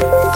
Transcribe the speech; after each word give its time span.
Bye. 0.00 0.35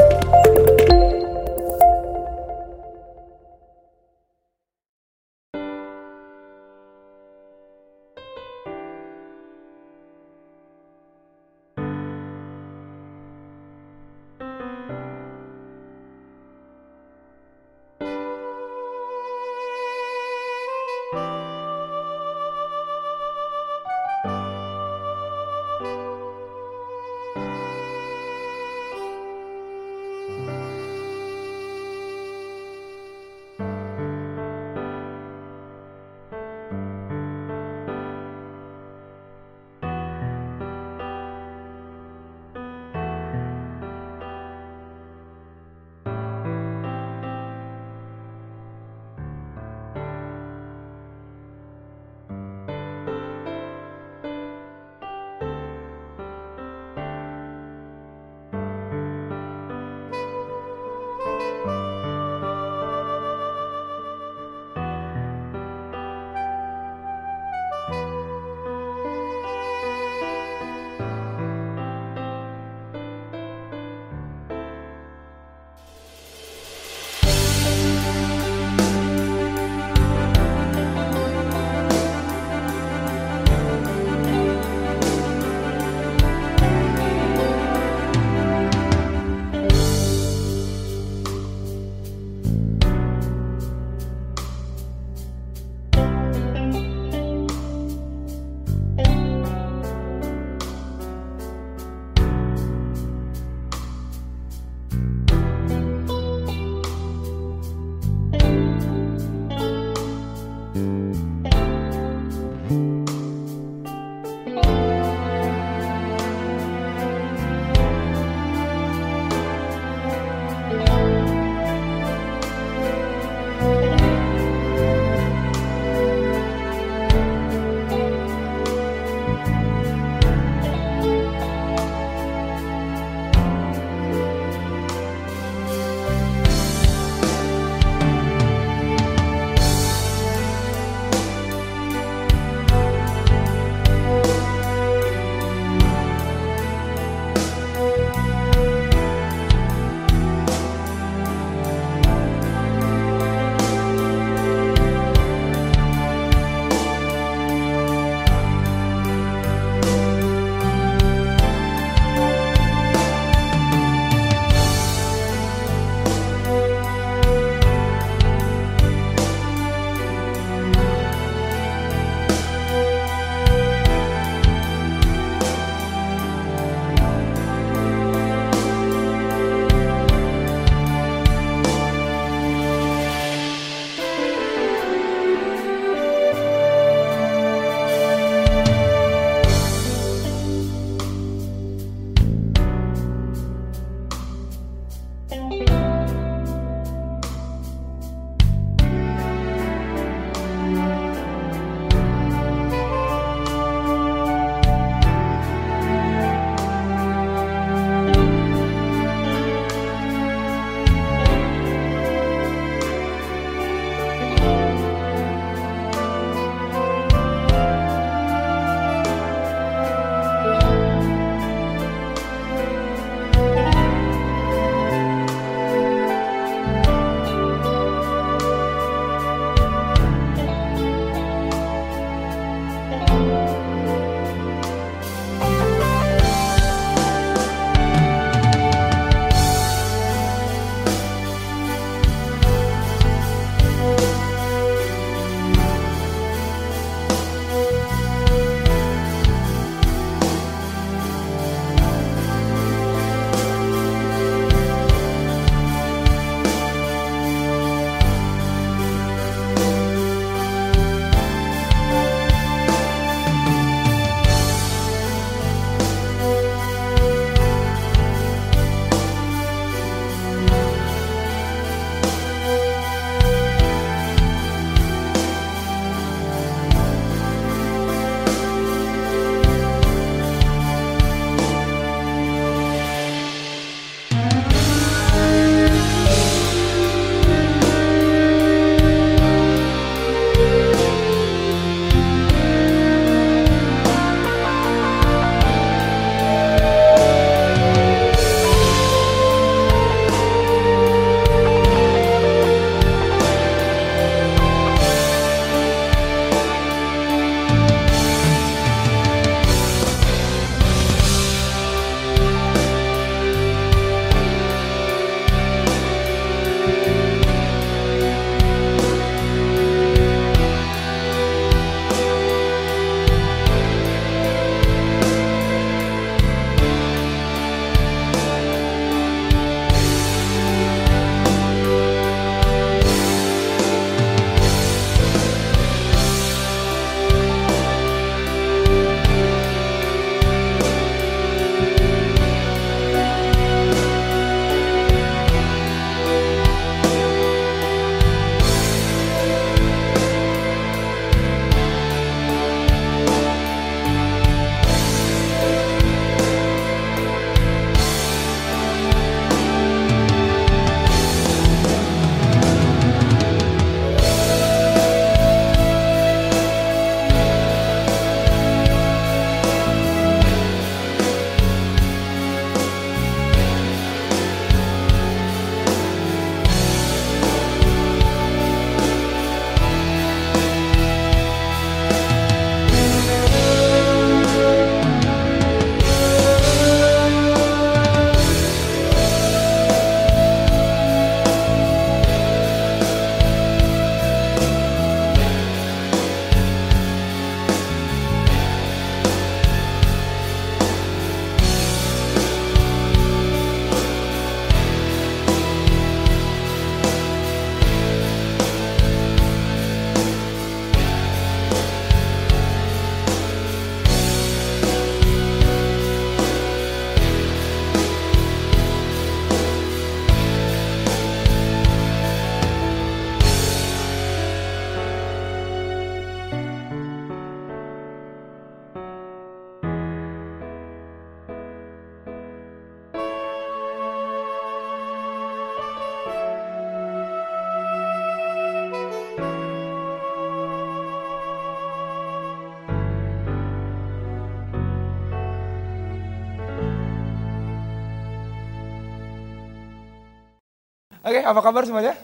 Oke, 451.11 451.27
apa 451.27 451.43
kabar 451.43 451.67
semuanya? 451.67 451.99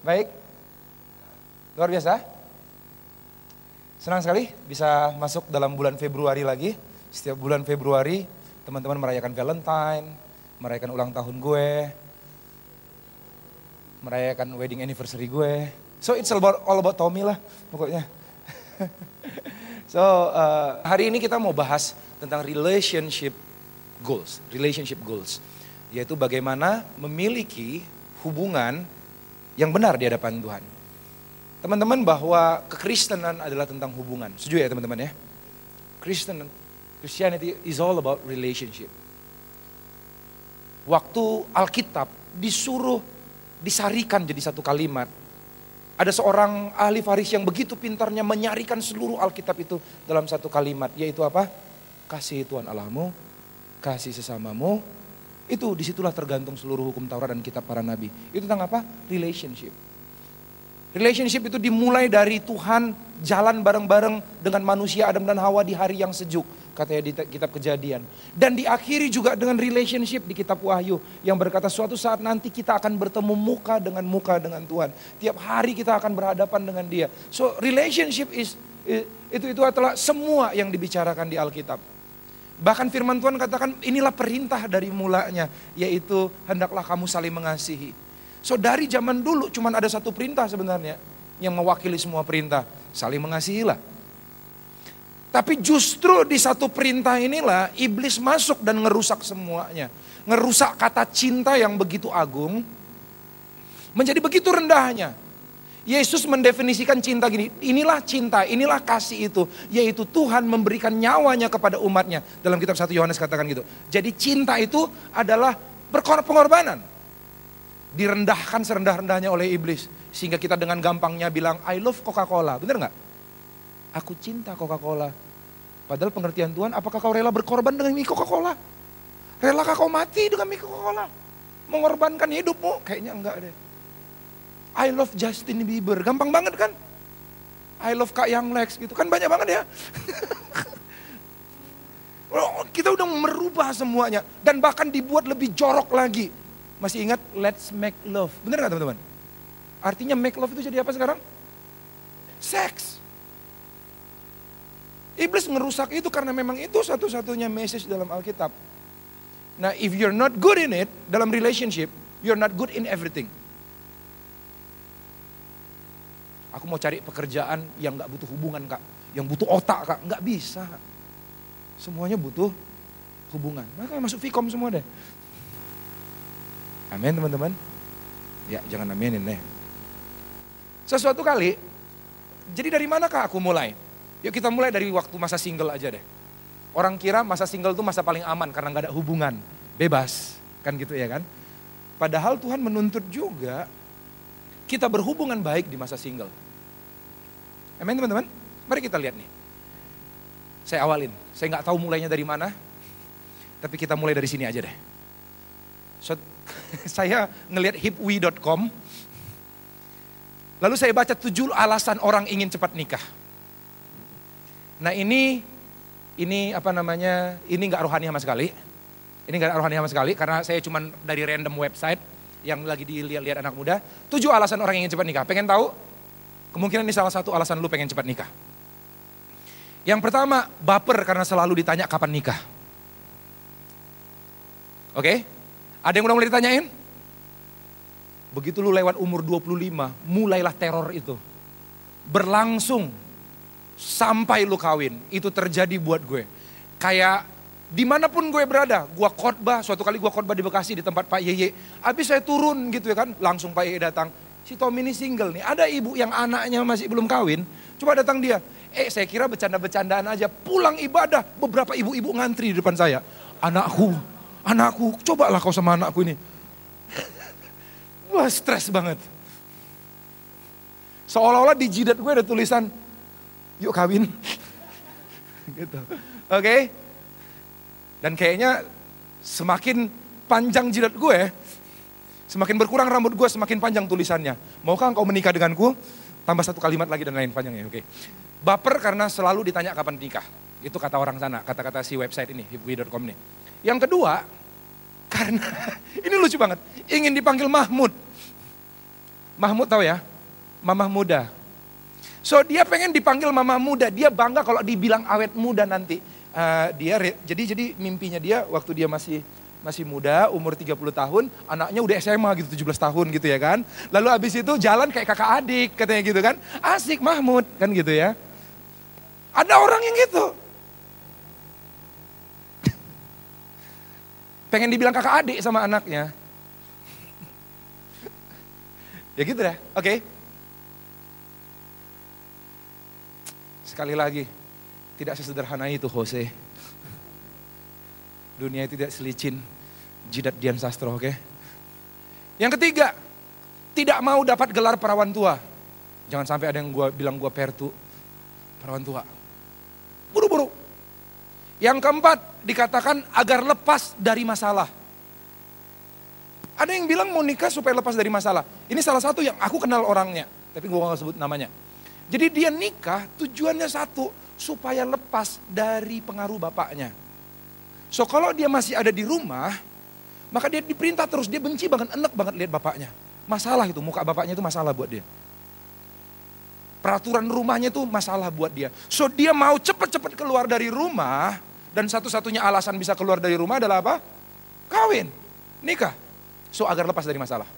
Baik. 0.00 0.32
Luar 1.76 1.92
biasa. 1.92 2.24
Senang 4.00 4.24
sekali 4.24 4.48
bisa 4.64 5.12
masuk 5.20 5.44
dalam 5.52 5.76
bulan 5.76 6.00
Februari 6.00 6.40
lagi. 6.40 6.72
Setiap 7.12 7.36
bulan 7.36 7.68
Februari 7.68 8.24
teman-teman 8.64 8.96
merayakan 8.96 9.36
Valentine, 9.36 10.08
merayakan 10.56 10.88
ulang 10.88 11.12
tahun 11.12 11.36
gue, 11.36 11.92
merayakan 14.08 14.56
wedding 14.56 14.80
anniversary 14.80 15.28
gue. 15.28 15.68
So 16.00 16.16
it's 16.16 16.32
all 16.32 16.40
about, 16.40 16.64
all 16.64 16.80
about 16.80 16.96
Tommy 16.96 17.20
lah 17.20 17.36
pokoknya. 17.68 18.08
so 19.92 20.00
uh, 20.32 20.80
hari 20.80 21.12
ini 21.12 21.20
kita 21.20 21.36
mau 21.36 21.52
bahas 21.52 21.92
tentang 22.16 22.40
relationship 22.40 23.36
goals, 24.00 24.40
relationship 24.48 24.96
goals. 25.04 25.44
Yaitu 25.92 26.16
bagaimana 26.16 26.88
memiliki 26.96 27.84
hubungan 28.24 28.82
yang 29.60 29.70
benar 29.70 30.00
di 30.00 30.08
hadapan 30.08 30.40
Tuhan. 30.40 30.64
Teman-teman 31.62 32.02
bahwa 32.02 32.64
kekristenan 32.66 33.38
adalah 33.38 33.68
tentang 33.68 33.94
hubungan. 33.94 34.34
Setuju 34.34 34.56
ya 34.58 34.66
teman-teman 34.66 35.06
ya? 35.06 35.10
Kristen, 36.02 36.42
Christianity 36.98 37.54
is 37.62 37.78
all 37.78 37.94
about 38.02 38.18
relationship. 38.26 38.90
Waktu 40.82 41.24
Alkitab 41.54 42.10
disuruh 42.34 42.98
disarikan 43.62 44.26
jadi 44.26 44.50
satu 44.50 44.58
kalimat. 44.58 45.06
Ada 45.94 46.10
seorang 46.10 46.74
ahli 46.74 46.98
Faris 46.98 47.30
yang 47.30 47.46
begitu 47.46 47.78
pintarnya 47.78 48.26
menyarikan 48.26 48.82
seluruh 48.82 49.22
Alkitab 49.22 49.54
itu 49.62 49.78
dalam 50.02 50.26
satu 50.26 50.50
kalimat. 50.50 50.90
Yaitu 50.98 51.22
apa? 51.22 51.46
Kasih 52.10 52.42
Tuhan 52.42 52.66
Allahmu, 52.66 53.14
kasih 53.78 54.10
sesamamu. 54.10 54.82
Itu 55.52 55.76
di 55.76 55.84
situlah 55.84 56.16
tergantung 56.16 56.56
seluruh 56.56 56.88
hukum 56.88 57.04
Taurat 57.04 57.28
dan 57.28 57.44
kitab 57.44 57.68
para 57.68 57.84
nabi. 57.84 58.08
Itu 58.32 58.48
tentang 58.48 58.64
apa? 58.64 58.80
Relationship. 59.12 59.68
Relationship 60.96 61.52
itu 61.52 61.60
dimulai 61.60 62.08
dari 62.08 62.40
Tuhan 62.40 62.96
jalan 63.20 63.60
bareng-bareng 63.60 64.40
dengan 64.40 64.64
manusia 64.64 65.12
Adam 65.12 65.28
dan 65.28 65.36
Hawa 65.36 65.60
di 65.60 65.76
hari 65.76 66.00
yang 66.00 66.12
sejuk. 66.12 66.44
Katanya 66.72 67.04
di 67.04 67.12
kitab 67.12 67.52
kejadian. 67.52 68.00
Dan 68.32 68.56
diakhiri 68.56 69.12
juga 69.12 69.36
dengan 69.36 69.60
relationship 69.60 70.24
di 70.24 70.32
kitab 70.32 70.56
Wahyu. 70.64 70.96
Yang 71.20 71.36
berkata 71.36 71.68
suatu 71.68 72.00
saat 72.00 72.24
nanti 72.24 72.48
kita 72.48 72.80
akan 72.80 72.96
bertemu 72.96 73.36
muka 73.36 73.76
dengan 73.76 74.04
muka 74.08 74.40
dengan 74.40 74.64
Tuhan. 74.64 74.88
Tiap 75.20 75.36
hari 75.36 75.76
kita 75.76 76.00
akan 76.00 76.16
berhadapan 76.16 76.60
dengan 76.64 76.84
dia. 76.88 77.06
So 77.28 77.60
relationship 77.60 78.32
is 78.32 78.56
itu 79.28 79.46
itu 79.52 79.60
adalah 79.60 80.00
semua 80.00 80.56
yang 80.56 80.72
dibicarakan 80.72 81.28
di 81.28 81.36
Alkitab. 81.36 82.01
Bahkan 82.62 82.94
firman 82.94 83.18
Tuhan 83.18 83.34
katakan 83.34 83.74
inilah 83.82 84.14
perintah 84.14 84.70
dari 84.70 84.86
mulanya. 84.94 85.50
Yaitu 85.74 86.30
hendaklah 86.46 86.86
kamu 86.86 87.10
saling 87.10 87.34
mengasihi. 87.34 87.90
So 88.38 88.54
dari 88.54 88.86
zaman 88.86 89.22
dulu 89.22 89.50
cuma 89.50 89.74
ada 89.74 89.86
satu 89.90 90.14
perintah 90.14 90.46
sebenarnya 90.46 90.98
yang 91.42 91.54
mewakili 91.54 91.98
semua 91.98 92.22
perintah, 92.22 92.62
saling 92.94 93.18
mengasihilah. 93.18 93.78
Tapi 95.32 95.58
justru 95.58 96.28
di 96.28 96.36
satu 96.36 96.68
perintah 96.68 97.16
inilah 97.16 97.72
iblis 97.74 98.20
masuk 98.22 98.62
dan 98.62 98.78
ngerusak 98.78 99.24
semuanya. 99.26 99.88
Ngerusak 100.22 100.78
kata 100.78 101.02
cinta 101.08 101.58
yang 101.58 101.74
begitu 101.74 102.12
agung 102.12 102.62
menjadi 103.96 104.20
begitu 104.20 104.52
rendahnya. 104.52 105.16
Yesus 105.82 106.22
mendefinisikan 106.30 107.02
cinta 107.02 107.26
gini, 107.26 107.50
inilah 107.58 107.98
cinta, 108.06 108.46
inilah 108.46 108.78
kasih 108.78 109.26
itu, 109.26 109.42
yaitu 109.66 110.06
Tuhan 110.06 110.46
memberikan 110.46 110.94
nyawanya 110.94 111.50
kepada 111.50 111.82
umatnya. 111.82 112.22
Dalam 112.38 112.62
kitab 112.62 112.78
1 112.78 112.94
Yohanes 112.94 113.18
katakan 113.18 113.42
gitu. 113.50 113.66
Jadi 113.90 114.14
cinta 114.14 114.54
itu 114.62 114.86
adalah 115.10 115.58
pengorbanan 116.22 116.78
direndahkan 117.98 118.62
serendah-rendahnya 118.62 119.26
oleh 119.26 119.50
iblis. 119.50 119.90
Sehingga 120.14 120.38
kita 120.38 120.54
dengan 120.54 120.78
gampangnya 120.78 121.34
bilang, 121.34 121.58
I 121.66 121.82
love 121.82 121.98
Coca-Cola. 122.06 122.62
Bener 122.62 122.78
nggak? 122.78 122.94
Aku 123.98 124.14
cinta 124.22 124.54
Coca-Cola. 124.54 125.10
Padahal 125.90 126.14
pengertian 126.14 126.54
Tuhan, 126.54 126.72
apakah 126.78 127.02
kau 127.02 127.10
rela 127.10 127.34
berkorban 127.34 127.74
dengan 127.74 127.90
mie 127.90 128.06
Coca-Cola? 128.06 128.54
Relakah 129.42 129.74
kau 129.74 129.90
mati 129.90 130.30
dengan 130.30 130.46
mie 130.46 130.62
Coca-Cola? 130.62 131.10
Mengorbankan 131.66 132.30
hidupmu? 132.30 132.86
Kayaknya 132.86 133.12
enggak 133.18 133.36
deh. 133.42 133.54
I 134.72 134.88
love 134.92 135.12
Justin 135.12 135.64
Bieber. 135.68 136.00
Gampang 136.00 136.32
banget 136.32 136.56
kan? 136.56 136.72
I 137.82 137.92
love 137.98 138.14
Kak 138.14 138.30
Yang 138.30 138.46
Lex 138.54 138.68
gitu 138.78 138.94
kan 138.94 139.10
banyak 139.10 139.28
banget 139.28 139.48
ya. 139.60 139.62
kita 142.72 142.88
udah 142.88 143.04
merubah 143.04 143.68
semuanya 143.76 144.24
dan 144.40 144.58
bahkan 144.58 144.88
dibuat 144.88 145.28
lebih 145.28 145.52
jorok 145.52 145.92
lagi 145.92 146.32
masih 146.82 147.06
ingat 147.06 147.20
let's 147.38 147.70
make 147.70 147.94
love. 148.02 148.32
Bener 148.42 148.58
gak 148.58 148.74
teman-teman? 148.74 148.98
Artinya 149.78 150.18
make 150.18 150.34
love 150.34 150.50
itu 150.50 150.66
jadi 150.66 150.82
apa 150.82 150.90
sekarang? 150.90 151.18
Seks. 152.42 152.98
Iblis 155.14 155.46
ngerusak 155.46 155.94
itu 155.94 156.10
karena 156.10 156.34
memang 156.34 156.58
itu 156.58 156.74
satu-satunya 156.82 157.46
message 157.46 157.86
dalam 157.86 158.10
Alkitab. 158.10 158.50
Nah, 159.62 159.70
if 159.78 159.94
you're 159.94 160.16
not 160.16 160.34
good 160.42 160.58
in 160.58 160.74
it, 160.74 160.90
dalam 161.06 161.30
relationship, 161.30 161.86
you're 162.24 162.38
not 162.38 162.50
good 162.58 162.74
in 162.74 162.88
everything. 162.90 163.30
Aku 166.52 166.68
mau 166.68 166.76
cari 166.76 167.00
pekerjaan 167.00 167.64
yang 167.80 167.96
gak 167.96 168.12
butuh 168.12 168.28
hubungan 168.28 168.62
kak. 168.68 168.82
Yang 169.16 169.26
butuh 169.36 169.48
otak 169.48 169.80
kak. 169.88 169.98
Gak 170.04 170.20
bisa. 170.20 170.64
Semuanya 171.80 172.20
butuh 172.20 172.52
hubungan. 173.32 173.64
Makanya 173.80 174.04
masuk 174.04 174.20
Vcom 174.20 174.46
semua 174.52 174.68
deh. 174.68 174.84
Amin 176.92 177.16
teman-teman. 177.16 177.52
Ya 178.52 178.60
jangan 178.68 178.92
aminin 178.92 179.24
deh. 179.24 179.40
Sesuatu 180.84 181.24
kali, 181.24 181.56
jadi 182.52 182.68
dari 182.68 182.84
manakah 182.84 183.24
aku 183.24 183.40
mulai? 183.40 183.72
Yuk 184.20 184.34
kita 184.34 184.52
mulai 184.52 184.68
dari 184.68 184.92
waktu 184.92 185.14
masa 185.16 185.40
single 185.40 185.72
aja 185.72 185.88
deh. 185.88 186.04
Orang 186.76 187.00
kira 187.00 187.24
masa 187.24 187.48
single 187.48 187.72
itu 187.72 187.80
masa 187.80 188.04
paling 188.04 188.24
aman 188.24 188.52
karena 188.52 188.68
nggak 188.72 188.84
ada 188.88 188.92
hubungan, 188.92 189.36
bebas, 189.80 190.36
kan 190.60 190.76
gitu 190.76 190.92
ya 190.92 191.08
kan? 191.08 191.22
Padahal 191.96 192.36
Tuhan 192.36 192.60
menuntut 192.60 193.04
juga 193.08 193.64
kita 194.68 194.88
berhubungan 194.88 195.40
baik 195.40 195.68
di 195.68 195.76
masa 195.80 195.96
single. 195.96 196.28
Amin 197.82 197.98
teman-teman? 197.98 198.30
Mari 198.70 198.80
kita 198.86 198.94
lihat 198.94 199.18
nih. 199.18 199.26
Saya 200.62 200.86
awalin, 200.86 201.10
saya 201.34 201.50
nggak 201.50 201.66
tahu 201.66 201.74
mulainya 201.82 202.06
dari 202.06 202.22
mana, 202.22 202.54
tapi 203.58 203.74
kita 203.74 203.98
mulai 203.98 204.14
dari 204.14 204.30
sini 204.30 204.46
aja 204.46 204.62
deh. 204.62 204.74
So, 205.98 206.14
saya 207.02 207.26
ngelihat 207.50 207.74
hipwi.com. 207.74 208.70
Lalu 210.62 210.74
saya 210.78 210.94
baca 210.94 211.18
tujuh 211.18 211.50
alasan 211.50 211.98
orang 212.06 212.30
ingin 212.30 212.46
cepat 212.46 212.70
nikah. 212.78 213.02
Nah 214.78 214.94
ini, 214.94 215.42
ini 216.14 216.54
apa 216.54 216.70
namanya, 216.70 217.34
ini 217.50 217.66
nggak 217.66 217.82
rohani 217.82 218.06
sama 218.06 218.22
sekali. 218.22 218.46
Ini 219.26 219.34
nggak 219.34 219.58
rohani 219.58 219.82
sama 219.82 219.90
sekali 219.90 220.14
karena 220.14 220.46
saya 220.46 220.62
cuma 220.62 220.78
dari 221.02 221.26
random 221.26 221.54
website 221.58 221.98
yang 222.46 222.62
lagi 222.62 222.86
dilihat-lihat 222.86 223.42
anak 223.42 223.54
muda. 223.58 223.82
Tujuh 224.06 224.30
alasan 224.30 224.62
orang 224.62 224.78
ingin 224.78 224.94
cepat 224.94 225.06
nikah. 225.06 225.26
Pengen 225.26 225.50
tahu? 225.50 225.91
Kemungkinan 226.52 226.84
ini 226.84 226.94
salah 226.94 227.10
satu 227.10 227.32
alasan 227.32 227.58
lu 227.58 227.68
pengen 227.72 227.88
cepat 227.88 228.04
nikah. 228.04 228.28
Yang 229.82 230.00
pertama, 230.04 230.46
baper 230.62 231.02
karena 231.02 231.26
selalu 231.26 231.64
ditanya 231.64 231.90
kapan 231.90 232.12
nikah. 232.12 232.38
Oke? 234.94 235.24
Ada 235.82 235.98
yang 235.98 236.06
udah 236.06 236.16
mulai 236.20 236.28
ditanyain? 236.30 236.64
Begitu 238.32 238.62
lu 238.62 238.70
lewat 238.70 238.96
umur 238.96 239.20
25, 239.20 239.90
mulailah 240.06 240.54
teror 240.54 240.92
itu. 240.94 241.18
Berlangsung 242.06 242.92
sampai 243.74 244.46
lu 244.46 244.54
kawin. 244.54 245.00
Itu 245.10 245.34
terjadi 245.34 245.74
buat 245.80 246.04
gue. 246.06 246.24
Kayak 246.78 247.26
di 247.72 247.88
mana 247.88 248.06
pun 248.06 248.28
gue 248.28 248.44
berada, 248.44 248.84
gue 248.84 249.08
khotbah, 249.16 249.64
suatu 249.64 249.80
kali 249.80 249.96
gue 249.96 250.12
khotbah 250.12 250.36
di 250.36 250.44
Bekasi 250.44 250.76
di 250.78 250.84
tempat 250.84 251.08
Pak 251.08 251.20
Yeye. 251.24 251.80
Habis 251.80 252.12
saya 252.12 252.20
turun 252.20 252.68
gitu 252.68 252.92
ya 252.92 252.96
kan, 252.96 253.16
langsung 253.16 253.56
Pak 253.56 253.64
Yeye 253.64 253.80
datang. 253.80 254.12
Si 254.42 254.58
Tommy 254.58 254.82
ini 254.82 254.92
single 254.92 255.38
nih, 255.38 255.42
ada 255.46 255.64
ibu 255.70 255.94
yang 255.94 256.10
anaknya 256.10 256.66
masih 256.66 256.90
belum 256.90 257.06
kawin, 257.06 257.46
coba 257.78 257.98
datang 258.02 258.18
dia. 258.18 258.42
Eh 258.72 258.90
saya 258.90 259.06
kira 259.06 259.30
bercanda-bercandaan 259.30 260.10
aja, 260.10 260.26
pulang 260.26 260.74
ibadah, 260.80 261.22
beberapa 261.38 261.76
ibu-ibu 261.76 262.10
ngantri 262.16 262.50
di 262.50 262.58
depan 262.58 262.74
saya. 262.74 262.98
Anakku, 263.38 263.94
Anakku, 264.42 264.98
cobalah 265.06 265.38
kau 265.38 265.54
sama 265.54 265.78
anakku 265.78 266.02
ini. 266.02 266.18
Wah 268.10 268.26
stres 268.26 268.68
banget. 268.68 268.98
Seolah-olah 271.06 271.54
di 271.54 271.70
jidat 271.70 271.96
gue 271.96 272.10
ada 272.10 272.26
tulisan, 272.26 272.66
yuk 273.62 273.70
kawin. 273.70 274.10
gitu. 275.58 275.78
Oke. 276.26 276.42
Okay? 276.42 276.60
Dan 278.02 278.18
kayaknya 278.18 278.66
semakin 279.22 279.86
panjang 280.26 280.74
jidat 280.74 280.98
gue, 280.98 281.30
semakin 282.32 282.56
berkurang 282.56 282.88
rambut 282.88 283.12
gue, 283.12 283.28
semakin 283.28 283.60
panjang 283.60 283.84
tulisannya. 283.84 284.32
Maukah 284.64 284.88
engkau 284.88 285.04
menikah 285.04 285.36
denganku? 285.36 285.76
Tambah 286.24 286.40
satu 286.40 286.64
kalimat 286.64 286.88
lagi 286.88 287.04
dan 287.04 287.12
lain 287.12 287.28
panjangnya. 287.28 287.68
Oke. 287.68 287.80
Okay. 287.80 287.82
Baper 288.40 288.80
karena 288.80 289.12
selalu 289.12 289.52
ditanya 289.52 289.76
kapan 289.76 290.00
nikah. 290.00 290.24
Itu 290.64 290.80
kata 290.80 290.96
orang 290.96 291.20
sana, 291.20 291.44
kata-kata 291.44 291.84
si 291.84 291.98
website 292.00 292.32
ini, 292.32 292.48
hipwi.com 292.48 293.02
nih. 293.04 293.16
Yang 293.66 293.84
kedua, 293.84 294.24
Karena 295.12 295.44
ini 296.08 296.14
lucu 296.16 296.40
banget. 296.40 296.56
Ingin 296.88 297.12
dipanggil 297.12 297.44
Mahmud. 297.44 297.92
Mahmud 299.36 299.68
tahu 299.68 299.84
ya? 299.84 300.00
Mamah 300.64 300.88
muda. 300.88 301.28
So 302.22 302.38
dia 302.46 302.62
pengen 302.62 302.94
dipanggil 302.94 303.28
mama 303.34 303.58
muda. 303.58 303.90
Dia 303.90 304.08
bangga 304.08 304.46
kalau 304.46 304.62
dibilang 304.62 305.02
awet 305.10 305.34
muda 305.34 305.66
nanti. 305.66 305.98
Uh, 306.32 306.72
dia 306.80 306.96
jadi 307.28 307.42
jadi 307.52 307.64
mimpinya 307.76 308.16
dia 308.16 308.48
waktu 308.48 308.72
dia 308.72 308.88
masih 308.88 309.20
masih 309.62 309.86
muda, 309.86 310.26
umur 310.34 310.58
30 310.58 310.74
tahun, 310.90 311.30
anaknya 311.46 311.80
udah 311.80 311.96
SMA 312.02 312.30
gitu, 312.42 312.66
17 312.66 312.82
tahun 312.82 313.06
gitu 313.14 313.26
ya 313.30 313.38
kan. 313.38 313.62
Lalu 313.94 314.08
abis 314.10 314.42
itu 314.42 314.52
jalan 314.58 314.90
kayak 314.90 315.14
kakak 315.14 315.30
adik 315.42 315.78
katanya 315.78 316.02
gitu 316.02 316.20
kan. 316.20 316.34
Asik 316.58 316.98
Mahmud 316.98 317.46
kan 317.56 317.70
gitu 317.70 317.94
ya. 317.94 318.18
Ada 319.32 319.54
orang 319.56 319.80
yang 319.80 319.96
gitu. 319.96 320.24
Pengen 324.52 324.70
dibilang 324.74 324.92
kakak 324.92 325.22
adik 325.22 325.38
sama 325.38 325.62
anaknya. 325.62 326.10
ya 329.16 329.22
gitu 329.22 329.40
deh, 329.40 329.56
oke. 329.78 329.78
Okay. 329.78 329.96
Sekali 333.62 333.96
lagi, 333.96 334.28
tidak 335.00 335.16
sesederhana 335.16 335.70
itu 335.70 335.88
Jose. 335.88 336.28
Dunia 338.42 338.66
tidak 338.66 338.92
selicin 338.92 339.40
jidat 340.12 340.36
Dian 340.36 340.60
Sastro, 340.60 340.92
oke. 340.92 341.00
Okay? 341.00 341.14
Yang 342.36 342.60
ketiga, 342.60 342.92
tidak 343.72 343.98
mau 344.04 344.20
dapat 344.20 344.52
gelar 344.52 344.76
perawan 344.76 345.08
tua. 345.08 345.40
Jangan 346.12 346.28
sampai 346.28 346.52
ada 346.52 346.60
yang 346.60 346.68
gua 346.68 346.92
bilang 346.92 347.16
gua 347.16 347.32
pertu 347.32 347.72
perawan 348.60 348.84
tua. 348.84 349.00
Buru-buru. 350.12 350.52
Yang 351.56 351.80
keempat, 351.80 352.44
dikatakan 352.44 353.08
agar 353.16 353.40
lepas 353.40 353.96
dari 353.96 354.28
masalah. 354.28 354.68
Ada 356.52 356.76
yang 356.76 356.84
bilang 356.84 357.08
mau 357.10 357.24
nikah 357.24 357.48
supaya 357.48 357.72
lepas 357.72 357.96
dari 357.96 358.12
masalah. 358.12 358.44
Ini 358.68 358.78
salah 358.84 359.00
satu 359.00 359.24
yang 359.24 359.34
aku 359.40 359.64
kenal 359.64 359.88
orangnya, 359.88 360.28
tapi 360.52 360.68
gue 360.68 360.76
gak 360.76 361.00
sebut 361.00 361.16
namanya. 361.16 361.48
Jadi 362.12 362.28
dia 362.28 362.52
nikah 362.52 363.08
tujuannya 363.16 363.66
satu, 363.66 364.12
supaya 364.36 364.84
lepas 364.84 365.40
dari 365.48 366.04
pengaruh 366.04 366.36
bapaknya. 366.36 366.92
So 367.88 368.04
kalau 368.04 368.36
dia 368.36 368.52
masih 368.52 368.76
ada 368.76 368.92
di 368.92 369.06
rumah, 369.06 369.71
maka 370.32 370.48
dia 370.48 370.64
diperintah 370.64 371.04
terus, 371.04 371.28
dia 371.28 371.38
benci 371.38 371.68
banget, 371.68 371.92
enek 371.92 372.12
banget 372.16 372.34
lihat 372.40 372.50
bapaknya. 372.56 372.88
Masalah 373.28 373.68
itu, 373.68 373.78
muka 373.84 374.00
bapaknya 374.02 374.32
itu 374.32 374.42
masalah 374.42 374.72
buat 374.72 374.88
dia. 374.88 375.04
Peraturan 376.82 377.28
rumahnya 377.30 377.70
itu 377.70 377.84
masalah 377.86 378.26
buat 378.32 378.50
dia. 378.50 378.72
So 378.90 379.06
dia 379.06 379.30
mau 379.30 379.54
cepet-cepet 379.54 380.18
keluar 380.18 380.50
dari 380.50 380.66
rumah, 380.66 381.38
dan 381.72 381.88
satu-satunya 381.88 382.44
alasan 382.44 382.76
bisa 382.76 382.92
keluar 382.92 383.20
dari 383.20 383.36
rumah 383.36 383.56
adalah 383.56 383.80
apa? 383.80 384.00
Kawin, 384.68 385.08
nikah. 385.64 385.96
So 386.52 386.68
agar 386.68 386.84
lepas 386.84 387.08
dari 387.08 387.16
masalah. 387.16 387.48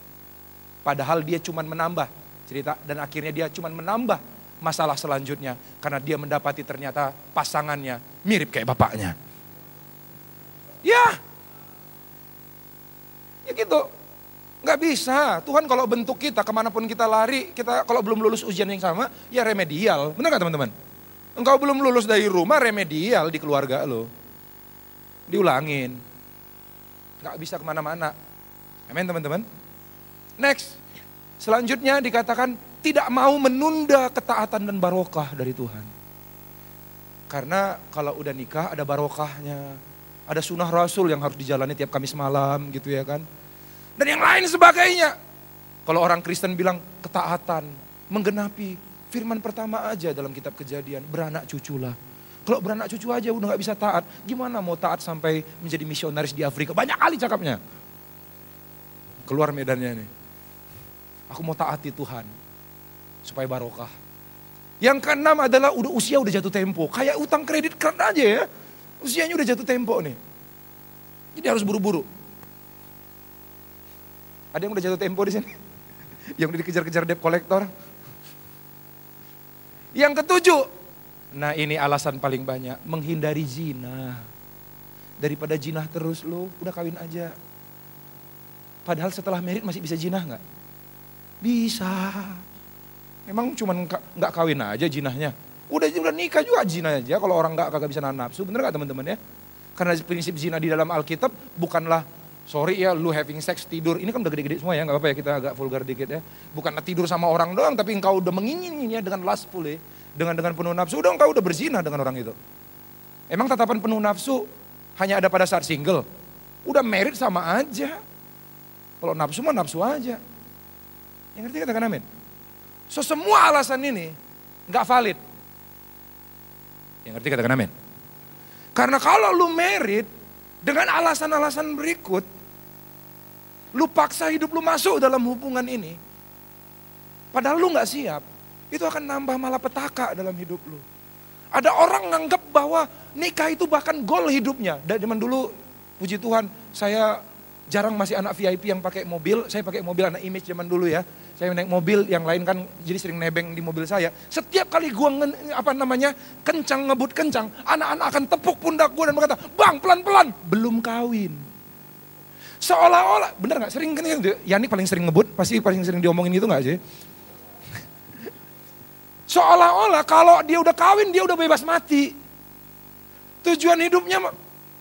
Padahal 0.86 1.24
dia 1.24 1.42
cuma 1.42 1.64
menambah 1.64 2.06
cerita 2.44 2.76
dan 2.84 3.00
akhirnya 3.00 3.32
dia 3.32 3.46
cuma 3.48 3.72
menambah 3.72 4.20
masalah 4.60 4.94
selanjutnya 4.94 5.56
karena 5.80 5.98
dia 5.98 6.16
mendapati 6.20 6.62
ternyata 6.62 7.10
pasangannya 7.34 7.98
mirip 8.22 8.54
kayak 8.54 8.70
bapaknya. 8.70 9.16
Ya, 10.84 11.16
ya 13.44 13.52
gitu. 13.52 13.80
Nggak 14.64 14.78
bisa. 14.80 15.44
Tuhan 15.44 15.68
kalau 15.68 15.84
bentuk 15.84 16.16
kita 16.16 16.40
ke 16.40 16.52
mana 16.52 16.72
pun 16.72 16.88
kita 16.88 17.04
lari, 17.04 17.52
kita 17.52 17.84
kalau 17.84 18.00
belum 18.00 18.24
lulus 18.24 18.40
ujian 18.40 18.64
yang 18.64 18.80
sama, 18.80 19.12
ya 19.28 19.44
remedial. 19.44 20.16
Benar 20.16 20.34
nggak 20.34 20.42
teman-teman? 20.48 20.70
Engkau 21.36 21.56
belum 21.60 21.84
lulus 21.84 22.08
dari 22.08 22.24
rumah, 22.24 22.56
remedial 22.56 23.28
di 23.28 23.36
keluarga 23.36 23.84
lo. 23.84 24.08
Diulangin. 25.28 25.92
Nggak 27.20 27.36
bisa 27.36 27.60
ke 27.60 27.64
mana-mana. 27.64 28.16
Amin 28.88 29.04
teman-teman. 29.04 29.44
Next. 30.40 30.80
Selanjutnya 31.36 32.00
dikatakan 32.00 32.56
tidak 32.80 33.08
mau 33.12 33.36
menunda 33.36 34.08
ketaatan 34.08 34.64
dan 34.64 34.76
barokah 34.80 35.36
dari 35.36 35.52
Tuhan. 35.52 35.84
Karena 37.28 37.76
kalau 37.92 38.16
udah 38.16 38.32
nikah 38.32 38.72
ada 38.72 38.84
barokahnya. 38.84 39.76
Ada 40.24 40.40
sunnah 40.40 40.68
rasul 40.72 41.12
yang 41.12 41.20
harus 41.20 41.36
dijalani 41.36 41.76
tiap 41.76 41.92
Kamis 41.92 42.16
malam 42.16 42.72
gitu 42.72 42.88
ya 42.88 43.04
kan. 43.04 43.20
Dan 43.94 44.06
yang 44.08 44.22
lain 44.22 44.48
sebagainya. 44.48 45.20
Kalau 45.84 46.00
orang 46.00 46.24
Kristen 46.24 46.56
bilang 46.56 46.80
ketaatan, 47.04 47.68
menggenapi 48.08 48.80
firman 49.12 49.38
pertama 49.44 49.84
aja 49.84 50.16
dalam 50.16 50.32
kitab 50.32 50.56
kejadian, 50.56 51.04
beranak 51.04 51.44
cuculah. 51.44 51.92
Kalau 52.44 52.60
beranak 52.60 52.88
cucu 52.92 53.08
aja 53.12 53.32
udah 53.32 53.52
gak 53.52 53.60
bisa 53.60 53.72
taat, 53.76 54.04
gimana 54.24 54.60
mau 54.60 54.76
taat 54.76 55.00
sampai 55.00 55.44
menjadi 55.64 55.84
misionaris 55.84 56.32
di 56.36 56.44
Afrika? 56.44 56.76
Banyak 56.76 56.96
kali 56.96 57.16
cakapnya. 57.16 57.56
Keluar 59.24 59.52
medannya 59.52 60.00
ini. 60.00 60.06
Aku 61.32 61.40
mau 61.40 61.56
taati 61.56 61.88
Tuhan 61.88 62.24
supaya 63.24 63.48
barokah. 63.48 63.88
Yang 64.76 65.00
keenam 65.00 65.40
adalah 65.40 65.72
udah 65.72 65.88
usia 65.88 66.20
udah 66.20 66.32
jatuh 66.32 66.52
tempo. 66.52 66.84
Kayak 66.92 67.16
utang 67.16 67.48
kredit 67.48 67.80
keren 67.80 67.96
aja 67.96 68.24
ya. 68.24 68.44
Usianya 69.04 69.36
udah 69.36 69.44
jatuh 69.44 69.68
tempo 69.68 70.00
nih. 70.00 70.16
Jadi 71.36 71.46
harus 71.52 71.60
buru-buru. 71.60 72.00
Ada 74.56 74.64
yang 74.64 74.72
udah 74.72 74.84
jatuh 74.88 75.00
tempo 75.00 75.20
di 75.28 75.32
sini? 75.36 75.50
Yang 76.40 76.48
udah 76.54 76.60
dikejar-kejar 76.64 77.04
debt 77.04 77.20
collector? 77.20 77.68
Yang 79.92 80.24
ketujuh, 80.24 80.62
nah 81.36 81.52
ini 81.54 81.78
alasan 81.78 82.18
paling 82.18 82.42
banyak, 82.42 82.80
menghindari 82.82 83.44
zina. 83.44 84.18
Daripada 85.20 85.54
zina 85.54 85.86
terus 85.86 86.24
lo, 86.26 86.50
udah 86.58 86.72
kawin 86.74 86.98
aja. 86.98 87.30
Padahal 88.82 89.14
setelah 89.14 89.38
merit 89.38 89.62
masih 89.62 89.84
bisa 89.84 89.94
zina 89.94 90.18
nggak? 90.18 90.42
Bisa. 91.44 91.92
Emang 93.28 93.54
cuman 93.54 93.86
nggak 93.86 94.32
kawin 94.32 94.64
aja 94.64 94.86
jinahnya. 94.88 95.30
Udah 95.74 95.90
udah 95.90 96.14
nikah 96.14 96.46
juga 96.46 96.62
zina 96.62 97.02
aja 97.02 97.18
kalau 97.18 97.34
orang 97.34 97.58
nggak 97.58 97.74
kagak 97.74 97.90
bisa 97.90 97.98
nahan 97.98 98.14
nafsu. 98.14 98.46
Bener 98.46 98.62
gak 98.62 98.78
teman-teman 98.78 99.02
ya? 99.10 99.16
Karena 99.74 99.98
prinsip 100.06 100.38
zina 100.38 100.62
di 100.62 100.70
dalam 100.70 100.86
Alkitab 100.86 101.58
bukanlah 101.58 102.06
sorry 102.46 102.78
ya 102.78 102.94
lu 102.94 103.10
having 103.10 103.42
sex 103.42 103.66
tidur. 103.66 103.98
Ini 103.98 104.06
kan 104.14 104.22
udah 104.22 104.30
gede-gede 104.30 104.62
semua 104.62 104.78
ya 104.78 104.86
nggak 104.86 104.94
apa-apa 104.94 105.10
ya 105.10 105.14
kita 105.18 105.30
agak 105.42 105.52
vulgar 105.58 105.82
dikit 105.82 106.06
ya. 106.06 106.22
Bukanlah 106.54 106.84
tidur 106.86 107.10
sama 107.10 107.26
orang 107.26 107.58
doang 107.58 107.74
tapi 107.74 107.90
engkau 107.90 108.22
udah 108.22 108.30
menginginnya 108.30 109.02
dengan 109.02 109.26
lustful 109.26 109.66
ya. 109.66 109.82
Dengan 110.14 110.38
dengan 110.38 110.54
penuh 110.54 110.70
nafsu 110.70 111.02
udah 111.02 111.10
engkau 111.10 111.34
udah 111.34 111.42
berzina 111.42 111.82
dengan 111.82 112.06
orang 112.06 112.22
itu. 112.22 112.30
Emang 113.26 113.50
tatapan 113.50 113.82
penuh 113.82 113.98
nafsu 113.98 114.46
hanya 115.02 115.18
ada 115.18 115.26
pada 115.26 115.42
saat 115.42 115.66
single? 115.66 116.06
Udah 116.62 116.86
married 116.86 117.18
sama 117.18 117.42
aja. 117.58 117.98
Kalau 119.02 119.10
nafsu 119.18 119.42
mah 119.42 119.50
nafsu 119.50 119.82
aja. 119.82 120.22
Yang 121.34 121.42
ngerti 121.50 121.58
katakan 121.66 121.90
amin. 121.90 122.02
So 122.86 123.02
semua 123.02 123.50
alasan 123.50 123.82
ini 123.82 124.14
nggak 124.70 124.86
valid. 124.86 125.18
Yang 127.04 127.12
ngerti 127.20 127.28
katakan 127.30 127.54
amin. 127.54 127.70
Karena 128.74 128.98
kalau 128.98 129.30
lu 129.30 129.52
merit 129.54 130.08
dengan 130.64 130.88
alasan-alasan 130.98 131.76
berikut, 131.78 132.24
lu 133.76 133.86
paksa 133.86 134.32
hidup 134.32 134.50
lu 134.50 134.64
masuk 134.64 134.98
dalam 134.98 135.20
hubungan 135.28 135.62
ini, 135.62 135.94
padahal 137.30 137.60
lu 137.60 137.70
nggak 137.70 137.86
siap, 137.86 138.22
itu 138.72 138.82
akan 138.82 139.04
nambah 139.04 139.36
malah 139.38 139.60
petaka 139.60 140.16
dalam 140.16 140.34
hidup 140.34 140.58
lu. 140.66 140.80
Ada 141.54 141.70
orang 141.70 142.10
nganggap 142.10 142.42
bahwa 142.50 142.90
nikah 143.14 143.46
itu 143.46 143.62
bahkan 143.70 144.02
gol 144.02 144.26
hidupnya. 144.26 144.82
Dan 144.82 144.98
zaman 144.98 145.22
dulu, 145.22 145.54
puji 146.02 146.18
Tuhan, 146.18 146.50
saya 146.74 147.22
jarang 147.68 147.94
masih 147.96 148.20
anak 148.20 148.36
VIP 148.36 148.70
yang 148.70 148.80
pakai 148.84 149.04
mobil, 149.08 149.48
saya 149.48 149.64
pakai 149.64 149.80
mobil 149.80 150.08
anak 150.08 150.20
image 150.20 150.48
zaman 150.48 150.68
dulu 150.68 150.88
ya 150.88 151.04
saya 151.34 151.50
naik 151.50 151.66
mobil 151.66 152.06
yang 152.06 152.22
lain 152.22 152.46
kan 152.46 152.62
jadi 152.86 152.94
sering 152.94 153.18
nebeng 153.18 153.58
di 153.58 153.62
mobil 153.62 153.82
saya. 153.82 154.14
Setiap 154.30 154.70
kali 154.70 154.94
gua 154.94 155.10
nge, 155.10 155.50
apa 155.50 155.74
namanya 155.74 156.14
kencang 156.46 156.86
ngebut 156.86 157.10
kencang, 157.10 157.50
anak-anak 157.66 158.06
akan 158.14 158.22
tepuk 158.30 158.56
pundak 158.62 158.94
gua 158.94 159.10
dan 159.10 159.14
berkata, 159.18 159.36
bang 159.58 159.76
pelan-pelan, 159.82 160.30
belum 160.46 160.78
kawin. 160.78 161.34
Seolah-olah, 162.62 163.34
bener 163.36 163.66
nggak 163.66 163.74
sering 163.74 163.98
kan 163.98 164.06
Yani 164.46 164.70
paling 164.70 164.86
sering 164.86 165.10
ngebut, 165.10 165.34
pasti 165.34 165.58
paling 165.58 165.82
sering 165.82 165.98
diomongin 165.98 166.38
gitu 166.38 166.46
nggak 166.46 166.62
sih? 166.62 166.76
Seolah-olah 169.34 170.06
kalau 170.06 170.38
dia 170.46 170.62
udah 170.62 170.72
kawin 170.72 171.10
dia 171.10 171.26
udah 171.26 171.34
bebas 171.34 171.66
mati. 171.66 172.14
Tujuan 173.42 173.82
hidupnya 173.82 174.22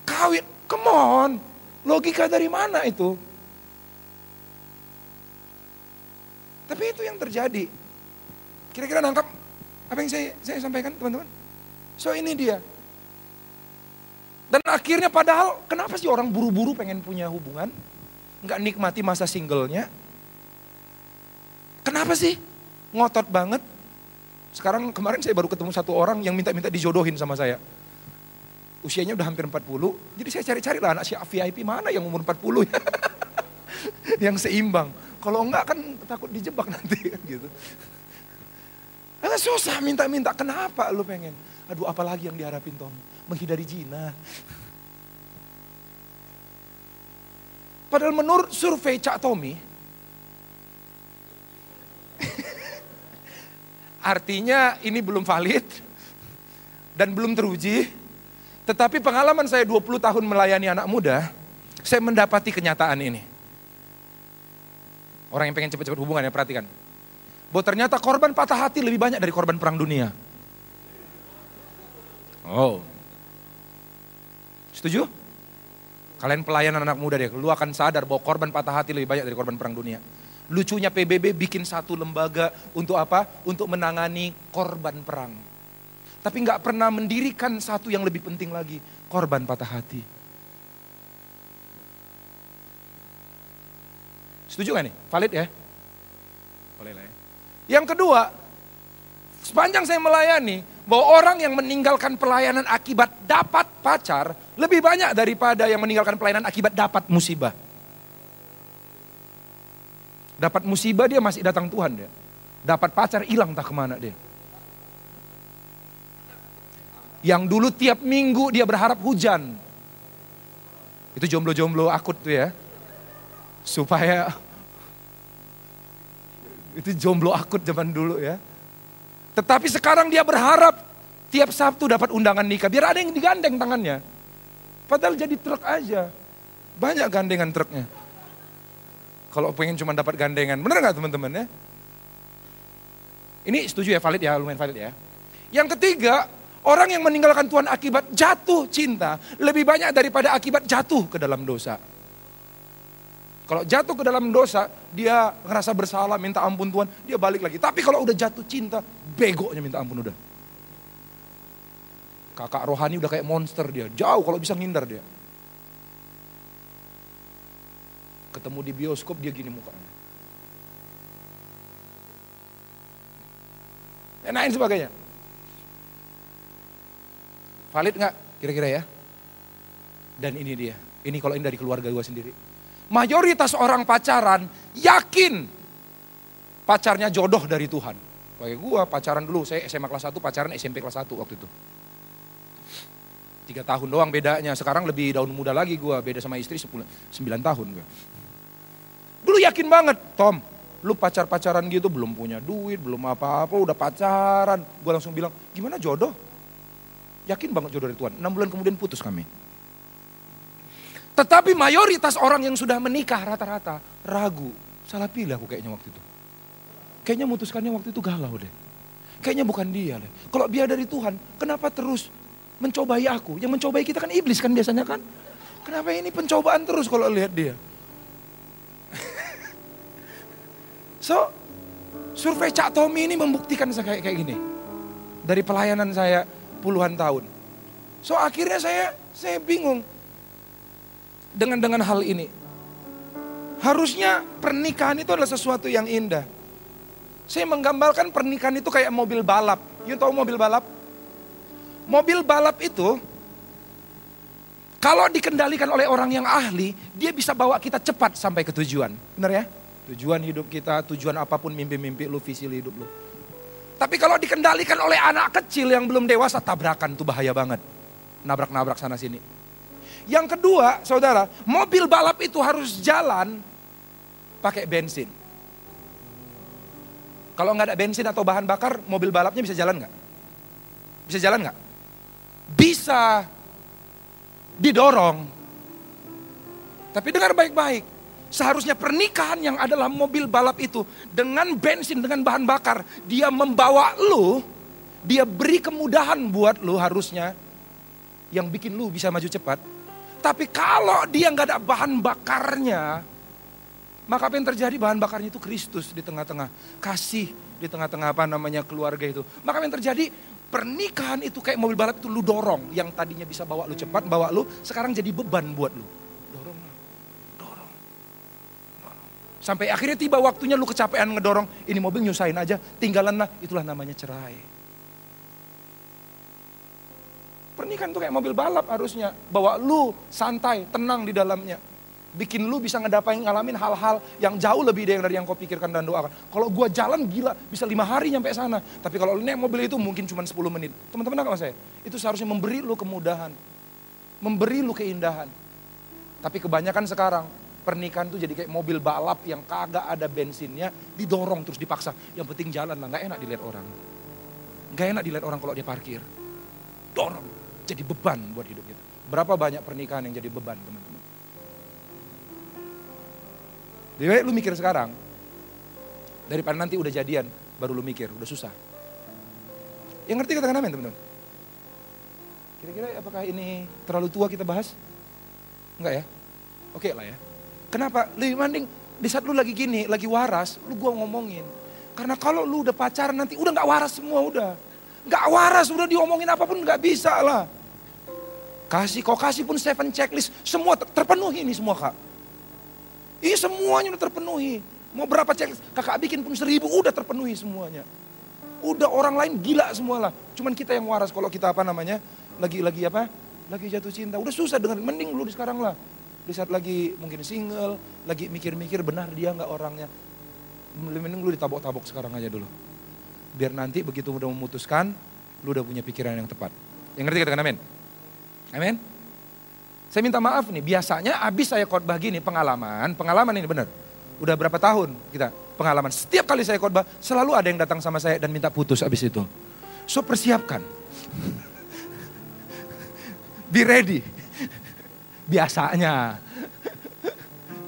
kawin, 0.06 0.46
come 0.70 0.88
on. 0.88 1.32
Logika 1.84 2.32
dari 2.32 2.48
mana 2.48 2.88
itu? 2.88 3.16
Tapi 6.68 6.84
itu 6.90 7.02
yang 7.04 7.20
terjadi. 7.20 7.68
Kira-kira 8.72 9.04
nangkap 9.04 9.28
apa 9.92 10.00
yang 10.00 10.10
saya, 10.10 10.34
saya 10.42 10.58
sampaikan 10.64 10.96
teman-teman? 10.96 11.28
So 12.00 12.16
ini 12.16 12.34
dia. 12.34 12.58
Dan 14.50 14.62
akhirnya 14.66 15.10
padahal 15.12 15.62
kenapa 15.68 16.00
sih 16.00 16.10
orang 16.10 16.30
buru-buru 16.32 16.74
pengen 16.74 17.04
punya 17.04 17.28
hubungan? 17.30 17.70
Nggak 18.42 18.60
nikmati 18.64 19.02
masa 19.06 19.28
singlenya? 19.30 19.92
Kenapa 21.84 22.16
sih? 22.16 22.40
Ngotot 22.96 23.28
banget. 23.28 23.62
Sekarang 24.54 24.94
kemarin 24.94 25.20
saya 25.20 25.36
baru 25.36 25.50
ketemu 25.50 25.74
satu 25.74 25.92
orang 25.98 26.22
yang 26.22 26.38
minta-minta 26.38 26.72
dijodohin 26.72 27.18
sama 27.18 27.36
saya. 27.36 27.60
Usianya 28.84 29.16
udah 29.16 29.32
hampir 29.32 29.48
40. 29.48 30.20
Jadi 30.20 30.30
saya 30.30 30.44
cari-cari 30.52 30.78
lah 30.84 31.00
anak 31.00 31.08
si 31.08 31.16
VIP 31.16 31.64
mana 31.64 31.88
yang 31.88 32.04
umur 32.04 32.20
40 32.22 32.68
ya. 32.68 32.80
yang 34.30 34.36
seimbang. 34.36 34.92
Kalau 35.24 35.48
enggak 35.48 35.72
kan 35.72 35.80
takut 36.04 36.28
dijebak 36.28 36.68
nanti 36.68 37.00
kan 37.08 37.22
gitu. 37.32 37.48
Karena 39.24 39.40
susah 39.40 39.80
minta-minta. 39.80 40.36
Kenapa 40.36 40.92
lu 40.92 41.08
pengen? 41.08 41.32
Aduh 41.72 41.88
apalagi 41.88 42.28
yang 42.28 42.36
diharapin 42.36 42.76
Tom? 42.76 42.92
Menghindari 43.32 43.64
jina. 43.64 44.12
Padahal 47.88 48.12
menurut 48.12 48.50
survei 48.50 48.98
Cak 48.98 49.22
Tommy, 49.22 49.54
artinya 54.12 54.82
ini 54.82 54.98
belum 54.98 55.22
valid 55.22 55.62
dan 56.98 57.14
belum 57.14 57.38
teruji, 57.38 57.86
tetapi 58.64 59.04
pengalaman 59.04 59.44
saya 59.44 59.68
20 59.68 59.84
tahun 60.00 60.24
melayani 60.24 60.72
anak 60.72 60.88
muda, 60.88 61.28
saya 61.84 62.00
mendapati 62.00 62.56
kenyataan 62.56 62.96
ini. 63.04 63.22
Orang 65.34 65.50
yang 65.52 65.56
pengen 65.58 65.74
cepat-cepat 65.76 66.00
hubungan 66.00 66.24
ya 66.24 66.32
perhatikan. 66.32 66.64
Bahwa 67.52 67.64
ternyata 67.66 68.00
korban 68.00 68.32
patah 68.32 68.70
hati 68.70 68.80
lebih 68.80 69.02
banyak 69.02 69.20
dari 69.20 69.34
korban 69.36 69.60
perang 69.60 69.76
dunia. 69.76 70.16
Oh. 72.48 72.80
Setuju? 74.72 75.10
Kalian 76.24 76.48
pelayanan 76.48 76.88
anak 76.88 76.96
muda 76.96 77.20
deh, 77.20 77.28
lu 77.36 77.52
akan 77.52 77.76
sadar 77.76 78.08
bahwa 78.08 78.24
korban 78.24 78.48
patah 78.48 78.80
hati 78.80 78.96
lebih 78.96 79.12
banyak 79.12 79.28
dari 79.28 79.36
korban 79.36 79.60
perang 79.60 79.76
dunia. 79.76 80.00
Lucunya 80.48 80.88
PBB 80.88 81.36
bikin 81.36 81.68
satu 81.68 82.00
lembaga 82.00 82.56
untuk 82.72 82.96
apa? 82.96 83.28
Untuk 83.44 83.68
menangani 83.68 84.32
korban 84.56 85.04
perang. 85.04 85.53
Tapi 86.24 86.38
nggak 86.40 86.64
pernah 86.64 86.88
mendirikan 86.88 87.60
satu 87.60 87.92
yang 87.92 88.08
lebih 88.08 88.24
penting 88.24 88.48
lagi, 88.48 88.80
korban 89.12 89.44
patah 89.44 89.68
hati. 89.68 90.00
Setuju 94.48 94.78
gak 94.78 94.86
nih? 94.86 94.94
Valid 95.10 95.32
ya? 95.34 95.46
Boleh 96.78 96.94
lah 96.94 97.04
ya. 97.04 97.14
Yang 97.76 97.86
kedua, 97.92 98.30
sepanjang 99.42 99.84
saya 99.84 99.98
melayani, 99.98 100.62
bahwa 100.86 101.06
orang 101.20 101.38
yang 101.42 101.54
meninggalkan 101.58 102.20
pelayanan 102.20 102.68
akibat 102.68 103.24
dapat 103.24 103.66
pacar 103.82 104.36
lebih 104.60 104.84
banyak 104.84 105.16
daripada 105.16 105.66
yang 105.66 105.80
meninggalkan 105.80 106.20
pelayanan 106.20 106.46
akibat 106.46 106.76
dapat 106.76 107.08
musibah. 107.10 107.56
Dapat 110.38 110.68
musibah 110.68 111.08
dia 111.08 111.24
masih 111.24 111.40
datang 111.40 111.72
Tuhan 111.72 112.04
dia. 112.04 112.10
Dapat 112.64 112.92
pacar 112.92 113.24
hilang 113.24 113.56
tak 113.56 113.68
ke 113.68 113.74
mana 113.74 113.96
dia. 113.96 114.12
Yang 117.24 117.42
dulu 117.48 117.68
tiap 117.72 118.04
minggu 118.04 118.52
dia 118.52 118.68
berharap 118.68 119.00
hujan. 119.00 119.56
Itu 121.16 121.26
jomblo-jomblo 121.26 121.88
akut 121.88 122.20
tuh 122.20 122.36
ya. 122.36 122.48
Supaya 123.64 124.28
itu 126.80 126.92
jomblo 127.00 127.32
akut 127.32 127.64
zaman 127.64 127.96
dulu 127.96 128.20
ya 128.20 128.36
tetapi 129.34 129.66
sekarang 129.66 130.14
dia 130.14 130.22
berharap 130.22 130.78
tiap 131.34 131.50
Sabtu 131.50 131.90
dapat 131.90 132.14
undangan 132.14 132.46
nikah. 132.46 132.70
Biar 132.70 132.94
ada 132.94 133.02
yang 133.02 133.10
digandeng 133.10 133.58
tangannya. 133.58 133.98
Padahal 134.86 135.18
jadi 135.18 135.34
truk 135.42 135.62
aja. 135.66 136.14
Banyak 136.78 137.10
gandengan 137.10 137.50
truknya. 137.50 137.90
Kalau 139.34 139.50
pengen 139.58 139.74
cuma 139.74 139.98
dapat 139.98 140.14
gandengan. 140.14 140.62
Bener 140.62 140.78
gak 140.78 140.94
teman-teman 140.94 141.34
ya? 141.34 141.46
Ini 143.44 143.66
setuju 143.66 143.98
ya 143.98 144.00
valid 144.00 144.22
ya, 144.22 144.38
lumayan 144.38 144.62
valid 144.62 144.78
ya. 144.78 144.92
Yang 145.50 145.76
ketiga, 145.76 146.30
orang 146.68 146.88
yang 146.92 147.04
meninggalkan 147.04 147.48
Tuhan 147.48 147.68
akibat 147.68 148.12
jatuh 148.12 148.68
cinta 148.72 149.20
lebih 149.40 149.68
banyak 149.68 149.92
daripada 149.92 150.32
akibat 150.36 150.64
jatuh 150.64 151.08
ke 151.12 151.18
dalam 151.20 151.44
dosa. 151.44 151.76
Kalau 153.44 153.68
jatuh 153.68 153.96
ke 154.00 154.04
dalam 154.08 154.32
dosa, 154.32 154.72
dia 154.96 155.36
ngerasa 155.44 155.76
bersalah, 155.76 156.16
minta 156.16 156.40
ampun 156.40 156.72
Tuhan, 156.72 156.88
dia 157.04 157.20
balik 157.20 157.44
lagi. 157.44 157.60
Tapi 157.60 157.84
kalau 157.84 158.08
udah 158.08 158.16
jatuh 158.16 158.48
cinta, 158.48 158.80
begonya 159.20 159.60
minta 159.60 159.84
ampun 159.84 160.00
udah. 160.00 160.16
Kakak 162.34 162.64
rohani 162.66 162.98
udah 162.98 163.12
kayak 163.12 163.28
monster 163.28 163.68
dia, 163.70 163.92
jauh 163.92 164.24
kalau 164.24 164.40
bisa 164.40 164.56
ngindar 164.56 164.88
dia. 164.88 165.04
Ketemu 168.34 168.60
di 168.64 168.72
bioskop 168.74 169.20
dia 169.20 169.30
gini 169.30 169.52
mukanya. 169.52 169.92
Dan 174.24 174.50
sebagainya. 174.50 175.03
Valid 177.74 177.96
nggak 177.98 178.14
kira-kira 178.38 178.68
ya? 178.70 178.82
Dan 180.22 180.38
ini 180.38 180.54
dia. 180.54 180.78
Ini 181.04 181.18
kalau 181.18 181.34
ini 181.34 181.44
dari 181.44 181.58
keluarga 181.58 181.90
gue 181.90 182.06
sendiri 182.06 182.54
mayoritas 182.94 183.58
orang 183.58 183.88
pacaran 183.88 184.46
yakin 184.78 185.48
pacarnya 186.68 187.10
jodoh 187.10 187.50
dari 187.50 187.66
Tuhan. 187.66 187.96
Kayak 188.38 188.60
gue 188.60 188.82
pacaran 188.92 189.24
dulu, 189.24 189.48
saya 189.48 189.64
SMA 189.72 189.88
kelas 189.88 190.12
1, 190.12 190.20
pacaran 190.20 190.52
SMP 190.54 190.84
kelas 190.84 191.00
1 191.00 191.08
waktu 191.16 191.34
itu. 191.40 191.48
Tiga 193.48 193.64
tahun 193.64 193.88
doang 193.88 194.12
bedanya, 194.12 194.52
sekarang 194.56 194.84
lebih 194.84 195.16
daun 195.16 195.32
muda 195.32 195.56
lagi 195.56 195.80
gue, 195.80 195.96
beda 196.04 196.20
sama 196.20 196.36
istri 196.36 196.60
10, 196.60 196.68
9 196.68 196.84
tahun 197.40 197.68
gue. 197.72 197.86
Dulu 199.24 199.38
yakin 199.48 199.68
banget, 199.72 199.98
Tom, 200.20 200.44
lu 200.84 200.92
pacar-pacaran 200.96 201.64
gitu 201.72 201.88
belum 201.88 202.12
punya 202.12 202.44
duit, 202.44 202.84
belum 202.84 203.00
apa-apa, 203.16 203.56
udah 203.56 203.76
pacaran. 203.76 204.60
Gue 204.84 204.92
langsung 204.92 205.16
bilang, 205.16 205.32
gimana 205.56 205.80
jodoh? 205.80 206.12
Yakin 207.24 207.56
banget 207.56 207.80
jodoh 207.80 207.88
dari 207.88 207.98
Tuhan. 207.98 208.14
6 208.20 208.36
bulan 208.36 208.50
kemudian 208.52 208.76
putus 208.76 209.00
kami. 209.00 209.24
Tetapi 211.14 211.54
mayoritas 211.54 212.18
orang 212.18 212.42
yang 212.42 212.56
sudah 212.58 212.82
menikah 212.82 213.22
rata-rata 213.22 213.78
ragu. 214.04 214.50
Salah 214.90 215.08
pilih 215.08 215.38
aku 215.38 215.46
kayaknya 215.46 215.72
waktu 215.72 215.94
itu. 215.94 216.02
Kayaknya 217.06 217.26
mutuskannya 217.30 217.72
waktu 217.72 217.94
itu 217.94 218.02
galau 218.02 218.34
deh. 218.36 218.50
Kayaknya 219.24 219.46
bukan 219.48 219.68
dia 219.72 219.96
deh. 220.02 220.12
Kalau 220.28 220.50
dia 220.52 220.68
dari 220.68 220.84
Tuhan, 220.84 221.16
kenapa 221.40 221.72
terus 221.72 222.12
mencobai 222.60 223.08
aku? 223.08 223.40
Yang 223.40 223.52
mencobai 223.60 223.84
kita 223.88 224.04
kan 224.04 224.12
iblis 224.12 224.42
kan 224.42 224.52
biasanya 224.52 224.84
kan. 224.84 225.00
Kenapa 225.64 225.96
ini 225.96 226.12
pencobaan 226.12 226.68
terus 226.68 226.92
kalau 226.92 227.08
lihat 227.08 227.32
dia? 227.32 227.56
so, 231.08 231.32
survei 232.18 232.52
Cak 232.52 232.76
Tommy 232.76 233.08
ini 233.08 233.16
membuktikan 233.16 233.72
saya 233.72 233.96
kayak, 233.96 234.02
kayak 234.04 234.18
gini. 234.28 234.36
Dari 235.24 235.40
pelayanan 235.40 235.96
saya 235.96 236.28
puluhan 236.64 236.96
tahun. 236.96 237.28
So 238.00 238.16
akhirnya 238.16 238.64
saya 238.64 238.96
saya 239.12 239.44
bingung 239.44 239.84
dengan 241.36 241.60
dengan 241.60 241.84
hal 241.84 242.00
ini. 242.00 242.32
Harusnya 243.60 244.24
pernikahan 244.40 245.00
itu 245.04 245.12
adalah 245.12 245.28
sesuatu 245.28 245.68
yang 245.68 245.88
indah. 245.88 246.24
Saya 247.28 247.48
menggambarkan 247.48 248.12
pernikahan 248.12 248.60
itu 248.60 248.68
kayak 248.72 248.92
mobil 248.92 249.24
balap. 249.24 249.60
You 249.84 250.00
tahu 250.00 250.16
mobil 250.16 250.36
balap? 250.40 250.64
Mobil 251.88 252.24
balap 252.24 252.60
itu 252.64 253.00
kalau 254.84 255.08
dikendalikan 255.08 255.72
oleh 255.72 255.88
orang 255.88 256.12
yang 256.12 256.28
ahli, 256.28 256.76
dia 256.92 257.16
bisa 257.16 257.32
bawa 257.32 257.56
kita 257.56 257.80
cepat 257.80 258.20
sampai 258.20 258.44
ke 258.44 258.52
tujuan. 258.52 258.92
Benar 259.16 259.32
ya? 259.32 259.44
Tujuan 259.96 260.20
hidup 260.20 260.52
kita, 260.52 260.84
tujuan 260.92 261.16
apa 261.16 261.40
pun 261.40 261.56
mimpi-mimpi 261.56 262.04
lu, 262.04 262.20
visi 262.20 262.44
hidup 262.44 262.76
lu. 262.76 262.88
Tapi 263.78 263.96
kalau 263.98 264.16
dikendalikan 264.22 264.78
oleh 264.80 264.96
anak 264.96 265.44
kecil 265.44 265.74
yang 265.74 265.90
belum 265.90 266.06
dewasa, 266.08 266.40
tabrakan 266.40 266.94
tuh 266.94 267.04
bahaya 267.04 267.34
banget. 267.36 267.60
Nabrak-nabrak 268.24 268.80
sana 268.80 268.96
sini. 268.96 269.20
Yang 270.08 270.36
kedua, 270.36 270.84
saudara, 270.84 271.28
mobil 271.48 271.88
balap 271.88 272.20
itu 272.20 272.40
harus 272.44 272.80
jalan 272.84 273.40
pakai 274.44 274.68
bensin. 274.68 275.08
Kalau 277.34 277.52
nggak 277.58 277.74
ada 277.74 277.78
bensin 277.80 278.06
atau 278.06 278.22
bahan 278.22 278.46
bakar, 278.46 278.84
mobil 278.86 279.10
balapnya 279.10 279.42
bisa 279.42 279.58
jalan 279.58 279.82
nggak? 279.82 279.94
Bisa 281.10 281.20
jalan 281.20 281.40
nggak? 281.48 281.58
Bisa 282.54 283.26
didorong. 284.60 285.18
Tapi 286.94 287.10
dengar 287.10 287.34
baik-baik. 287.34 287.93
Seharusnya 288.34 288.74
pernikahan 288.74 289.38
yang 289.46 289.62
adalah 289.62 289.86
mobil 289.86 290.26
balap 290.26 290.58
itu 290.58 290.82
dengan 291.14 291.54
bensin, 291.54 292.02
dengan 292.02 292.26
bahan 292.26 292.50
bakar, 292.50 292.82
dia 293.06 293.30
membawa 293.30 293.94
lu, 294.02 294.42
dia 295.06 295.22
beri 295.22 295.62
kemudahan 295.62 296.18
buat 296.34 296.58
lu 296.66 296.82
harusnya 296.82 297.38
yang 298.34 298.50
bikin 298.50 298.74
lu 298.74 298.90
bisa 298.90 299.14
maju 299.14 299.30
cepat 299.30 299.62
tapi 300.24 300.48
kalau 300.48 301.04
dia 301.12 301.28
nggak 301.28 301.52
ada 301.52 301.60
bahan 301.60 302.00
bakarnya, 302.00 303.04
maka 304.08 304.24
apa 304.32 304.40
yang 304.40 304.48
terjadi? 304.56 304.80
Bahan 304.80 304.96
bakarnya 304.96 305.28
itu 305.28 305.36
Kristus 305.36 305.92
di 305.92 306.00
tengah-tengah. 306.00 306.80
Kasih 306.80 307.28
di 307.60 307.68
tengah-tengah 307.68 308.16
apa 308.16 308.24
namanya 308.24 308.64
keluarga 308.64 309.04
itu. 309.04 309.20
Maka 309.44 309.60
apa 309.60 309.66
yang 309.68 309.76
terjadi? 309.76 310.08
Pernikahan 310.48 311.28
itu 311.28 311.44
kayak 311.44 311.60
mobil 311.60 311.76
balap 311.76 312.00
itu 312.00 312.08
lu 312.08 312.24
dorong. 312.24 312.72
Yang 312.72 312.96
tadinya 312.96 313.28
bisa 313.28 313.44
bawa 313.44 313.68
lu 313.68 313.76
cepat, 313.76 314.08
bawa 314.08 314.32
lu. 314.32 314.48
Sekarang 314.64 314.96
jadi 314.96 315.12
beban 315.12 315.52
buat 315.52 315.76
lu. 315.76 315.84
Sampai 319.44 319.68
akhirnya 319.68 320.00
tiba 320.00 320.24
waktunya 320.24 320.56
lu 320.56 320.64
kecapean 320.64 321.12
ngedorong. 321.20 321.68
Ini 321.68 321.76
mobil 321.84 322.08
nyusahin 322.08 322.40
aja, 322.40 322.56
tinggalan 322.80 323.20
lah. 323.20 323.28
Itulah 323.44 323.60
namanya 323.60 323.92
cerai. 323.92 324.40
Pernikahan 327.60 327.92
itu 327.92 328.00
kayak 328.00 328.16
mobil 328.16 328.32
balap 328.32 328.72
harusnya. 328.72 329.12
Bawa 329.12 329.60
lu 329.60 329.92
santai, 330.08 330.64
tenang 330.72 331.04
di 331.04 331.12
dalamnya. 331.12 331.60
Bikin 332.14 332.48
lu 332.48 332.64
bisa 332.64 332.80
ngedapain 332.80 333.20
ngalamin 333.20 333.60
hal-hal 333.60 334.00
yang 334.22 334.40
jauh 334.40 334.64
lebih 334.64 334.88
dari 334.88 335.18
yang 335.18 335.28
kau 335.28 335.36
pikirkan 335.36 335.68
dan 335.76 335.84
doakan. 335.84 336.14
Kalau 336.32 336.48
gua 336.48 336.72
jalan 336.72 337.04
gila, 337.12 337.36
bisa 337.52 337.68
lima 337.68 337.84
hari 337.84 338.16
nyampe 338.16 338.32
sana. 338.32 338.64
Tapi 338.64 338.96
kalau 338.96 339.20
lu 339.20 339.28
naik 339.28 339.36
mobil 339.36 339.68
itu 339.68 339.76
mungkin 339.76 340.08
cuma 340.08 340.24
10 340.24 340.32
menit. 340.48 340.72
Teman-teman 340.88 341.20
nggak 341.20 341.36
saya? 341.36 341.54
Itu 341.84 342.00
seharusnya 342.00 342.30
memberi 342.30 342.64
lu 342.64 342.80
kemudahan. 342.80 343.34
Memberi 344.24 344.64
lu 344.64 344.72
keindahan. 344.72 345.28
Tapi 346.24 346.38
kebanyakan 346.40 346.86
sekarang, 346.88 347.26
pernikahan 347.64 348.12
tuh 348.12 348.20
jadi 348.20 348.36
kayak 348.36 348.52
mobil 348.52 348.78
balap 348.84 349.24
yang 349.24 349.42
kagak 349.48 349.88
ada 349.88 350.06
bensinnya, 350.12 350.70
didorong 350.70 351.48
terus 351.48 351.58
dipaksa. 351.58 351.96
Yang 352.14 352.36
penting 352.36 352.52
jalan 352.52 352.76
lah, 352.76 352.88
nggak 352.92 353.04
enak 353.08 353.18
dilihat 353.24 353.42
orang. 353.42 353.66
Nggak 354.76 354.88
enak 354.94 355.04
dilihat 355.08 355.24
orang 355.24 355.40
kalau 355.40 355.56
dia 355.56 355.66
parkir. 355.66 356.04
Dorong, 356.94 357.26
jadi 357.66 357.82
beban 357.82 358.20
buat 358.36 358.46
hidup 358.46 358.68
kita. 358.68 358.82
Berapa 359.10 359.34
banyak 359.34 359.64
pernikahan 359.64 360.06
yang 360.06 360.14
jadi 360.14 360.30
beban 360.30 360.60
teman-teman. 360.60 361.02
Jadi 363.98 364.26
lu 364.26 364.34
mikir 364.36 364.54
sekarang, 364.54 364.92
daripada 366.28 366.58
nanti 366.60 366.76
udah 366.76 366.92
jadian, 366.92 367.26
baru 367.58 367.74
lu 367.74 367.82
mikir, 367.86 368.12
udah 368.14 368.28
susah. 368.28 368.54
Yang 370.06 370.18
ngerti 370.22 370.32
katakan 370.38 370.60
amin 370.60 370.70
teman-teman. 370.70 370.98
Kira-kira 372.64 372.88
apakah 372.96 373.28
ini 373.28 373.68
terlalu 373.84 374.08
tua 374.08 374.32
kita 374.32 374.48
bahas? 374.48 374.72
Enggak 375.76 376.00
ya? 376.00 376.04
Oke 376.74 376.96
lah 376.96 377.06
ya. 377.06 377.16
Kenapa? 377.74 378.06
Lebih 378.14 378.38
mending 378.38 378.66
di 379.02 379.10
saat 379.10 379.26
lu 379.26 379.34
lagi 379.34 379.50
gini, 379.58 379.90
lagi 379.90 380.06
waras, 380.06 380.62
lu 380.70 380.78
gua 380.78 380.94
ngomongin. 380.94 381.42
Karena 381.98 382.14
kalau 382.14 382.46
lu 382.46 382.62
udah 382.62 382.74
pacaran 382.74 383.18
nanti 383.18 383.34
udah 383.34 383.50
gak 383.50 383.66
waras 383.66 383.98
semua 383.98 384.22
udah. 384.22 384.54
Gak 385.10 385.26
waras, 385.34 385.74
udah 385.74 385.90
diomongin 385.90 386.30
apa 386.30 386.46
pun 386.46 386.62
gak 386.62 386.78
bisa 386.78 387.18
lah. 387.26 387.50
Kasih, 388.70 389.02
kok 389.02 389.18
kasih 389.18 389.46
pun 389.46 389.58
seven 389.58 389.90
checklist, 389.90 390.30
semua 390.46 390.78
terpenuhi 390.78 391.42
ini 391.42 391.54
semua 391.54 391.74
kak. 391.74 391.94
Iya 393.22 393.38
semuanya 393.42 393.94
udah 393.94 394.02
terpenuhi. 394.02 394.62
Mau 394.94 395.10
berapa 395.10 395.30
cek 395.34 395.74
kakak 395.74 395.98
bikin 396.06 396.22
pun 396.22 396.34
seribu 396.38 396.70
udah 396.70 396.94
terpenuhi 396.94 397.34
semuanya. 397.34 397.86
Udah 398.66 398.90
orang 398.90 399.18
lain 399.18 399.34
gila 399.42 399.70
semua 399.74 400.10
lah. 400.10 400.12
Cuman 400.38 400.54
kita 400.58 400.74
yang 400.74 400.90
waras 400.90 401.14
kalau 401.14 401.30
kita 401.30 401.54
apa 401.54 401.62
namanya 401.62 402.02
lagi 402.38 402.66
lagi 402.66 402.86
apa? 402.86 403.10
Lagi 403.50 403.70
jatuh 403.70 403.94
cinta. 403.94 404.18
Udah 404.18 404.34
susah 404.34 404.58
dengan 404.58 404.82
mending 404.82 405.14
lu 405.14 405.26
sekarang 405.30 405.62
lah. 405.62 405.78
Di 406.24 406.32
saat 406.32 406.48
lagi 406.48 406.96
mungkin 406.96 407.20
single, 407.20 407.76
lagi 408.08 408.32
mikir-mikir 408.32 408.80
benar 408.80 409.12
dia 409.12 409.36
nggak 409.36 409.50
orangnya. 409.50 409.92
Mending 410.80 411.20
lu 411.20 411.36
ditabok-tabok 411.36 411.84
sekarang 411.84 412.16
aja 412.16 412.32
dulu. 412.32 412.48
Biar 413.36 413.52
nanti 413.52 413.84
begitu 413.84 414.16
udah 414.16 414.32
memutuskan, 414.32 414.96
lu 415.44 415.52
udah 415.52 415.68
punya 415.68 415.84
pikiran 415.84 416.16
yang 416.16 416.30
tepat. 416.30 416.56
Yang 416.96 417.12
ngerti 417.12 417.20
katakan 417.28 417.42
amin? 417.44 417.58
Amin? 418.56 418.76
Saya 419.92 420.02
minta 420.02 420.18
maaf 420.18 420.50
nih, 420.50 420.64
biasanya 420.64 421.22
abis 421.22 421.54
saya 421.54 421.70
khotbah 421.70 422.00
gini 422.02 422.18
pengalaman, 422.18 422.98
pengalaman 422.98 423.38
ini 423.38 423.46
benar. 423.46 423.68
Udah 424.18 424.34
berapa 424.40 424.58
tahun 424.58 424.96
kita 425.12 425.30
pengalaman. 425.60 425.92
Setiap 425.92 426.24
kali 426.24 426.48
saya 426.48 426.58
khotbah 426.58 426.88
selalu 427.04 427.36
ada 427.36 427.48
yang 427.52 427.60
datang 427.60 427.84
sama 427.84 428.00
saya 428.00 428.18
dan 428.18 428.32
minta 428.32 428.48
putus 428.48 428.82
abis 428.82 429.12
itu. 429.12 429.22
So 429.86 430.02
persiapkan. 430.02 430.64
Be 433.54 433.68
ready. 433.68 434.23
Biasanya. 435.28 436.20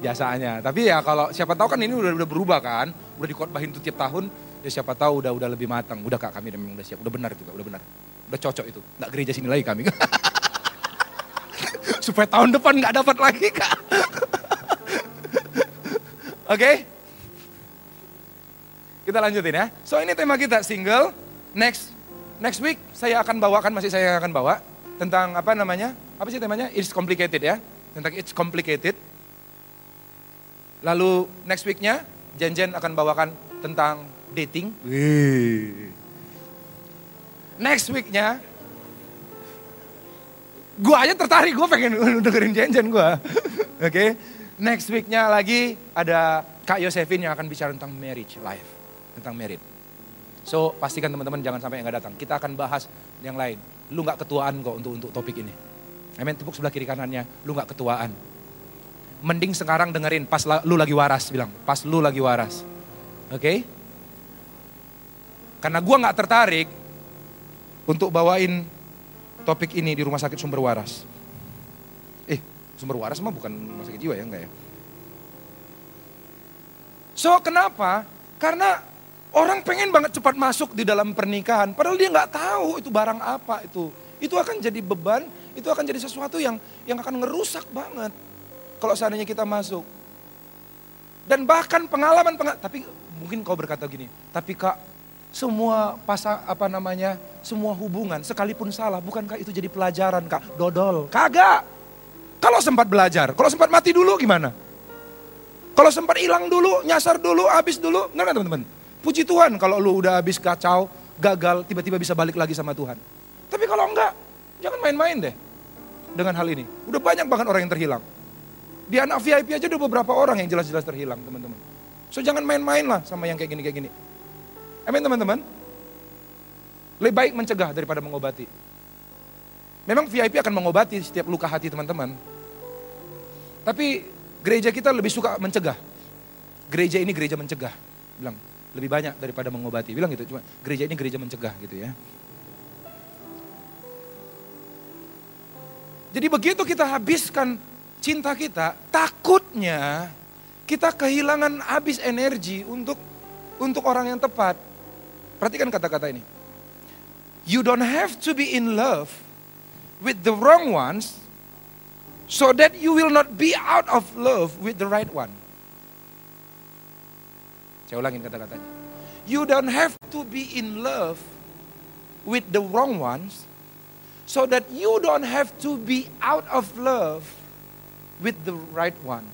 Biasanya. 0.00 0.52
Tapi 0.60 0.92
ya 0.92 1.00
kalau 1.00 1.32
siapa 1.32 1.56
tahu 1.56 1.72
kan 1.72 1.80
ini 1.80 1.96
udah 1.96 2.12
udah 2.12 2.28
berubah 2.28 2.58
kan, 2.60 2.92
udah 3.16 3.28
dikhotbahin 3.28 3.72
tuh 3.72 3.80
tiap 3.80 3.96
tahun, 3.96 4.28
ya 4.60 4.70
siapa 4.70 4.92
tahu 4.92 5.24
udah 5.24 5.32
udah 5.32 5.48
lebih 5.50 5.66
matang. 5.66 6.04
Udah 6.04 6.20
kak 6.20 6.36
kami 6.36 6.52
memang 6.52 6.76
udah 6.76 6.86
siap, 6.86 7.00
udah 7.00 7.12
benar 7.12 7.32
juga, 7.32 7.56
udah 7.56 7.66
benar. 7.66 7.82
Udah 8.28 8.38
cocok 8.40 8.66
itu. 8.68 8.80
Nggak 9.00 9.10
gereja 9.10 9.32
sini 9.32 9.48
lagi 9.48 9.64
kami. 9.64 9.88
supaya 12.06 12.30
tahun 12.30 12.54
depan 12.54 12.72
nggak 12.78 12.94
dapat 13.02 13.16
lagi 13.18 13.48
kak. 13.50 13.74
Oke? 16.46 16.62
Okay? 16.62 16.74
Kita 19.06 19.18
lanjutin 19.18 19.54
ya. 19.54 19.66
So 19.82 19.98
ini 19.98 20.14
tema 20.14 20.38
kita 20.38 20.62
single. 20.62 21.10
Next 21.56 21.90
next 22.38 22.62
week 22.62 22.78
saya 22.94 23.22
akan 23.22 23.42
bawakan 23.42 23.74
masih 23.74 23.90
saya 23.90 24.18
akan 24.22 24.30
bawa 24.30 24.62
tentang 25.02 25.34
apa 25.34 25.54
namanya? 25.58 25.94
Apa 26.16 26.28
sih 26.32 26.40
temanya? 26.40 26.72
It's 26.72 26.92
complicated 26.92 27.40
ya. 27.40 27.60
Tentang 27.92 28.12
it's 28.16 28.32
complicated. 28.32 28.96
Lalu 30.84 31.28
next 31.44 31.64
weeknya 31.64 32.04
Jen-Jen 32.36 32.76
akan 32.76 32.92
bawakan 32.92 33.28
tentang 33.64 34.04
dating. 34.32 34.72
Wih. 34.84 35.92
Next 37.56 37.88
weeknya 37.88 38.40
Gue 40.76 40.92
aja 40.92 41.16
tertarik, 41.16 41.56
gue 41.56 41.68
pengen 41.72 41.96
dengerin 42.24 42.52
Jen-Jen 42.52 42.92
gue. 42.92 43.08
Oke, 43.08 43.16
okay? 43.80 44.08
next 44.60 44.92
weeknya 44.92 45.24
lagi 45.24 45.72
ada 45.96 46.44
Kak 46.68 46.84
Yosefin 46.84 47.24
yang 47.24 47.32
akan 47.32 47.48
bicara 47.48 47.72
tentang 47.72 47.96
marriage 47.96 48.36
life, 48.44 48.68
tentang 49.16 49.32
merit. 49.32 49.56
So 50.44 50.76
pastikan 50.76 51.08
teman-teman 51.08 51.40
jangan 51.40 51.64
sampai 51.64 51.80
yang 51.80 51.88
gak 51.88 52.04
datang. 52.04 52.14
Kita 52.14 52.36
akan 52.36 52.60
bahas 52.60 52.86
yang 53.24 53.40
lain. 53.40 53.56
Lu 53.90 54.04
gak 54.04 54.20
ketuaan 54.20 54.60
kok 54.60 54.76
untuk 54.76 54.92
untuk 55.00 55.10
topik 55.16 55.40
ini. 55.40 55.75
Amin, 56.16 56.32
tepuk 56.32 56.56
sebelah 56.56 56.72
kiri 56.72 56.88
kanannya, 56.88 57.28
lu 57.44 57.52
gak 57.52 57.76
ketuaan. 57.76 58.08
Mending 59.20 59.52
sekarang 59.52 59.92
dengerin 59.92 60.24
pas 60.24 60.44
lu 60.64 60.76
lagi 60.80 60.96
waras, 60.96 61.28
bilang, 61.28 61.52
pas 61.68 61.84
lu 61.84 62.00
lagi 62.00 62.20
waras. 62.20 62.64
Oke? 63.28 63.40
Okay? 63.40 63.56
Karena 65.60 65.80
gue 65.84 65.96
gak 65.98 66.16
tertarik 66.16 66.68
untuk 67.84 68.08
bawain 68.08 68.64
topik 69.44 69.76
ini 69.76 69.92
di 69.92 70.02
rumah 70.02 70.18
sakit 70.18 70.40
sumber 70.40 70.58
waras. 70.58 71.04
Eh, 72.24 72.40
sumber 72.80 72.96
waras 72.96 73.20
mah 73.20 73.30
bukan 73.30 73.52
rumah 73.52 73.84
sakit 73.84 74.00
jiwa 74.00 74.14
ya, 74.16 74.24
enggak 74.24 74.42
ya? 74.48 74.50
So, 77.16 77.32
kenapa? 77.40 78.04
Karena 78.36 78.80
orang 79.32 79.64
pengen 79.64 79.88
banget 79.88 80.16
cepat 80.20 80.36
masuk 80.36 80.76
di 80.76 80.84
dalam 80.84 81.16
pernikahan, 81.16 81.72
padahal 81.72 81.96
dia 81.96 82.12
nggak 82.12 82.32
tahu 82.32 82.80
itu 82.80 82.88
barang 82.92 83.20
apa 83.20 83.64
itu. 83.64 83.88
Itu 84.20 84.36
akan 84.36 84.60
jadi 84.60 84.80
beban, 84.84 85.24
itu 85.56 85.68
akan 85.72 85.84
jadi 85.88 86.00
sesuatu 86.04 86.36
yang 86.36 86.60
yang 86.84 87.00
akan 87.00 87.24
ngerusak 87.24 87.64
banget 87.72 88.12
kalau 88.76 88.94
seandainya 88.94 89.24
kita 89.24 89.42
masuk. 89.48 89.82
Dan 91.26 91.42
bahkan 91.42 91.90
pengalaman, 91.90 92.38
pengalaman 92.38 92.60
tapi 92.62 92.86
mungkin 93.18 93.42
kau 93.42 93.58
berkata 93.58 93.82
gini, 93.90 94.06
tapi 94.30 94.54
kak 94.54 94.78
semua 95.34 95.98
pasang 96.06 96.38
apa 96.46 96.70
namanya, 96.70 97.18
semua 97.42 97.74
hubungan 97.74 98.22
sekalipun 98.22 98.70
salah, 98.70 99.02
bukankah 99.02 99.34
itu 99.40 99.50
jadi 99.50 99.66
pelajaran 99.66 100.22
kak? 100.30 100.54
Dodol, 100.54 101.10
kagak. 101.10 101.66
Kalau 102.38 102.62
sempat 102.62 102.86
belajar, 102.86 103.34
kalau 103.34 103.50
sempat 103.50 103.72
mati 103.72 103.90
dulu 103.90 104.14
gimana? 104.14 104.54
Kalau 105.76 105.90
sempat 105.90 106.16
hilang 106.16 106.46
dulu, 106.46 106.86
nyasar 106.86 107.18
dulu, 107.18 107.50
habis 107.50 107.76
dulu, 107.76 108.06
enggak 108.14 108.32
teman-teman. 108.32 108.62
Puji 109.02 109.26
Tuhan 109.26 109.58
kalau 109.58 109.82
lu 109.82 109.98
udah 109.98 110.22
habis 110.22 110.38
kacau, 110.38 110.86
gagal, 111.18 111.66
tiba-tiba 111.66 111.98
bisa 111.98 112.14
balik 112.14 112.38
lagi 112.38 112.54
sama 112.54 112.70
Tuhan. 112.70 112.96
Tapi 113.50 113.64
kalau 113.66 113.90
enggak, 113.90 114.14
jangan 114.62 114.78
main-main 114.78 115.16
deh 115.26 115.45
dengan 116.16 116.34
hal 116.34 116.48
ini. 116.48 116.64
Udah 116.88 116.98
banyak 116.98 117.26
banget 117.28 117.46
orang 117.46 117.60
yang 117.68 117.72
terhilang. 117.72 118.02
Di 118.86 118.96
anak 119.02 119.18
VIP 119.20 119.54
aja 119.54 119.66
udah 119.68 119.80
beberapa 119.82 120.12
orang 120.14 120.40
yang 120.40 120.48
jelas-jelas 120.48 120.82
terhilang 120.86 121.20
teman-teman. 121.22 121.58
So 122.10 122.24
jangan 122.24 122.42
main-main 122.42 122.86
lah 122.86 123.04
sama 123.04 123.28
yang 123.28 123.36
kayak 123.36 123.52
gini-kayak 123.52 123.76
gini. 123.76 123.90
Amin 124.86 125.02
teman-teman. 125.02 125.38
Lebih 127.02 127.14
baik 127.14 127.32
mencegah 127.36 127.70
daripada 127.76 128.00
mengobati. 128.00 128.46
Memang 129.86 130.08
VIP 130.10 130.40
akan 130.40 130.54
mengobati 130.54 130.98
setiap 131.02 131.28
luka 131.28 131.46
hati 131.46 131.70
teman-teman. 131.70 132.14
Tapi 133.66 134.06
gereja 134.42 134.70
kita 134.70 134.94
lebih 134.94 135.10
suka 135.10 135.36
mencegah. 135.42 135.76
Gereja 136.70 136.98
ini 137.02 137.10
gereja 137.14 137.34
mencegah. 137.38 137.74
Bilang, 138.18 138.34
lebih 138.74 138.90
banyak 138.90 139.14
daripada 139.18 139.50
mengobati. 139.50 139.94
Bilang 139.94 140.10
gitu, 140.14 140.34
cuma 140.34 140.40
gereja 140.62 140.86
ini 140.86 140.94
gereja 140.98 141.18
mencegah 141.18 141.54
gitu 141.62 141.86
ya. 141.86 141.90
Jadi 146.16 146.32
begitu 146.32 146.64
kita 146.64 146.88
habiskan 146.88 147.60
cinta 148.00 148.32
kita, 148.32 148.72
takutnya 148.88 150.08
kita 150.64 150.88
kehilangan 150.88 151.60
habis 151.60 152.00
energi 152.00 152.64
untuk 152.64 152.96
untuk 153.60 153.84
orang 153.84 154.16
yang 154.16 154.16
tepat. 154.16 154.56
Perhatikan 155.36 155.68
kata-kata 155.68 156.08
ini. 156.08 156.24
You 157.44 157.60
don't 157.60 157.84
have 157.84 158.16
to 158.24 158.32
be 158.32 158.56
in 158.56 158.80
love 158.80 159.12
with 160.00 160.24
the 160.24 160.32
wrong 160.32 160.72
ones 160.72 161.20
so 162.32 162.48
that 162.56 162.72
you 162.80 162.96
will 162.96 163.12
not 163.12 163.36
be 163.36 163.52
out 163.52 163.84
of 163.92 164.08
love 164.16 164.56
with 164.56 164.80
the 164.80 164.88
right 164.88 165.12
one. 165.12 165.28
Saya 167.92 168.00
ulangin 168.00 168.24
kata-katanya. 168.24 168.64
You 169.28 169.44
don't 169.44 169.68
have 169.68 170.00
to 170.16 170.24
be 170.24 170.48
in 170.56 170.80
love 170.80 171.20
with 172.24 172.48
the 172.56 172.64
wrong 172.64 172.96
ones 172.96 173.44
so 174.26 174.44
that 174.44 174.66
you 174.74 174.98
don't 175.00 175.24
have 175.24 175.48
to 175.62 175.80
be 175.80 176.10
out 176.20 176.44
of 176.52 176.68
love 176.76 177.24
with 178.20 178.36
the 178.44 178.54
right 178.74 178.96
one. 179.06 179.24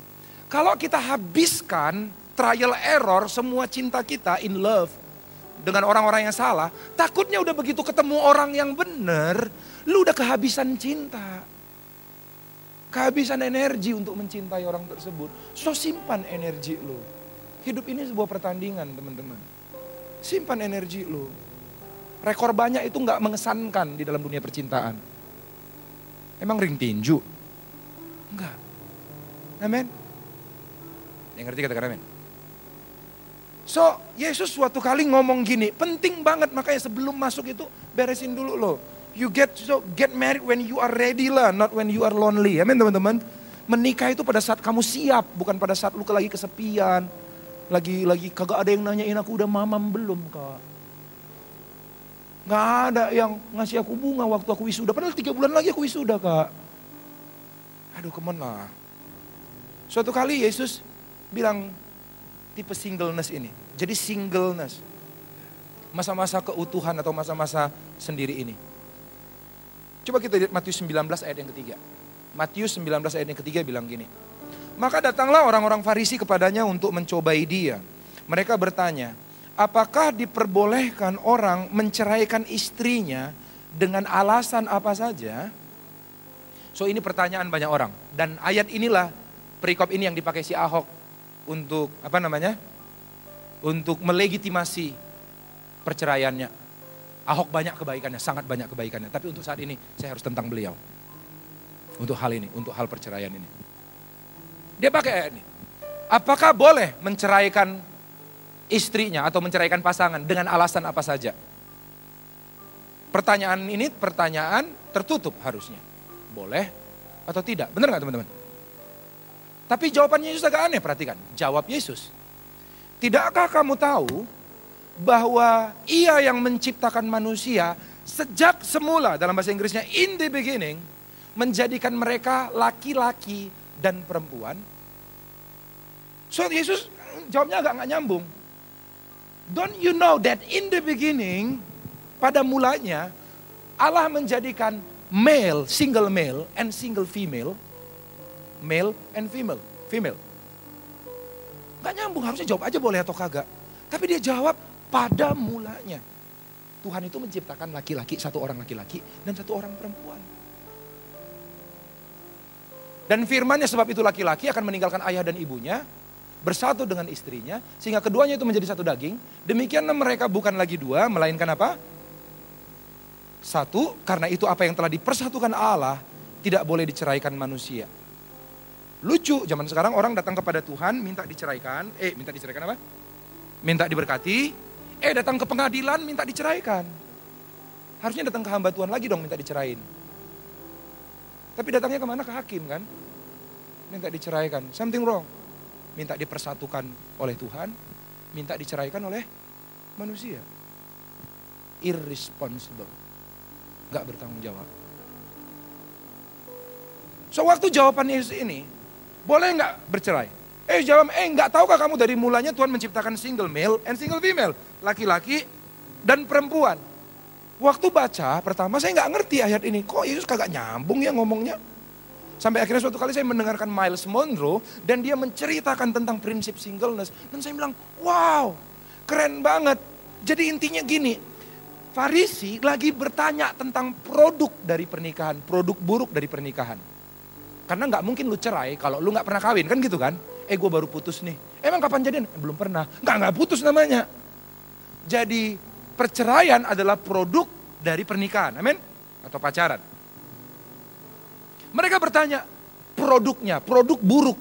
Kalau 0.53 0.77
kita 0.77 1.01
habiskan 1.01 2.13
trial 2.37 2.77
error 2.77 3.27
semua 3.27 3.65
cinta 3.67 4.05
kita 4.05 4.39
in 4.45 4.61
love 4.61 4.93
dengan 5.65 5.89
orang-orang 5.89 6.29
yang 6.29 6.37
salah, 6.37 6.69
takutnya 6.95 7.41
udah 7.41 7.57
begitu 7.57 7.81
ketemu 7.81 8.21
orang 8.21 8.53
yang 8.53 8.77
benar, 8.77 9.49
Lu 9.89 10.07
udah 10.07 10.15
kehabisan 10.15 10.79
cinta. 10.79 11.43
Kehabisan 12.93 13.41
energi 13.41 13.97
untuk 13.97 14.15
mencintai 14.15 14.63
orang 14.69 14.85
tersebut. 14.85 15.57
So 15.57 15.73
simpan 15.73 16.29
energi 16.29 16.77
lu. 16.77 17.01
Hidup 17.65 17.89
ini 17.89 18.05
sebuah 18.05 18.29
pertandingan 18.29 18.93
teman-teman. 18.93 19.41
Simpan 20.21 20.61
energi 20.61 21.03
lu. 21.03 21.27
Rekor 22.23 22.55
banyak 22.55 22.87
itu 22.87 23.03
nggak 23.03 23.19
mengesankan 23.19 23.99
di 23.99 24.07
dalam 24.07 24.23
dunia 24.23 24.39
percintaan. 24.39 24.95
Emang 26.39 26.59
ring 26.59 26.79
tinju? 26.79 27.19
Enggak. 28.35 28.55
Amin. 29.63 29.87
Yang 31.35 31.45
ngerti 31.51 31.61
katakan 31.67 31.85
amin. 31.91 32.03
So, 33.63 33.99
Yesus 34.19 34.51
suatu 34.51 34.83
kali 34.83 35.07
ngomong 35.07 35.47
gini, 35.47 35.71
penting 35.71 36.27
banget 36.27 36.51
makanya 36.51 36.83
sebelum 36.83 37.15
masuk 37.15 37.47
itu 37.51 37.67
beresin 37.95 38.35
dulu 38.35 38.59
loh. 38.59 38.77
You 39.15 39.31
get 39.31 39.55
so 39.55 39.85
get 39.95 40.11
married 40.15 40.43
when 40.43 40.65
you 40.65 40.83
are 40.83 40.91
ready 40.91 41.31
lah, 41.31 41.55
not 41.55 41.71
when 41.71 41.87
you 41.93 42.03
are 42.03 42.15
lonely. 42.15 42.59
Amin 42.59 42.75
teman-teman. 42.75 43.23
Menikah 43.71 44.11
itu 44.11 44.27
pada 44.27 44.43
saat 44.43 44.59
kamu 44.59 44.83
siap, 44.83 45.23
bukan 45.39 45.59
pada 45.63 45.79
saat 45.79 45.95
lu 45.95 46.03
lagi 46.03 46.27
kesepian. 46.27 47.07
Lagi 47.71 48.03
lagi 48.03 48.29
kagak 48.35 48.67
ada 48.67 48.71
yang 48.75 48.83
nanyain 48.83 49.15
aku 49.15 49.39
udah 49.39 49.47
mamam 49.47 49.95
belum 49.95 50.21
kak. 50.33 50.72
Gak 52.43 52.65
ada 52.91 53.15
yang 53.15 53.39
ngasih 53.55 53.83
aku 53.87 53.95
bunga 53.95 54.27
waktu 54.27 54.51
aku 54.51 54.67
wisuda. 54.67 54.91
Padahal 54.91 55.15
tiga 55.15 55.31
bulan 55.31 55.55
lagi 55.55 55.71
aku 55.71 55.87
wisuda 55.87 56.19
kak. 56.19 56.51
Aduh 57.99 58.11
ke 58.11 58.19
mana? 58.19 58.67
Suatu 59.87 60.11
kali 60.11 60.43
Yesus 60.43 60.83
bilang, 61.31 61.71
tipe 62.59 62.75
singleness 62.75 63.31
ini. 63.31 63.53
Jadi 63.79 63.95
singleness. 63.95 64.83
Masa-masa 65.93 66.41
keutuhan 66.41 66.97
atau 66.99 67.13
masa-masa 67.13 67.69
sendiri 68.01 68.33
ini. 68.41 68.57
Coba 70.03 70.19
kita 70.19 70.35
lihat 70.41 70.51
Matius 70.51 70.83
19 70.83 70.91
ayat 71.23 71.37
yang 71.37 71.51
ketiga. 71.55 71.77
Matius 72.35 72.75
19 72.75 72.91
ayat 73.13 73.29
yang 73.29 73.39
ketiga 73.39 73.61
bilang 73.63 73.87
gini. 73.87 74.09
Maka 74.81 74.99
datanglah 75.05 75.45
orang-orang 75.45 75.85
Farisi 75.85 76.17
kepadanya 76.19 76.65
untuk 76.67 76.91
mencobai 76.91 77.45
dia. 77.45 77.79
Mereka 78.27 78.57
bertanya, 78.57 79.13
apakah 79.57 80.15
diperbolehkan 80.15 81.21
orang 81.23 81.69
menceraikan 81.73 82.47
istrinya 82.49 83.33
dengan 83.73 84.09
alasan 84.09 84.69
apa 84.69 84.93
saja? 84.97 85.49
So 86.73 86.88
ini 86.88 87.05
pertanyaan 87.05 87.53
banyak 87.53 87.69
orang. 87.69 87.93
Dan 88.12 88.41
ayat 88.41 88.73
inilah 88.73 89.12
perikop 89.61 89.93
ini 89.93 90.09
yang 90.09 90.17
dipakai 90.17 90.41
si 90.41 90.57
Ahok 90.57 90.88
untuk 91.49 91.93
apa 92.01 92.17
namanya? 92.17 92.57
Untuk 93.62 94.01
melegitimasi 94.03 94.97
perceraiannya. 95.85 96.49
Ahok 97.23 97.55
banyak 97.55 97.79
kebaikannya, 97.79 98.19
sangat 98.19 98.43
banyak 98.49 98.67
kebaikannya. 98.67 99.07
Tapi 99.12 99.31
untuk 99.31 99.47
saat 99.47 99.61
ini 99.62 99.79
saya 99.95 100.17
harus 100.17 100.25
tentang 100.25 100.51
beliau. 100.51 100.75
Untuk 102.01 102.19
hal 102.19 102.35
ini, 102.35 102.51
untuk 102.57 102.75
hal 102.75 102.91
perceraian 102.91 103.31
ini. 103.31 103.47
Dia 104.81 104.91
pakai 104.91 105.12
ayat 105.15 105.31
ini. 105.31 105.43
Apakah 106.11 106.51
boleh 106.51 106.99
menceraikan 106.99 107.92
istrinya 108.73 109.29
atau 109.29 109.45
menceraikan 109.45 109.85
pasangan 109.85 110.25
dengan 110.25 110.49
alasan 110.49 110.83
apa 110.89 111.05
saja? 111.05 111.37
Pertanyaan 113.13 113.61
ini 113.69 113.93
pertanyaan 113.93 114.73
tertutup 114.91 115.37
harusnya. 115.45 115.77
Boleh 116.33 116.73
atau 117.29 117.45
tidak? 117.45 117.69
Benar 117.77 117.93
nggak 117.93 118.03
teman-teman? 118.03 118.29
Tapi 119.69 119.93
jawabannya 119.93 120.33
Yesus 120.33 120.45
agak 120.49 120.69
aneh, 120.69 120.81
perhatikan. 120.81 121.17
Jawab 121.37 121.69
Yesus. 121.69 122.09
Tidakkah 123.01 123.49
kamu 123.49 123.77
tahu 123.77 124.25
bahwa 125.01 125.73
ia 125.89 126.21
yang 126.21 126.41
menciptakan 126.41 127.05
manusia 127.09 127.77
sejak 128.05 128.61
semula 128.61 129.17
dalam 129.17 129.33
bahasa 129.33 129.55
Inggrisnya 129.55 129.87
in 129.97 130.21
the 130.21 130.29
beginning 130.29 130.77
menjadikan 131.33 131.97
mereka 131.97 132.53
laki-laki 132.53 133.49
dan 133.81 134.05
perempuan. 134.05 134.61
So 136.29 136.49
Yesus 136.49 136.89
jawabnya 137.33 137.65
agak 137.65 137.73
nggak 137.81 137.91
nyambung. 137.97 138.25
Don't 139.51 139.75
you 139.83 139.97
know 139.97 140.23
that 140.23 140.39
in 140.47 140.71
the 140.71 140.79
beginning 140.79 141.59
pada 142.23 142.47
mulanya 142.47 143.11
Allah 143.75 144.07
menjadikan 144.07 144.79
male, 145.11 145.67
single 145.67 146.07
male 146.07 146.47
and 146.55 146.71
single 146.71 147.09
female 147.09 147.59
male 148.63 148.95
and 149.13 149.27
female. 149.29 149.59
Female. 149.91 150.17
Gak 151.83 151.93
nyambung, 151.99 152.25
harusnya 152.25 152.47
jawab 152.47 152.71
aja 152.71 152.79
boleh 152.79 153.03
atau 153.03 153.13
kagak. 153.13 153.45
Tapi 153.91 154.05
dia 154.09 154.23
jawab 154.23 154.55
pada 154.89 155.35
mulanya. 155.35 155.99
Tuhan 156.81 157.03
itu 157.07 157.19
menciptakan 157.19 157.75
laki-laki, 157.75 158.17
satu 158.17 158.41
orang 158.41 158.63
laki-laki 158.63 159.03
dan 159.27 159.35
satu 159.37 159.59
orang 159.59 159.75
perempuan. 159.77 160.19
Dan 163.07 163.27
firmannya 163.27 163.69
sebab 163.69 163.87
itu 163.93 164.01
laki-laki 164.01 164.49
akan 164.49 164.63
meninggalkan 164.65 165.03
ayah 165.05 165.27
dan 165.27 165.37
ibunya, 165.37 165.85
bersatu 166.43 166.83
dengan 166.83 167.07
istrinya, 167.07 167.63
sehingga 167.79 168.03
keduanya 168.03 168.35
itu 168.35 168.43
menjadi 168.43 168.75
satu 168.75 168.83
daging. 168.83 169.17
Demikianlah 169.47 169.95
mereka 169.95 170.27
bukan 170.27 170.59
lagi 170.59 170.75
dua, 170.77 171.07
melainkan 171.07 171.47
apa? 171.49 171.79
Satu, 173.43 173.99
karena 174.03 174.31
itu 174.31 174.47
apa 174.47 174.67
yang 174.67 174.75
telah 174.75 174.91
dipersatukan 174.91 175.55
Allah 175.55 175.99
tidak 176.43 176.67
boleh 176.67 176.83
diceraikan 176.83 177.35
manusia. 177.39 177.87
Lucu, 179.03 179.43
zaman 179.47 179.67
sekarang 179.67 179.99
orang 179.99 180.15
datang 180.15 180.39
kepada 180.39 180.63
Tuhan 180.63 181.03
minta 181.03 181.27
diceraikan. 181.27 181.91
Eh, 181.99 182.15
minta 182.15 182.31
diceraikan 182.31 182.71
apa? 182.71 182.77
Minta 183.67 183.91
diberkati. 183.91 184.39
Eh, 185.03 185.11
datang 185.11 185.35
ke 185.39 185.47
pengadilan 185.47 185.99
minta 186.07 186.23
diceraikan. 186.23 186.87
Harusnya 187.99 188.31
datang 188.31 188.47
ke 188.47 188.51
hamba 188.51 188.71
Tuhan 188.71 188.91
lagi 188.91 189.11
dong 189.11 189.23
minta 189.23 189.35
dicerain. 189.35 189.79
Tapi 191.59 191.69
datangnya 191.75 191.99
ke 191.99 192.07
mana? 192.07 192.23
Ke 192.23 192.31
hakim 192.31 192.63
kan? 192.71 192.83
Minta 193.91 194.07
diceraikan. 194.07 194.71
Something 194.71 195.03
wrong. 195.03 195.42
Minta 195.95 196.17
dipersatukan 196.17 196.85
oleh 197.21 197.35
Tuhan. 197.37 197.69
Minta 198.33 198.57
diceraikan 198.57 199.03
oleh 199.05 199.23
manusia. 200.01 200.41
Irresponsible. 201.85 202.89
Gak 203.93 204.05
bertanggung 204.09 204.41
jawab. 204.41 204.65
So 207.33 207.49
waktu 207.49 207.73
jawaban 207.73 208.13
Yesus 208.13 208.37
ini, 208.37 208.61
boleh 209.25 209.57
nggak 209.57 209.89
bercerai? 209.89 210.29
Eh 210.69 210.85
jawab, 210.85 211.09
eh 211.17 211.27
nggak 211.33 211.49
tahukah 211.49 211.81
kamu 211.81 211.97
dari 211.97 212.13
mulanya 212.13 212.53
Tuhan 212.53 212.69
menciptakan 212.69 213.17
single 213.17 213.49
male 213.49 213.81
and 213.89 213.97
single 213.97 214.21
female. 214.21 214.53
Laki-laki 214.85 215.49
dan 216.05 216.29
perempuan. 216.29 216.77
Waktu 217.57 217.89
baca 217.89 218.43
pertama 218.45 218.77
saya 218.77 218.93
nggak 219.01 219.11
ngerti 219.17 219.37
ayat 219.41 219.63
ini. 219.65 219.81
Kok 219.81 220.05
Yesus 220.05 220.29
kagak 220.29 220.53
nyambung 220.53 221.01
ya 221.01 221.09
ngomongnya? 221.15 221.57
Sampai 222.43 222.59
akhirnya 222.59 222.83
suatu 222.83 222.99
kali 222.99 223.15
saya 223.15 223.23
mendengarkan 223.23 223.71
Miles 223.71 224.03
Monroe 224.11 224.59
dan 224.83 224.99
dia 224.99 225.15
menceritakan 225.15 225.95
tentang 225.95 226.19
prinsip 226.19 226.59
singleness. 226.59 227.15
Dan 227.31 227.39
saya 227.39 227.55
bilang, 227.55 227.71
wow 228.03 228.51
keren 229.07 229.47
banget. 229.47 229.79
Jadi 230.27 230.51
intinya 230.51 230.83
gini, 230.83 231.15
Farisi 231.93 232.57
lagi 232.65 232.89
bertanya 232.89 233.53
tentang 233.53 233.93
produk 233.93 234.49
dari 234.65 234.89
pernikahan, 234.89 235.45
produk 235.45 235.77
buruk 235.77 236.11
dari 236.11 236.25
pernikahan. 236.25 236.81
Karena 237.69 237.85
nggak 237.85 238.03
mungkin 238.03 238.33
lu 238.33 238.41
cerai 238.41 238.81
kalau 238.81 238.97
lu 238.97 239.13
nggak 239.13 239.29
pernah 239.29 239.43
kawin 239.45 239.69
kan 239.69 239.79
gitu 239.79 240.01
kan? 240.01 240.17
Eh 240.49 240.57
gue 240.57 240.71
baru 240.73 240.89
putus 240.89 241.21
nih. 241.21 241.37
Emang 241.61 241.85
kapan 241.85 242.01
jadian? 242.01 242.25
Eh, 242.25 242.41
belum 242.41 242.57
pernah. 242.57 242.89
Nggak 242.89 243.17
nggak 243.23 243.35
putus 243.37 243.61
namanya. 243.61 244.09
Jadi 245.05 245.55
perceraian 245.95 246.65
adalah 246.65 246.97
produk 246.97 247.45
dari 247.79 248.09
pernikahan, 248.09 248.57
amin? 248.57 248.81
Atau 249.23 249.37
pacaran. 249.37 249.92
Mereka 251.73 251.97
bertanya, 251.97 252.45
produknya, 252.93 253.59
produk 253.65 253.97
buruk, 253.97 254.39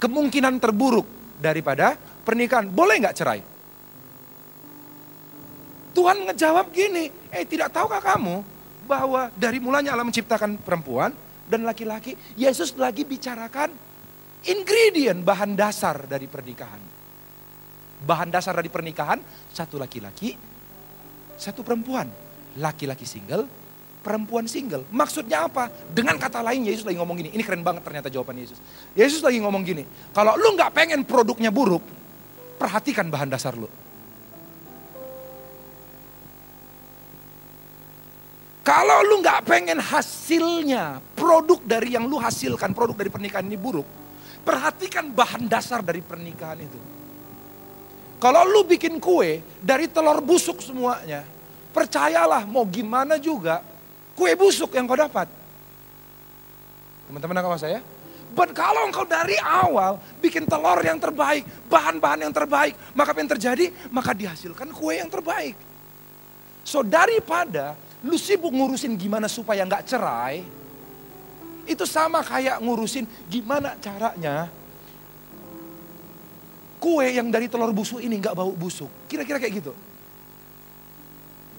kemungkinan 0.00 0.56
terburuk 0.60 1.38
daripada 1.40 1.96
pernikahan, 1.96 2.68
boleh 2.68 2.96
nggak 3.04 3.16
cerai? 3.16 3.40
Tuhan 5.94 6.26
ngejawab 6.26 6.74
gini, 6.74 7.06
eh 7.30 7.46
tidak 7.46 7.70
tahukah 7.70 8.02
kamu 8.02 8.42
bahwa 8.88 9.30
dari 9.36 9.62
mulanya 9.62 9.94
Allah 9.94 10.08
menciptakan 10.08 10.58
perempuan, 10.58 11.14
dan 11.44 11.68
laki-laki, 11.68 12.16
Yesus 12.40 12.72
lagi 12.80 13.04
bicarakan 13.04 13.68
ingredient 14.48 15.20
bahan 15.20 15.52
dasar 15.52 16.08
dari 16.08 16.24
pernikahan. 16.24 16.80
Bahan 18.04 18.28
dasar 18.32 18.56
dari 18.56 18.68
pernikahan, 18.68 19.20
satu 19.52 19.80
laki-laki, 19.80 20.36
satu 21.36 21.60
perempuan. 21.64 22.08
Laki-laki 22.54 23.02
single, 23.02 23.50
perempuan 24.04 24.44
single. 24.44 24.84
Maksudnya 24.92 25.48
apa? 25.48 25.72
Dengan 25.88 26.20
kata 26.20 26.44
lain 26.44 26.68
Yesus 26.68 26.84
lagi 26.84 27.00
ngomong 27.00 27.16
gini. 27.24 27.30
Ini 27.32 27.40
keren 27.40 27.64
banget 27.64 27.80
ternyata 27.80 28.12
jawaban 28.12 28.36
Yesus. 28.36 28.60
Yesus 28.92 29.24
lagi 29.24 29.40
ngomong 29.40 29.64
gini. 29.64 29.88
Kalau 30.12 30.36
lu 30.36 30.52
nggak 30.52 30.76
pengen 30.76 31.00
produknya 31.08 31.48
buruk, 31.48 31.80
perhatikan 32.60 33.08
bahan 33.08 33.32
dasar 33.32 33.56
lu. 33.56 33.66
Kalau 38.64 39.04
lu 39.04 39.20
nggak 39.20 39.44
pengen 39.44 39.76
hasilnya, 39.76 41.00
produk 41.12 41.60
dari 41.64 41.96
yang 41.96 42.08
lu 42.08 42.16
hasilkan, 42.16 42.72
produk 42.72 42.96
dari 42.96 43.12
pernikahan 43.12 43.44
ini 43.44 43.60
buruk, 43.60 43.84
perhatikan 44.40 45.12
bahan 45.12 45.44
dasar 45.48 45.84
dari 45.84 46.00
pernikahan 46.00 46.64
itu. 46.64 46.80
Kalau 48.16 48.40
lu 48.48 48.64
bikin 48.64 48.96
kue 49.04 49.44
dari 49.60 49.84
telur 49.84 50.24
busuk 50.24 50.64
semuanya, 50.64 51.28
percayalah 51.76 52.48
mau 52.48 52.64
gimana 52.64 53.20
juga, 53.20 53.60
Kue 54.14 54.32
busuk 54.38 54.70
yang 54.74 54.86
kau 54.86 54.94
dapat. 54.98 55.26
Teman-teman 57.10 57.34
nangkap 57.34 57.58
saya? 57.58 57.82
But 58.34 58.50
kalau 58.50 58.90
engkau 58.90 59.06
dari 59.06 59.38
awal 59.38 60.02
bikin 60.18 60.42
telur 60.50 60.82
yang 60.82 60.98
terbaik, 60.98 61.46
bahan-bahan 61.70 62.26
yang 62.26 62.34
terbaik, 62.34 62.74
maka 62.98 63.14
apa 63.14 63.22
yang 63.22 63.30
terjadi? 63.30 63.66
Maka 63.94 64.10
dihasilkan 64.10 64.74
kue 64.74 64.98
yang 64.98 65.06
terbaik. 65.06 65.54
So 66.66 66.82
daripada 66.82 67.78
lu 68.02 68.18
sibuk 68.18 68.50
ngurusin 68.50 68.98
gimana 68.98 69.30
supaya 69.30 69.62
nggak 69.62 69.86
cerai, 69.86 70.42
itu 71.64 71.84
sama 71.86 72.26
kayak 72.26 72.58
ngurusin 72.58 73.06
gimana 73.30 73.78
caranya 73.78 74.50
kue 76.82 77.06
yang 77.16 77.32
dari 77.32 77.48
telur 77.48 77.72
busuk 77.72 78.02
ini 78.02 78.18
nggak 78.18 78.34
bau 78.36 78.52
busuk. 78.52 78.90
Kira-kira 79.06 79.38
kayak 79.38 79.54
gitu. 79.62 79.72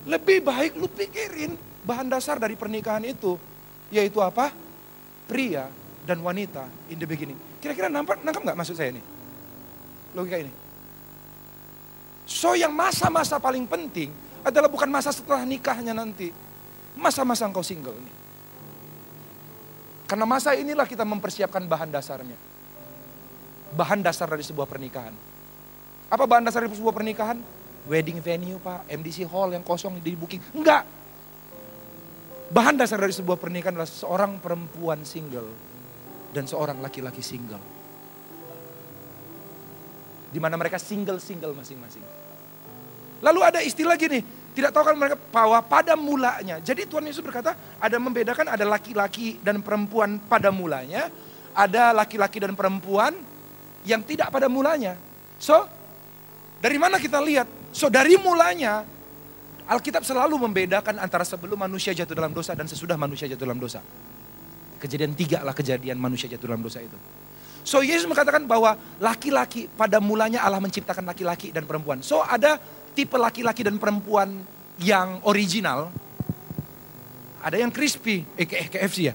Lebih 0.05 0.45
baik 0.45 0.77
lu 0.77 0.85
pikirin 0.85 1.57
bahan 1.85 2.09
dasar 2.09 2.41
dari 2.41 2.57
pernikahan 2.57 3.05
itu. 3.05 3.37
Yaitu 3.93 4.17
apa? 4.19 4.49
Pria 5.29 5.69
dan 6.05 6.21
wanita 6.25 6.65
in 6.89 6.97
the 6.97 7.07
beginning. 7.07 7.37
Kira-kira 7.61 7.89
nampak 7.89 8.21
nangkap 8.25 8.41
nggak 8.41 8.57
maksud 8.57 8.75
saya 8.77 8.93
ini? 8.93 9.01
Logika 10.17 10.41
ini. 10.41 10.53
So 12.25 12.57
yang 12.57 12.73
masa-masa 12.73 13.37
paling 13.37 13.69
penting 13.69 14.09
adalah 14.41 14.69
bukan 14.69 14.89
masa 14.89 15.13
setelah 15.13 15.45
nikahnya 15.45 15.93
nanti. 15.93 16.33
Masa-masa 16.97 17.45
engkau 17.45 17.61
single 17.61 17.93
ini. 17.97 18.11
Karena 20.05 20.25
masa 20.29 20.53
inilah 20.53 20.85
kita 20.85 21.01
mempersiapkan 21.01 21.65
bahan 21.65 21.89
dasarnya. 21.89 22.37
Bahan 23.73 24.05
dasar 24.05 24.29
dari 24.29 24.45
sebuah 24.45 24.69
pernikahan. 24.69 25.11
Apa 26.07 26.23
bahan 26.29 26.45
dasar 26.45 26.63
dari 26.63 26.77
sebuah 26.77 26.93
pernikahan? 26.93 27.41
Wedding 27.85 28.21
venue 28.21 28.57
pak, 28.61 28.85
MDC 28.89 29.25
hall 29.29 29.53
yang 29.53 29.65
kosong 29.65 29.97
di 30.01 30.13
booking. 30.13 30.41
Enggak. 30.53 30.85
Bahan 32.45 32.77
dasar 32.77 33.01
dari 33.01 33.13
sebuah 33.13 33.41
pernikahan 33.41 33.73
adalah 33.73 33.89
seorang 33.89 34.37
perempuan 34.37 35.01
single 35.01 35.49
dan 36.29 36.45
seorang 36.45 36.77
laki-laki 36.77 37.25
single. 37.25 37.61
Di 40.29 40.37
mana 40.37 40.59
mereka 40.59 40.77
single-single 40.77 41.55
masing-masing. 41.57 42.05
Lalu 43.23 43.39
ada 43.41 43.63
istilah 43.63 43.95
gini, 43.95 44.21
tidak 44.53 44.71
tahu 44.75 44.87
kan 44.87 44.95
mereka 44.99 45.15
bahwa 45.31 45.63
pada 45.65 45.97
mulanya. 45.97 46.61
Jadi 46.61 46.85
Tuhan 46.85 47.07
Yesus 47.07 47.23
berkata 47.23 47.55
ada 47.81 47.97
membedakan 47.97 48.51
ada 48.51 48.67
laki-laki 48.67 49.39
dan 49.41 49.63
perempuan 49.65 50.19
pada 50.19 50.51
mulanya, 50.53 51.09
ada 51.55 51.95
laki-laki 51.95 52.43
dan 52.43 52.53
perempuan 52.53 53.15
yang 53.87 54.03
tidak 54.05 54.29
pada 54.29 54.45
mulanya. 54.51 54.99
So, 55.39 55.65
dari 56.59 56.79
mana 56.79 56.99
kita 56.99 57.17
lihat? 57.23 57.47
So, 57.75 57.91
dari 57.91 58.19
mulanya 58.19 58.83
Alkitab 59.65 60.05
selalu 60.05 60.37
membedakan 60.45 61.01
antara 61.01 61.25
sebelum 61.25 61.57
manusia 61.57 61.89
jatuh 61.89 62.13
dalam 62.13 62.29
dosa 62.29 62.53
dan 62.53 62.69
sesudah 62.69 62.93
manusia 62.93 63.25
jatuh 63.25 63.49
dalam 63.49 63.57
dosa. 63.57 63.81
Kejadian 64.77 65.17
tiga 65.17 65.41
lah 65.41 65.57
kejadian 65.57 65.97
manusia 65.97 66.29
jatuh 66.29 66.53
dalam 66.53 66.61
dosa 66.61 66.85
itu. 66.85 66.93
So 67.65 67.81
Yesus 67.81 68.05
mengatakan 68.05 68.45
bahwa 68.45 68.77
laki-laki 69.01 69.65
pada 69.65 69.97
mulanya 69.97 70.45
Allah 70.45 70.61
menciptakan 70.61 71.01
laki-laki 71.01 71.49
dan 71.49 71.65
perempuan. 71.65 72.05
So 72.05 72.21
ada 72.21 72.61
tipe 72.93 73.17
laki-laki 73.17 73.65
dan 73.65 73.81
perempuan 73.81 74.45
yang 74.77 75.25
original. 75.25 75.89
Ada 77.41 77.61
yang 77.61 77.73
crispy, 77.73 78.21
eh 78.37 78.45
KFC 78.45 79.09
ya. 79.09 79.13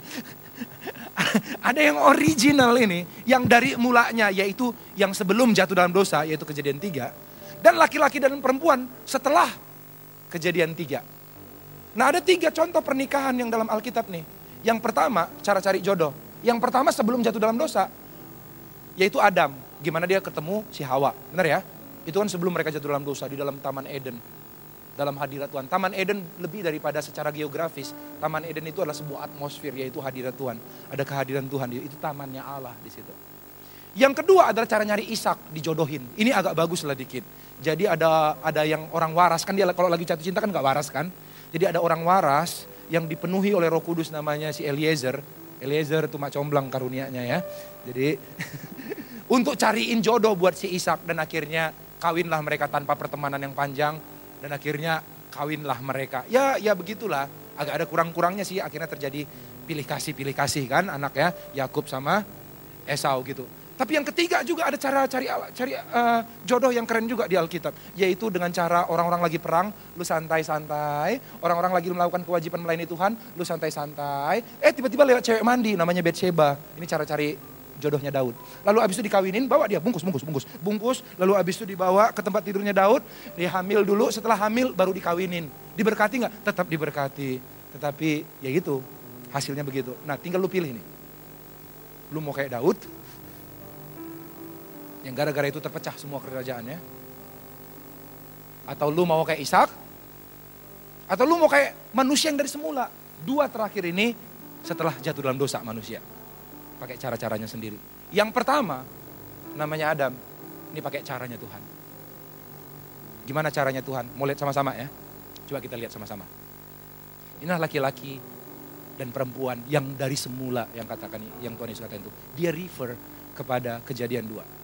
ada 1.70 1.78
yang 1.78 1.98
original 1.98 2.74
ini, 2.74 3.06
yang 3.22 3.46
dari 3.46 3.78
mulanya 3.78 4.34
yaitu 4.34 4.74
yang 4.98 5.14
sebelum 5.14 5.54
jatuh 5.54 5.78
dalam 5.78 5.94
dosa, 5.94 6.26
yaitu 6.26 6.42
kejadian 6.42 6.82
tiga. 6.82 7.14
Dan 7.62 7.78
laki-laki 7.78 8.18
dan 8.18 8.34
perempuan 8.42 8.90
setelah 9.06 9.69
kejadian 10.30 10.72
tiga. 10.78 11.02
Nah 11.98 12.14
ada 12.14 12.22
tiga 12.22 12.54
contoh 12.54 12.78
pernikahan 12.80 13.34
yang 13.34 13.50
dalam 13.50 13.66
Alkitab 13.66 14.06
nih. 14.06 14.22
Yang 14.62 14.78
pertama, 14.78 15.26
cara 15.42 15.58
cari 15.58 15.82
jodoh. 15.82 16.14
Yang 16.40 16.58
pertama 16.62 16.94
sebelum 16.94 17.20
jatuh 17.20 17.42
dalam 17.42 17.58
dosa, 17.58 17.90
yaitu 18.94 19.18
Adam. 19.18 19.52
Gimana 19.80 20.04
dia 20.04 20.20
ketemu 20.20 20.62
si 20.68 20.84
Hawa. 20.84 21.16
Benar 21.32 21.46
ya? 21.48 21.60
Itu 22.04 22.20
kan 22.20 22.28
sebelum 22.28 22.52
mereka 22.52 22.68
jatuh 22.68 22.92
dalam 22.92 23.04
dosa 23.04 23.24
di 23.26 23.36
dalam 23.36 23.58
Taman 23.58 23.88
Eden. 23.88 24.16
Dalam 24.92 25.16
hadirat 25.16 25.48
Tuhan. 25.48 25.64
Taman 25.72 25.96
Eden 25.96 26.20
lebih 26.36 26.60
daripada 26.60 27.00
secara 27.00 27.32
geografis. 27.32 27.96
Taman 28.20 28.44
Eden 28.44 28.68
itu 28.68 28.84
adalah 28.84 28.96
sebuah 28.96 29.32
atmosfer 29.32 29.72
yaitu 29.72 29.96
hadirat 30.04 30.36
Tuhan. 30.36 30.60
Ada 30.92 31.08
kehadiran 31.08 31.48
Tuhan, 31.48 31.72
itu 31.72 31.96
tamannya 31.96 32.44
Allah 32.44 32.76
di 32.84 32.92
situ. 32.92 33.39
Yang 33.98 34.22
kedua 34.22 34.54
adalah 34.54 34.70
cara 34.70 34.86
nyari 34.86 35.10
Ishak 35.10 35.50
dijodohin. 35.50 36.14
Ini 36.14 36.30
agak 36.30 36.54
bagus 36.54 36.86
lah 36.86 36.94
dikit. 36.94 37.26
Jadi 37.58 37.90
ada 37.90 38.38
ada 38.38 38.62
yang 38.62 38.86
orang 38.94 39.10
waras 39.12 39.42
kan 39.42 39.52
dia 39.52 39.66
kalau 39.74 39.90
lagi 39.90 40.06
jatuh 40.06 40.22
cinta 40.22 40.38
kan 40.38 40.48
gak 40.54 40.62
waras 40.62 40.88
kan. 40.88 41.10
Jadi 41.50 41.74
ada 41.74 41.82
orang 41.82 42.06
waras 42.06 42.70
yang 42.86 43.10
dipenuhi 43.10 43.50
oleh 43.50 43.66
Roh 43.66 43.82
Kudus 43.82 44.14
namanya 44.14 44.54
si 44.54 44.62
Eliezer. 44.62 45.18
Eliezer 45.58 46.06
itu 46.06 46.16
mak 46.16 46.30
comblang 46.30 46.70
karunianya 46.70 47.22
ya. 47.26 47.38
Jadi 47.90 48.14
untuk 49.36 49.58
cariin 49.58 49.98
jodoh 49.98 50.38
buat 50.38 50.54
si 50.54 50.70
Ishak 50.70 51.04
dan 51.10 51.18
akhirnya 51.18 51.74
kawinlah 51.98 52.40
mereka 52.46 52.70
tanpa 52.70 52.94
pertemanan 52.94 53.42
yang 53.42 53.52
panjang 53.52 53.98
dan 54.38 54.50
akhirnya 54.54 55.02
kawinlah 55.34 55.82
mereka. 55.82 56.22
Ya 56.30 56.54
ya 56.62 56.78
begitulah. 56.78 57.26
Agak 57.60 57.74
ada 57.76 57.84
kurang-kurangnya 57.90 58.46
sih 58.46 58.62
akhirnya 58.62 58.88
terjadi 58.88 59.26
pilih 59.68 59.84
kasih 59.84 60.16
pilih 60.16 60.32
kasih 60.32 60.64
kan 60.64 60.88
anak 60.88 61.12
ya 61.12 61.28
Yakub 61.66 61.90
sama 61.90 62.24
Esau 62.88 63.20
gitu. 63.26 63.44
Tapi 63.80 63.96
yang 63.96 64.04
ketiga 64.04 64.44
juga 64.44 64.68
ada 64.68 64.76
cara 64.76 65.08
cari 65.08 65.24
cari 65.56 65.72
uh, 65.72 66.20
jodoh 66.44 66.68
yang 66.68 66.84
keren 66.84 67.08
juga 67.08 67.24
di 67.24 67.32
Alkitab, 67.32 67.72
yaitu 67.96 68.28
dengan 68.28 68.52
cara 68.52 68.84
orang-orang 68.92 69.24
lagi 69.24 69.40
perang, 69.40 69.72
lu 69.96 70.04
santai-santai, 70.04 71.40
orang-orang 71.40 71.72
lagi 71.72 71.88
melakukan 71.88 72.20
kewajiban 72.28 72.60
melayani 72.60 72.84
Tuhan, 72.84 73.16
lu 73.32 73.40
santai-santai. 73.40 74.60
Eh 74.60 74.76
tiba-tiba 74.76 75.08
lewat 75.08 75.24
cewek 75.24 75.40
mandi 75.40 75.80
namanya 75.80 76.04
Betsheba. 76.04 76.60
Ini 76.76 76.84
cara 76.84 77.08
cari 77.08 77.32
jodohnya 77.80 78.12
Daud. 78.12 78.36
Lalu 78.68 78.78
abis 78.84 79.00
itu 79.00 79.08
dikawinin, 79.08 79.48
bawa 79.48 79.64
dia 79.64 79.80
bungkus, 79.80 80.04
bungkus, 80.04 80.28
bungkus, 80.28 80.44
bungkus. 80.60 80.98
Lalu 81.16 81.40
abis 81.40 81.56
itu 81.56 81.72
dibawa 81.72 82.12
ke 82.12 82.20
tempat 82.20 82.44
tidurnya 82.44 82.76
Daud, 82.76 83.00
dia 83.32 83.48
hamil 83.48 83.80
dulu, 83.80 84.12
setelah 84.12 84.36
hamil 84.36 84.76
baru 84.76 84.92
dikawinin. 84.92 85.48
Diberkati 85.72 86.20
nggak? 86.20 86.44
Tetap 86.52 86.68
diberkati. 86.68 87.40
Tetapi 87.80 88.44
ya 88.44 88.48
gitu, 88.52 88.84
hasilnya 89.32 89.64
begitu. 89.64 89.96
Nah 90.04 90.20
tinggal 90.20 90.36
lu 90.36 90.52
pilih 90.52 90.68
nih. 90.68 90.84
Lu 92.12 92.20
mau 92.20 92.36
kayak 92.36 92.60
Daud, 92.60 92.76
yang 95.00 95.14
gara-gara 95.16 95.48
itu 95.48 95.60
terpecah 95.62 95.96
semua 95.96 96.20
kerajaannya. 96.20 96.78
Atau 98.68 98.92
lu 98.92 99.08
mau 99.08 99.24
kayak 99.24 99.40
Ishak? 99.40 99.70
Atau 101.10 101.24
lu 101.26 101.40
mau 101.40 101.50
kayak 101.50 101.90
manusia 101.96 102.30
yang 102.30 102.38
dari 102.38 102.50
semula? 102.52 102.86
Dua 103.24 103.50
terakhir 103.50 103.82
ini 103.88 104.14
setelah 104.62 104.94
jatuh 105.00 105.24
dalam 105.24 105.40
dosa 105.40 105.58
manusia. 105.64 105.98
Pakai 106.78 106.96
cara-caranya 107.00 107.48
sendiri. 107.48 107.76
Yang 108.12 108.30
pertama 108.30 108.84
namanya 109.56 109.92
Adam. 109.96 110.12
Ini 110.70 110.78
pakai 110.78 111.02
caranya 111.02 111.34
Tuhan. 111.34 111.62
Gimana 113.26 113.50
caranya 113.50 113.82
Tuhan? 113.82 114.06
Mau 114.14 114.22
lihat 114.22 114.38
sama-sama 114.38 114.70
ya? 114.78 114.86
Coba 115.50 115.58
kita 115.58 115.74
lihat 115.74 115.90
sama-sama. 115.90 116.22
Inilah 117.42 117.58
laki-laki 117.58 118.22
dan 118.94 119.10
perempuan 119.10 119.64
yang 119.66 119.96
dari 119.96 120.14
semula 120.14 120.68
yang 120.76 120.84
katakan 120.84 121.24
yang 121.42 121.56
Tuhan 121.56 121.68
Yesus 121.72 121.82
katakan 121.88 122.04
itu. 122.06 122.12
Dia 122.38 122.54
refer 122.54 122.94
kepada 123.34 123.80
kejadian 123.82 124.28
dua. 124.28 124.59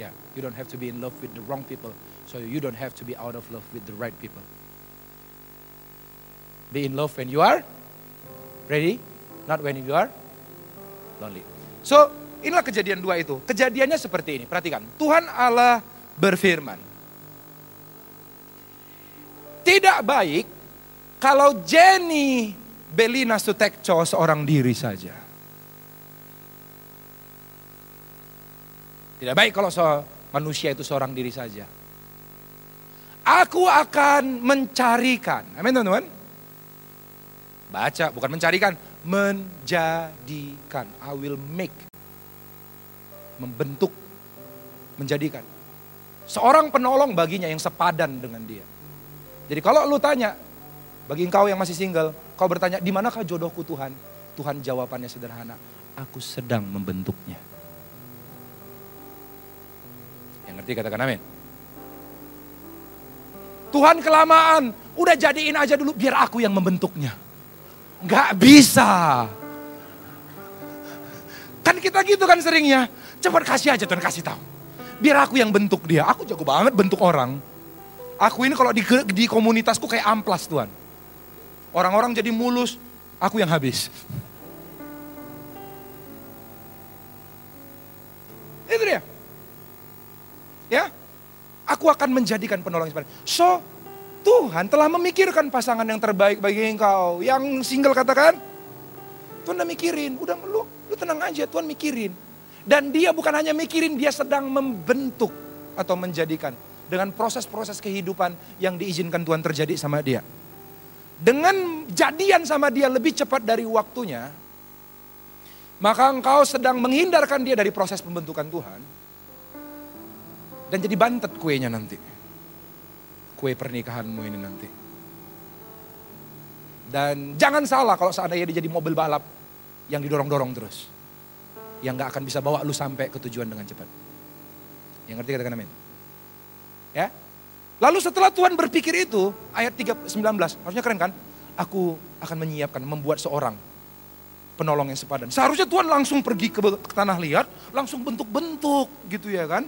Yeah, 0.00 0.10
you 0.34 0.40
don't 0.40 0.56
have 0.56 0.68
to 0.72 0.78
be 0.80 0.88
in 0.88 1.00
love 1.00 1.12
with 1.20 1.34
the 1.36 1.44
wrong 1.44 1.64
people. 1.64 1.92
So 2.26 2.38
you 2.38 2.60
don't 2.60 2.78
have 2.78 2.94
to 2.96 3.04
be 3.04 3.12
out 3.16 3.36
of 3.36 3.44
love 3.52 3.64
with 3.76 3.84
the 3.84 3.92
right 3.92 4.14
people. 4.16 4.40
Be 6.72 6.88
in 6.88 6.96
love 6.96 7.12
when 7.20 7.28
you 7.28 7.44
are 7.44 7.60
ready, 8.68 8.96
not 9.44 9.60
when 9.60 9.76
you 9.76 9.92
are 9.92 10.08
lonely. 11.20 11.44
So 11.84 12.08
inilah 12.40 12.64
kejadian 12.64 13.04
dua 13.04 13.20
itu. 13.20 13.44
Kejadiannya 13.44 14.00
seperti 14.00 14.40
ini. 14.40 14.44
Perhatikan. 14.48 14.80
Tuhan 14.96 15.28
Allah 15.28 15.84
berfirman. 16.16 16.80
Tidak 19.62 19.98
baik 20.02 20.44
kalau 21.22 21.62
Jenny 21.62 22.50
Belina 22.90 23.38
Sutekco 23.38 24.02
seorang 24.02 24.42
diri 24.42 24.74
saja. 24.74 25.21
Tidak 29.22 29.38
baik 29.38 29.54
kalau 29.54 29.70
so, 29.70 30.02
manusia 30.34 30.74
itu 30.74 30.82
seorang 30.82 31.14
diri 31.14 31.30
saja. 31.30 31.62
Aku 33.22 33.70
akan 33.70 34.42
mencarikan. 34.42 35.46
Amin 35.54 35.70
teman-teman. 35.70 36.10
Baca, 37.70 38.10
bukan 38.10 38.30
mencarikan. 38.34 38.74
Menjadikan. 39.06 40.90
I 40.98 41.14
will 41.14 41.38
make. 41.38 41.70
Membentuk. 43.38 43.94
Menjadikan. 44.98 45.46
Seorang 46.26 46.74
penolong 46.74 47.14
baginya 47.14 47.46
yang 47.46 47.62
sepadan 47.62 48.18
dengan 48.18 48.42
dia. 48.42 48.66
Jadi 49.46 49.62
kalau 49.62 49.86
lu 49.86 50.02
tanya, 50.02 50.34
bagi 51.06 51.22
engkau 51.22 51.46
yang 51.46 51.62
masih 51.62 51.78
single, 51.78 52.10
kau 52.34 52.50
bertanya, 52.50 52.82
di 52.82 52.90
manakah 52.90 53.22
jodohku 53.22 53.62
Tuhan? 53.62 53.94
Tuhan 54.34 54.58
jawabannya 54.66 55.06
sederhana, 55.06 55.54
aku 55.94 56.18
sedang 56.18 56.66
membentuknya. 56.66 57.38
Yang 60.48 60.51
ngerti 60.62 60.78
katakan 60.78 61.02
amin. 61.02 61.20
Tuhan 63.74 63.98
kelamaan, 63.98 64.70
udah 64.94 65.14
jadiin 65.18 65.58
aja 65.58 65.74
dulu 65.74 65.90
biar 65.90 66.22
aku 66.22 66.38
yang 66.38 66.54
membentuknya. 66.54 67.18
Nggak 68.06 68.30
bisa. 68.38 69.26
Kan 71.66 71.76
kita 71.82 72.06
gitu 72.06 72.22
kan 72.22 72.38
seringnya. 72.38 72.86
Cepat 73.18 73.42
kasih 73.42 73.74
aja 73.74 73.82
Tuhan 73.82 74.02
kasih 74.02 74.22
tahu. 74.22 74.38
Biar 75.02 75.26
aku 75.26 75.34
yang 75.42 75.50
bentuk 75.50 75.82
dia. 75.90 76.06
Aku 76.06 76.22
jago 76.22 76.46
banget 76.46 76.70
bentuk 76.78 77.02
orang. 77.02 77.42
Aku 78.22 78.46
ini 78.46 78.54
kalau 78.54 78.70
di, 78.70 78.86
di 79.10 79.26
komunitasku 79.26 79.90
kayak 79.90 80.06
amplas 80.06 80.46
Tuhan. 80.46 80.70
Orang-orang 81.74 82.14
jadi 82.14 82.30
mulus, 82.30 82.78
aku 83.18 83.42
yang 83.42 83.50
habis. 83.50 83.90
Itu 88.70 88.84
dia. 88.84 89.00
Ya, 90.72 90.88
aku 91.68 91.92
akan 91.92 92.08
menjadikan 92.16 92.64
penolong 92.64 92.88
yang 92.88 93.04
So, 93.28 93.60
Tuhan 94.24 94.72
telah 94.72 94.88
memikirkan 94.88 95.52
pasangan 95.52 95.84
yang 95.84 96.00
terbaik 96.00 96.40
bagi 96.40 96.64
engkau. 96.64 97.20
Yang 97.20 97.68
single 97.68 97.92
katakan, 97.92 98.40
Tuhan 99.44 99.60
udah 99.60 99.68
mikirin, 99.68 100.16
udah 100.16 100.32
lu, 100.48 100.64
lu 100.64 100.94
tenang 100.96 101.20
aja, 101.28 101.44
Tuhan 101.44 101.68
mikirin. 101.68 102.16
Dan 102.64 102.88
dia 102.88 103.12
bukan 103.12 103.36
hanya 103.36 103.52
mikirin, 103.52 104.00
dia 104.00 104.08
sedang 104.08 104.48
membentuk 104.48 105.28
atau 105.76 105.92
menjadikan 105.92 106.56
dengan 106.88 107.12
proses-proses 107.12 107.76
kehidupan 107.76 108.32
yang 108.56 108.80
diizinkan 108.80 109.20
Tuhan 109.26 109.44
terjadi 109.44 109.76
sama 109.76 110.00
dia. 110.00 110.24
Dengan 111.20 111.84
jadian 111.92 112.48
sama 112.48 112.72
dia 112.72 112.88
lebih 112.88 113.12
cepat 113.12 113.44
dari 113.44 113.68
waktunya, 113.68 114.30
maka 115.82 116.08
engkau 116.08 116.48
sedang 116.48 116.80
menghindarkan 116.80 117.44
dia 117.44 117.60
dari 117.60 117.68
proses 117.74 118.00
pembentukan 118.00 118.46
Tuhan. 118.48 119.01
Dan 120.72 120.80
jadi 120.80 120.96
bantet 120.96 121.36
kuenya 121.36 121.68
nanti. 121.68 122.00
Kue 123.36 123.52
pernikahanmu 123.52 124.20
ini 124.24 124.38
nanti. 124.40 124.68
Dan 126.88 127.36
jangan 127.36 127.68
salah 127.68 128.00
kalau 128.00 128.08
seandainya 128.08 128.48
dia 128.48 128.56
jadi 128.64 128.72
mobil 128.72 128.96
balap 128.96 129.20
yang 129.92 130.00
didorong-dorong 130.00 130.56
terus. 130.56 130.88
Yang 131.84 132.00
gak 132.00 132.08
akan 132.16 132.22
bisa 132.24 132.40
bawa 132.40 132.64
lu 132.64 132.72
sampai 132.72 133.12
ke 133.12 133.20
tujuan 133.20 133.52
dengan 133.52 133.68
cepat. 133.68 133.84
Yang 135.12 135.16
ngerti 135.20 135.30
katakan 135.36 135.60
amin. 135.60 135.68
Ya. 136.96 137.12
Lalu 137.76 137.98
setelah 138.00 138.32
Tuhan 138.32 138.56
berpikir 138.56 138.96
itu, 138.96 139.28
ayat 139.52 139.76
3, 139.76 140.08
19, 140.08 140.14
harusnya 140.64 140.80
keren 140.80 141.00
kan? 141.02 141.12
Aku 141.58 142.00
akan 142.22 142.36
menyiapkan, 142.48 142.80
membuat 142.80 143.20
seorang 143.20 143.58
penolong 144.56 144.88
yang 144.88 144.96
sepadan. 144.96 145.28
Seharusnya 145.28 145.68
Tuhan 145.68 145.84
langsung 145.84 146.24
pergi 146.24 146.48
ke, 146.48 146.62
ke 146.62 146.94
tanah 146.94 147.18
liat, 147.20 147.44
langsung 147.74 148.00
bentuk-bentuk 148.00 148.88
gitu 149.10 149.28
ya 149.28 149.44
kan. 149.44 149.66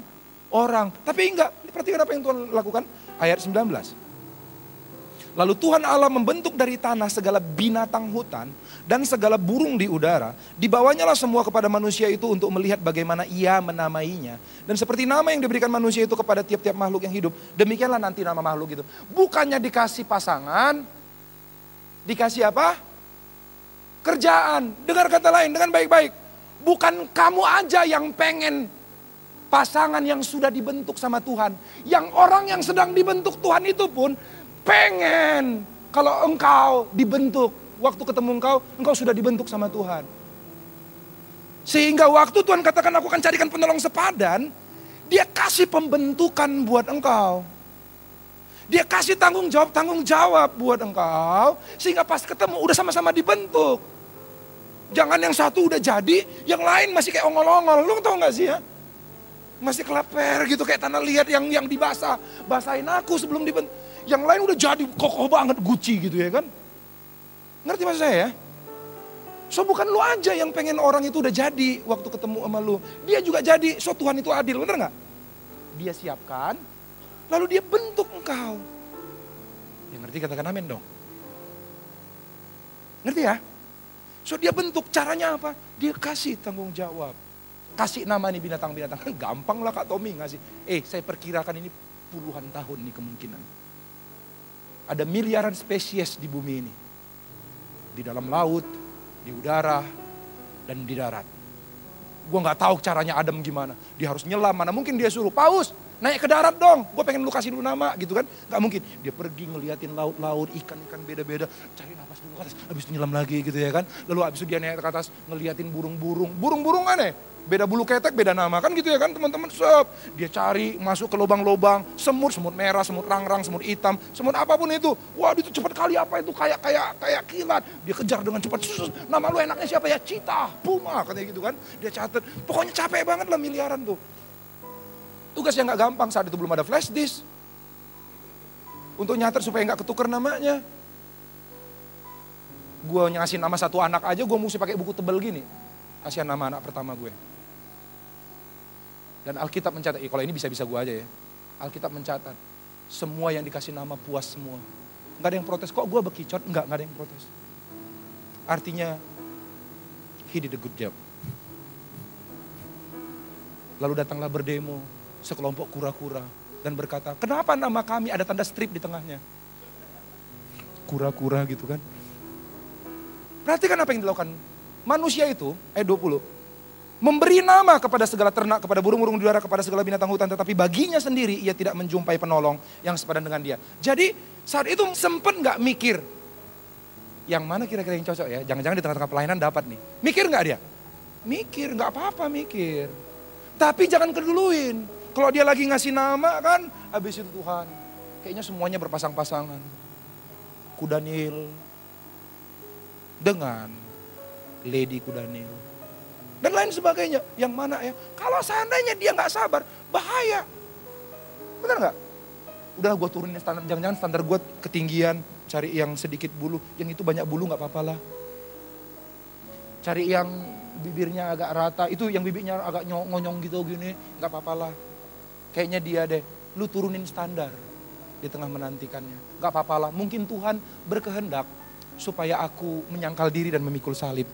Orang, 0.55 0.95
tapi 1.03 1.35
enggak, 1.35 1.51
perhatikan 1.75 2.07
apa 2.07 2.11
yang 2.15 2.23
Tuhan 2.23 2.39
lakukan. 2.55 2.83
Ayat 3.19 3.43
19. 3.43 3.51
Lalu 5.35 5.55
Tuhan 5.59 5.83
Allah 5.83 6.07
membentuk 6.07 6.55
dari 6.55 6.79
tanah 6.79 7.11
segala 7.11 7.43
binatang 7.43 8.07
hutan 8.15 8.47
dan 8.87 9.03
segala 9.03 9.35
burung 9.35 9.75
di 9.75 9.91
udara. 9.91 10.31
Dibawanya 10.55 11.11
lah 11.11 11.19
semua 11.19 11.43
kepada 11.43 11.67
manusia 11.67 12.07
itu 12.07 12.31
untuk 12.31 12.55
melihat 12.55 12.79
bagaimana 12.79 13.27
ia 13.27 13.59
menamainya. 13.59 14.39
Dan 14.63 14.79
seperti 14.79 15.11
nama 15.11 15.27
yang 15.35 15.43
diberikan 15.43 15.67
manusia 15.67 16.07
itu 16.07 16.15
kepada 16.15 16.47
tiap-tiap 16.47 16.79
makhluk 16.79 17.03
yang 17.03 17.15
hidup. 17.19 17.33
Demikianlah 17.59 17.99
nanti 17.99 18.23
nama 18.23 18.39
makhluk 18.39 18.79
itu. 18.79 18.83
Bukannya 19.11 19.59
dikasih 19.59 20.07
pasangan, 20.07 20.87
dikasih 22.07 22.47
apa? 22.47 22.95
kerjaan. 24.05 24.77
Dengar 24.85 25.09
kata 25.09 25.33
lain 25.33 25.51
dengan 25.51 25.73
baik-baik. 25.73 26.13
Bukan 26.61 27.09
kamu 27.11 27.43
aja 27.43 27.89
yang 27.89 28.13
pengen 28.13 28.69
pasangan 29.55 30.03
yang 30.03 30.19
sudah 30.19 30.51
dibentuk 30.51 30.99
sama 30.99 31.23
Tuhan. 31.23 31.55
Yang 31.87 32.11
orang 32.11 32.51
yang 32.51 32.59
sedang 32.59 32.91
dibentuk 32.91 33.39
Tuhan 33.39 33.63
itu 33.71 33.87
pun 33.87 34.19
pengen 34.67 35.63
kalau 35.95 36.27
engkau 36.27 36.91
dibentuk. 36.91 37.55
Waktu 37.79 38.03
ketemu 38.03 38.31
engkau, 38.43 38.57
engkau 38.83 38.95
sudah 38.99 39.15
dibentuk 39.15 39.47
sama 39.47 39.71
Tuhan. 39.71 40.03
Sehingga 41.63 42.11
waktu 42.11 42.43
Tuhan 42.43 42.67
katakan 42.67 42.99
aku 42.99 43.07
akan 43.07 43.23
carikan 43.23 43.47
penolong 43.47 43.79
sepadan, 43.79 44.51
dia 45.07 45.23
kasih 45.23 45.71
pembentukan 45.71 46.51
buat 46.67 46.91
engkau. 46.91 47.47
Dia 48.67 48.83
kasih 48.83 49.15
tanggung 49.15 49.47
jawab, 49.53 49.71
tanggung 49.71 50.03
jawab 50.03 50.51
buat 50.59 50.83
engkau. 50.83 51.61
Sehingga 51.79 52.03
pas 52.03 52.27
ketemu 52.27 52.59
udah 52.59 52.75
sama-sama 52.75 53.15
dibentuk. 53.15 53.79
Jangan 54.95 55.19
yang 55.21 55.35
satu 55.35 55.69
udah 55.69 55.79
jadi, 55.79 56.25
yang 56.49 56.63
lain 56.63 56.91
masih 56.95 57.15
kayak 57.15 57.27
ongol-ongol. 57.29 57.85
Lu 57.85 58.01
tau 58.01 58.17
gak 58.17 58.35
sih 58.35 58.49
ya? 58.49 58.59
Masih 59.65 59.81
kelaper 59.81 60.45
gitu 60.45 60.61
kayak 60.61 60.85
tanah 60.85 61.01
liat 61.01 61.25
yang 61.33 61.49
yang 61.49 61.65
dibasah. 61.65 62.21
Basahin 62.45 62.85
aku 62.85 63.17
sebelum 63.17 63.49
dibentuk. 63.49 63.73
Yang 64.05 64.23
lain 64.29 64.41
udah 64.45 64.57
jadi 64.61 64.85
kokoh 65.01 65.25
banget 65.33 65.57
Gucci 65.65 65.97
gitu 66.05 66.21
ya 66.21 66.29
kan. 66.29 66.45
Ngerti 67.65 67.83
maksud 67.89 68.03
saya 68.05 68.17
ya? 68.29 68.31
So 69.49 69.65
bukan 69.65 69.89
lu 69.89 70.01
aja 70.01 70.37
yang 70.37 70.53
pengen 70.53 70.77
orang 70.77 71.05
itu 71.09 71.25
udah 71.25 71.33
jadi 71.33 71.81
waktu 71.89 72.09
ketemu 72.13 72.45
sama 72.45 72.61
lu. 72.61 72.77
Dia 73.09 73.25
juga 73.25 73.41
jadi, 73.41 73.81
so 73.81 73.97
Tuhan 73.97 74.21
itu 74.21 74.29
adil, 74.29 74.61
bener 74.61 74.89
gak? 74.89 74.95
Dia 75.81 75.93
siapkan, 75.97 76.59
lalu 77.33 77.57
dia 77.57 77.63
bentuk 77.65 78.09
engkau. 78.13 78.61
Yang 79.95 80.01
ngerti 80.05 80.19
katakan 80.27 80.47
amin 80.51 80.65
dong. 80.77 80.83
Ngerti 83.07 83.21
ya? 83.25 83.37
So 84.27 84.35
dia 84.41 84.53
bentuk 84.53 84.89
caranya 84.93 85.39
apa? 85.39 85.57
Dia 85.79 85.93
kasih 85.95 86.37
tanggung 86.41 86.73
jawab. 86.73 87.15
Kasih 87.75 88.07
nama 88.07 88.31
nih 88.31 88.39
binatang-binatang. 88.39 89.03
Gampang 89.19 89.59
lah 89.63 89.75
Kak 89.75 89.91
Tommy 89.91 90.15
ngasih. 90.15 90.39
Eh 90.67 90.83
saya 90.87 91.03
perkirakan 91.03 91.59
ini 91.59 91.69
puluhan 92.15 92.47
tahun 92.55 92.79
nih 92.87 92.95
kemungkinan. 92.95 93.43
Ada 94.87 95.03
miliaran 95.03 95.55
spesies 95.59 96.15
di 96.15 96.31
bumi 96.31 96.55
ini. 96.63 96.73
Di 97.95 98.03
dalam 98.07 98.31
laut, 98.31 98.67
di 99.27 99.31
udara, 99.35 99.83
dan 100.67 100.87
di 100.87 100.95
darat. 100.95 101.27
Gue 102.25 102.41
gak 102.41 102.57
tahu 102.57 102.81
caranya 102.81 103.21
Adam 103.21 103.43
gimana. 103.45 103.77
Dia 104.01 104.15
harus 104.15 104.25
nyelam, 104.25 104.57
mana 104.57 104.73
mungkin 104.73 104.97
dia 104.97 105.13
suruh, 105.13 105.35
paus 105.35 105.75
naik 106.03 106.25
ke 106.25 106.29
darat 106.29 106.57
dong. 106.57 106.85
Gue 106.93 107.05
pengen 107.05 107.25
lu 107.25 107.33
kasih 107.33 107.53
dulu 107.53 107.65
nama 107.65 107.97
gitu 107.99 108.15
kan. 108.17 108.25
Gak 108.25 108.61
mungkin. 108.61 108.81
Dia 109.03 109.13
pergi 109.13 109.45
ngeliatin 109.51 109.93
laut-laut, 109.93 110.53
ikan-ikan 110.53 111.01
beda-beda. 111.03 111.51
Cari 111.75 111.93
nafas 111.97 112.19
dulu 112.23 112.35
ke 112.39 112.43
atas, 112.47 112.55
habis 112.71 112.83
itu 112.87 112.91
nyelam 112.95 113.13
lagi 113.13 113.37
gitu 113.43 113.59
ya 113.59 113.71
kan. 113.75 113.85
Lalu 114.07 114.21
habis 114.21 114.39
itu 114.41 114.47
dia 114.47 114.59
naik 114.63 114.79
ke 114.79 114.89
atas 114.89 115.11
ngeliatin 115.27 115.69
burung-burung. 115.69 116.31
Burung-burung 116.39 116.87
aneh. 116.87 117.34
Beda 117.45 117.69
bulu 117.69 117.85
ketek, 117.85 118.17
beda 118.17 118.33
nama 118.33 118.57
kan 118.57 118.73
gitu 118.73 118.89
ya 118.89 118.97
kan 118.97 119.13
teman-teman. 119.13 119.53
Sop. 119.53 119.93
Dia 120.17 120.33
cari 120.33 120.81
masuk 120.81 121.13
ke 121.13 121.17
lubang-lubang, 121.21 121.85
semut, 122.01 122.33
semut 122.33 122.57
merah, 122.57 122.81
semut 122.81 123.05
rang-rang, 123.05 123.45
semut 123.45 123.61
hitam, 123.61 124.01
semut 124.17 124.33
apa 124.33 124.57
pun 124.57 124.73
itu. 124.73 124.97
Wah 125.13 125.37
itu 125.37 125.53
cepat 125.53 125.77
kali 125.77 125.93
apa 126.01 126.25
itu 126.25 126.33
kayak 126.33 126.57
kayak 126.65 126.97
kayak 126.97 127.23
kilat. 127.29 127.63
Dia 127.85 127.95
kejar 128.01 128.21
dengan 128.25 128.41
cepat. 128.41 128.65
Nama 129.13 129.27
lu 129.29 129.39
enaknya 129.45 129.67
siapa 129.69 129.87
ya? 129.93 130.01
Cita, 130.01 130.49
puma 130.65 131.05
katanya 131.05 131.27
gitu 131.29 131.41
kan. 131.45 131.53
Dia 131.85 131.93
catat. 131.93 132.25
Pokoknya 132.49 132.73
capek 132.73 133.05
banget 133.05 133.27
lah 133.29 133.37
miliaran 133.37 133.85
tuh. 133.85 134.01
Tugas 135.37 135.53
yang 135.59 135.69
gak 135.69 135.85
gampang 135.85 136.09
saat 136.09 136.25
itu 136.25 136.39
belum 136.39 136.57
ada 136.57 136.65
flash 136.65 136.89
disk. 136.89 137.21
Untuk 138.97 139.21
nyatet 139.21 139.45
supaya 139.45 139.67
gak 139.69 139.85
ketuker 139.85 140.09
namanya. 140.09 140.65
Gue 142.89 143.05
ngasih 143.13 143.37
nama 143.37 143.57
satu 143.61 143.85
anak 143.85 144.01
aja 144.07 144.23
gue 144.25 144.39
mesti 144.39 144.57
pakai 144.57 144.79
buku 144.79 144.97
tebel 144.97 145.21
gini. 145.21 145.43
Kasihan 146.07 146.25
nama 146.25 146.49
anak 146.49 146.63
pertama 146.63 146.95
gue. 146.95 147.34
Dan 149.25 149.41
Alkitab 149.41 149.73
mencatat, 149.73 149.99
eh, 150.05 150.09
kalau 150.13 150.21
ini 150.21 150.37
bisa-bisa 150.37 150.69
gue 150.69 150.79
aja 150.79 150.95
ya. 151.01 151.07
Alkitab 151.65 151.89
mencatat, 151.89 152.37
semua 152.93 153.33
yang 153.33 153.41
dikasih 153.41 153.73
nama 153.73 153.97
puas 153.97 154.37
semua. 154.37 154.61
Gak 155.19 155.29
ada 155.33 155.37
yang 155.41 155.49
protes, 155.49 155.73
kok 155.73 155.89
gue 155.89 156.01
bekicot? 156.05 156.45
Enggak, 156.45 156.69
gak 156.69 156.77
ada 156.77 156.85
yang 156.85 156.93
protes. 156.93 157.25
Artinya, 158.45 159.01
he 160.29 160.45
did 160.45 160.53
a 160.53 160.61
good 160.61 160.77
job. 160.77 160.93
Lalu 163.81 164.05
datanglah 164.05 164.29
berdemo, 164.29 164.85
sekelompok 165.25 165.73
kura-kura. 165.73 166.23
Dan 166.61 166.77
berkata, 166.77 167.17
kenapa 167.17 167.57
nama 167.57 167.81
kami 167.81 168.13
ada 168.13 168.29
tanda 168.29 168.45
strip 168.45 168.73
di 168.73 168.81
tengahnya? 168.81 169.17
Kura-kura 170.85 171.49
gitu 171.49 171.65
kan. 171.65 171.81
Perhatikan 173.45 173.81
apa 173.81 173.93
yang 173.93 174.05
dilakukan. 174.05 174.29
Manusia 174.85 175.25
itu, 175.29 175.57
ayat 175.73 175.89
20, 175.89 176.21
memberi 177.03 177.43
nama 177.43 177.77
kepada 177.83 178.07
segala 178.07 178.31
ternak, 178.31 178.63
kepada 178.63 178.79
burung-burung 178.79 179.19
udara, 179.19 179.43
kepada 179.43 179.63
segala 179.67 179.83
binatang 179.83 180.09
hutan, 180.09 180.31
tetapi 180.31 180.55
baginya 180.55 180.99
sendiri 181.03 181.35
ia 181.39 181.53
tidak 181.53 181.75
menjumpai 181.75 182.17
penolong 182.17 182.57
yang 182.87 182.95
sepadan 182.95 183.27
dengan 183.27 183.41
dia. 183.43 183.57
Jadi 183.83 184.15
saat 184.47 184.71
itu 184.71 184.83
sempat 184.95 185.35
nggak 185.35 185.59
mikir, 185.59 185.99
yang 187.25 187.45
mana 187.45 187.65
kira-kira 187.65 187.97
yang 187.97 188.07
cocok 188.07 188.27
ya? 188.29 188.41
Jangan-jangan 188.45 188.77
di 188.79 188.83
tengah-tengah 188.85 189.11
pelayanan 189.11 189.39
dapat 189.41 189.65
nih. 189.65 189.81
Mikir 190.05 190.25
nggak 190.29 190.45
dia? 190.45 190.59
Mikir, 191.25 191.73
nggak 191.73 191.91
apa-apa 191.91 192.29
mikir. 192.29 192.93
Tapi 193.57 193.83
jangan 193.89 194.13
keduluin. 194.13 194.85
Kalau 195.15 195.31
dia 195.31 195.47
lagi 195.47 195.65
ngasih 195.65 195.95
nama 195.95 196.43
kan, 196.43 196.69
habis 196.93 197.23
itu 197.23 197.29
Tuhan. 197.33 197.67
Kayaknya 198.21 198.45
semuanya 198.45 198.79
berpasang-pasangan. 198.83 199.63
Kudanil 200.75 201.49
dengan 203.23 203.71
Lady 204.67 204.99
Kudanil 204.99 205.49
dan 206.45 206.53
lain 206.53 206.69
sebagainya. 206.69 207.25
Yang 207.41 207.53
mana 207.57 207.81
ya? 207.81 207.97
Kalau 208.13 208.45
seandainya 208.45 208.93
dia 209.01 209.17
nggak 209.17 209.33
sabar, 209.33 209.65
bahaya. 209.89 210.45
Benar 211.65 211.77
nggak? 211.81 211.97
Udah 212.85 212.93
gue 212.93 213.09
turunin 213.09 213.41
standar, 213.41 213.65
jangan-jangan 213.65 213.97
standar 213.97 214.21
gue 214.21 214.39
ketinggian, 214.61 215.25
cari 215.49 215.73
yang 215.73 215.97
sedikit 215.97 216.29
bulu, 216.37 216.61
yang 216.77 216.93
itu 216.93 217.01
banyak 217.01 217.25
bulu 217.25 217.49
nggak 217.49 217.57
apa-apa 217.57 217.81
lah. 217.81 217.99
Cari 219.81 220.05
yang 220.13 220.29
bibirnya 220.85 221.33
agak 221.33 221.51
rata, 221.55 221.85
itu 221.89 222.13
yang 222.13 222.21
bibirnya 222.21 222.61
agak 222.61 222.85
ngonyong 222.85 223.41
gitu 223.41 223.65
gini, 223.65 223.97
nggak 224.21 224.29
apa-apa 224.29 224.53
lah. 224.53 224.73
Kayaknya 225.57 225.81
dia 225.81 226.03
deh, 226.05 226.23
lu 226.61 226.69
turunin 226.69 227.07
standar 227.09 227.55
di 228.21 228.29
tengah 228.29 228.51
menantikannya. 228.51 229.39
Nggak 229.41 229.51
apa-apa 229.55 229.89
lah, 229.89 229.91
mungkin 229.95 230.27
Tuhan 230.29 230.59
berkehendak 230.85 231.47
supaya 231.95 232.43
aku 232.43 232.85
menyangkal 232.91 233.31
diri 233.31 233.55
dan 233.55 233.63
memikul 233.63 233.95
salib 233.95 234.27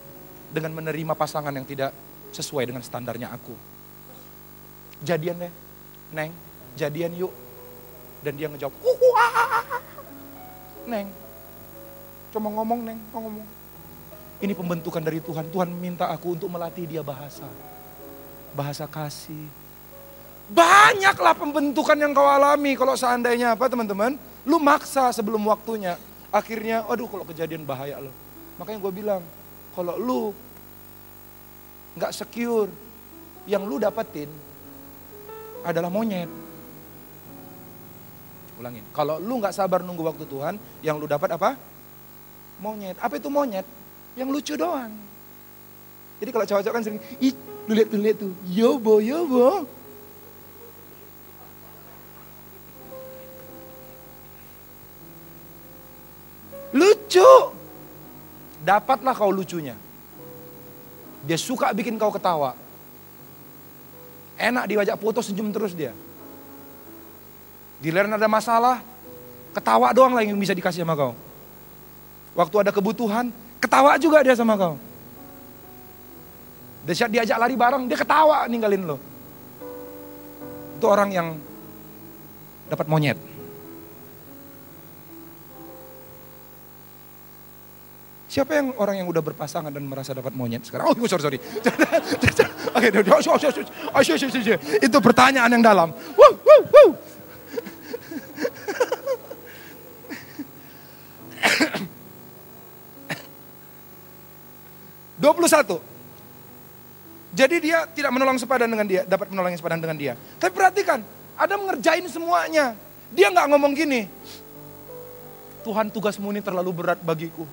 dengan 0.51 0.75
menerima 0.75 1.15
pasangan 1.15 1.55
yang 1.55 1.63
tidak 1.63 1.95
sesuai 2.35 2.67
dengan 2.67 2.83
standarnya 2.83 3.31
aku. 3.31 3.55
Jadian 5.01 5.47
deh, 5.47 5.53
Neng, 6.13 6.31
jadian 6.77 7.15
yuk. 7.15 7.33
Dan 8.21 8.37
dia 8.37 8.45
ngejawab, 8.53 8.75
Neng, 10.85 11.09
cuma 12.29 12.53
ngomong 12.53 12.79
Neng, 12.85 12.99
ngomong. 13.09 13.47
Ini 14.41 14.53
pembentukan 14.57 15.01
dari 15.01 15.21
Tuhan. 15.21 15.53
Tuhan 15.53 15.69
minta 15.69 16.09
aku 16.09 16.33
untuk 16.33 16.49
melatih 16.49 16.89
dia 16.89 17.05
bahasa. 17.05 17.45
Bahasa 18.57 18.89
kasih. 18.89 19.45
Banyaklah 20.51 21.37
pembentukan 21.37 21.95
yang 21.95 22.11
kau 22.11 22.25
alami 22.27 22.73
kalau 22.75 22.97
seandainya 22.97 23.53
apa 23.53 23.69
teman-teman? 23.69 24.17
Lu 24.43 24.57
maksa 24.57 25.13
sebelum 25.13 25.45
waktunya. 25.45 25.95
Akhirnya, 26.33 26.83
aduh 26.89 27.05
kalau 27.05 27.21
kejadian 27.23 27.63
bahaya 27.63 28.01
loh. 28.01 28.13
Makanya 28.57 28.79
gue 28.81 28.93
bilang, 28.93 29.21
kalau 29.71 29.95
lu 29.95 30.21
nggak 31.95 32.11
secure, 32.11 32.69
yang 33.49 33.65
lu 33.65 33.81
dapetin 33.81 34.29
adalah 35.65 35.89
monyet. 35.89 36.29
Ulangin, 38.61 38.85
kalau 38.93 39.17
lu 39.17 39.41
nggak 39.41 39.55
sabar 39.55 39.81
nunggu 39.81 40.05
waktu 40.05 40.25
Tuhan, 40.29 40.55
yang 40.85 41.01
lu 41.01 41.09
dapat 41.09 41.33
apa? 41.33 41.57
Monyet. 42.61 42.99
Apa 43.01 43.17
itu 43.17 43.29
monyet? 43.31 43.65
Yang 44.13 44.29
lucu 44.29 44.53
doang. 44.53 44.93
Jadi 46.21 46.29
kalau 46.29 46.45
cowok-cowok 46.45 46.75
kan 46.77 46.83
sering, 46.85 47.01
ih 47.17 47.33
lu 47.65 47.73
lihat 47.73 47.89
tuh, 47.89 47.99
lihat 47.99 48.17
tuh, 48.21 48.33
yobo, 48.45 49.01
yobo. 49.01 49.65
Lucu. 56.71 57.60
Dapatlah 58.61 59.13
kau 59.17 59.33
lucunya. 59.33 59.73
Dia 61.25 61.37
suka 61.37 61.73
bikin 61.73 61.97
kau 61.97 62.13
ketawa. 62.13 62.53
Enak 64.37 64.65
diwajak 64.69 64.97
foto 64.97 65.21
senyum 65.21 65.53
terus 65.53 65.73
dia. 65.77 65.93
Giliran 67.81 68.13
ada 68.13 68.29
masalah, 68.29 68.81
ketawa 69.53 69.89
doang 69.93 70.13
lah 70.13 70.21
yang 70.21 70.37
bisa 70.37 70.53
dikasih 70.53 70.85
sama 70.85 70.93
kau. 70.93 71.13
Waktu 72.37 72.55
ada 72.65 72.71
kebutuhan, 72.73 73.33
Ketawa 73.61 73.93
juga 74.01 74.25
dia 74.25 74.33
sama 74.33 74.57
kau. 74.57 74.73
Dia 76.81 77.05
diajak 77.05 77.37
lari 77.37 77.53
bareng, 77.53 77.85
dia 77.85 77.93
ketawa 77.93 78.49
ninggalin 78.49 78.89
lo. 78.89 78.97
Itu 80.81 80.89
orang 80.89 81.13
yang 81.13 81.27
dapat 82.65 82.89
monyet. 82.89 83.21
Siapa 88.31 88.55
yang 88.55 88.71
orang 88.79 89.03
yang 89.03 89.11
udah 89.11 89.19
berpasangan 89.19 89.75
dan 89.75 89.83
merasa 89.83 90.15
dapat 90.15 90.31
monyet 90.31 90.63
sekarang? 90.63 90.87
Oh, 90.87 90.95
sorry, 91.03 91.19
sorry. 91.19 91.35
Oke, 92.71 92.87
itu 94.79 94.97
pertanyaan 95.03 95.51
yang 95.51 95.59
dalam. 95.59 95.91
Wuh, 95.91 96.33
wuh, 96.39 96.63
wuh. 96.63 96.95
21. 105.19 107.35
Jadi 107.35 107.55
dia 107.59 107.83
tidak 107.91 108.15
menolong 108.15 108.39
sepadan 108.39 108.71
dengan 108.71 108.87
dia, 108.87 109.03
dapat 109.03 109.27
menolong 109.27 109.51
sepadan 109.59 109.83
dengan 109.83 109.99
dia. 109.99 110.15
Tapi 110.39 110.55
perhatikan, 110.55 111.03
ada 111.35 111.59
mengerjain 111.59 112.07
semuanya. 112.07 112.79
Dia 113.11 113.27
nggak 113.27 113.51
ngomong 113.51 113.75
gini, 113.75 114.07
Tuhan 115.67 115.91
tugasmu 115.91 116.31
ini 116.31 116.39
terlalu 116.39 116.71
berat 116.71 117.03
bagiku. 117.03 117.43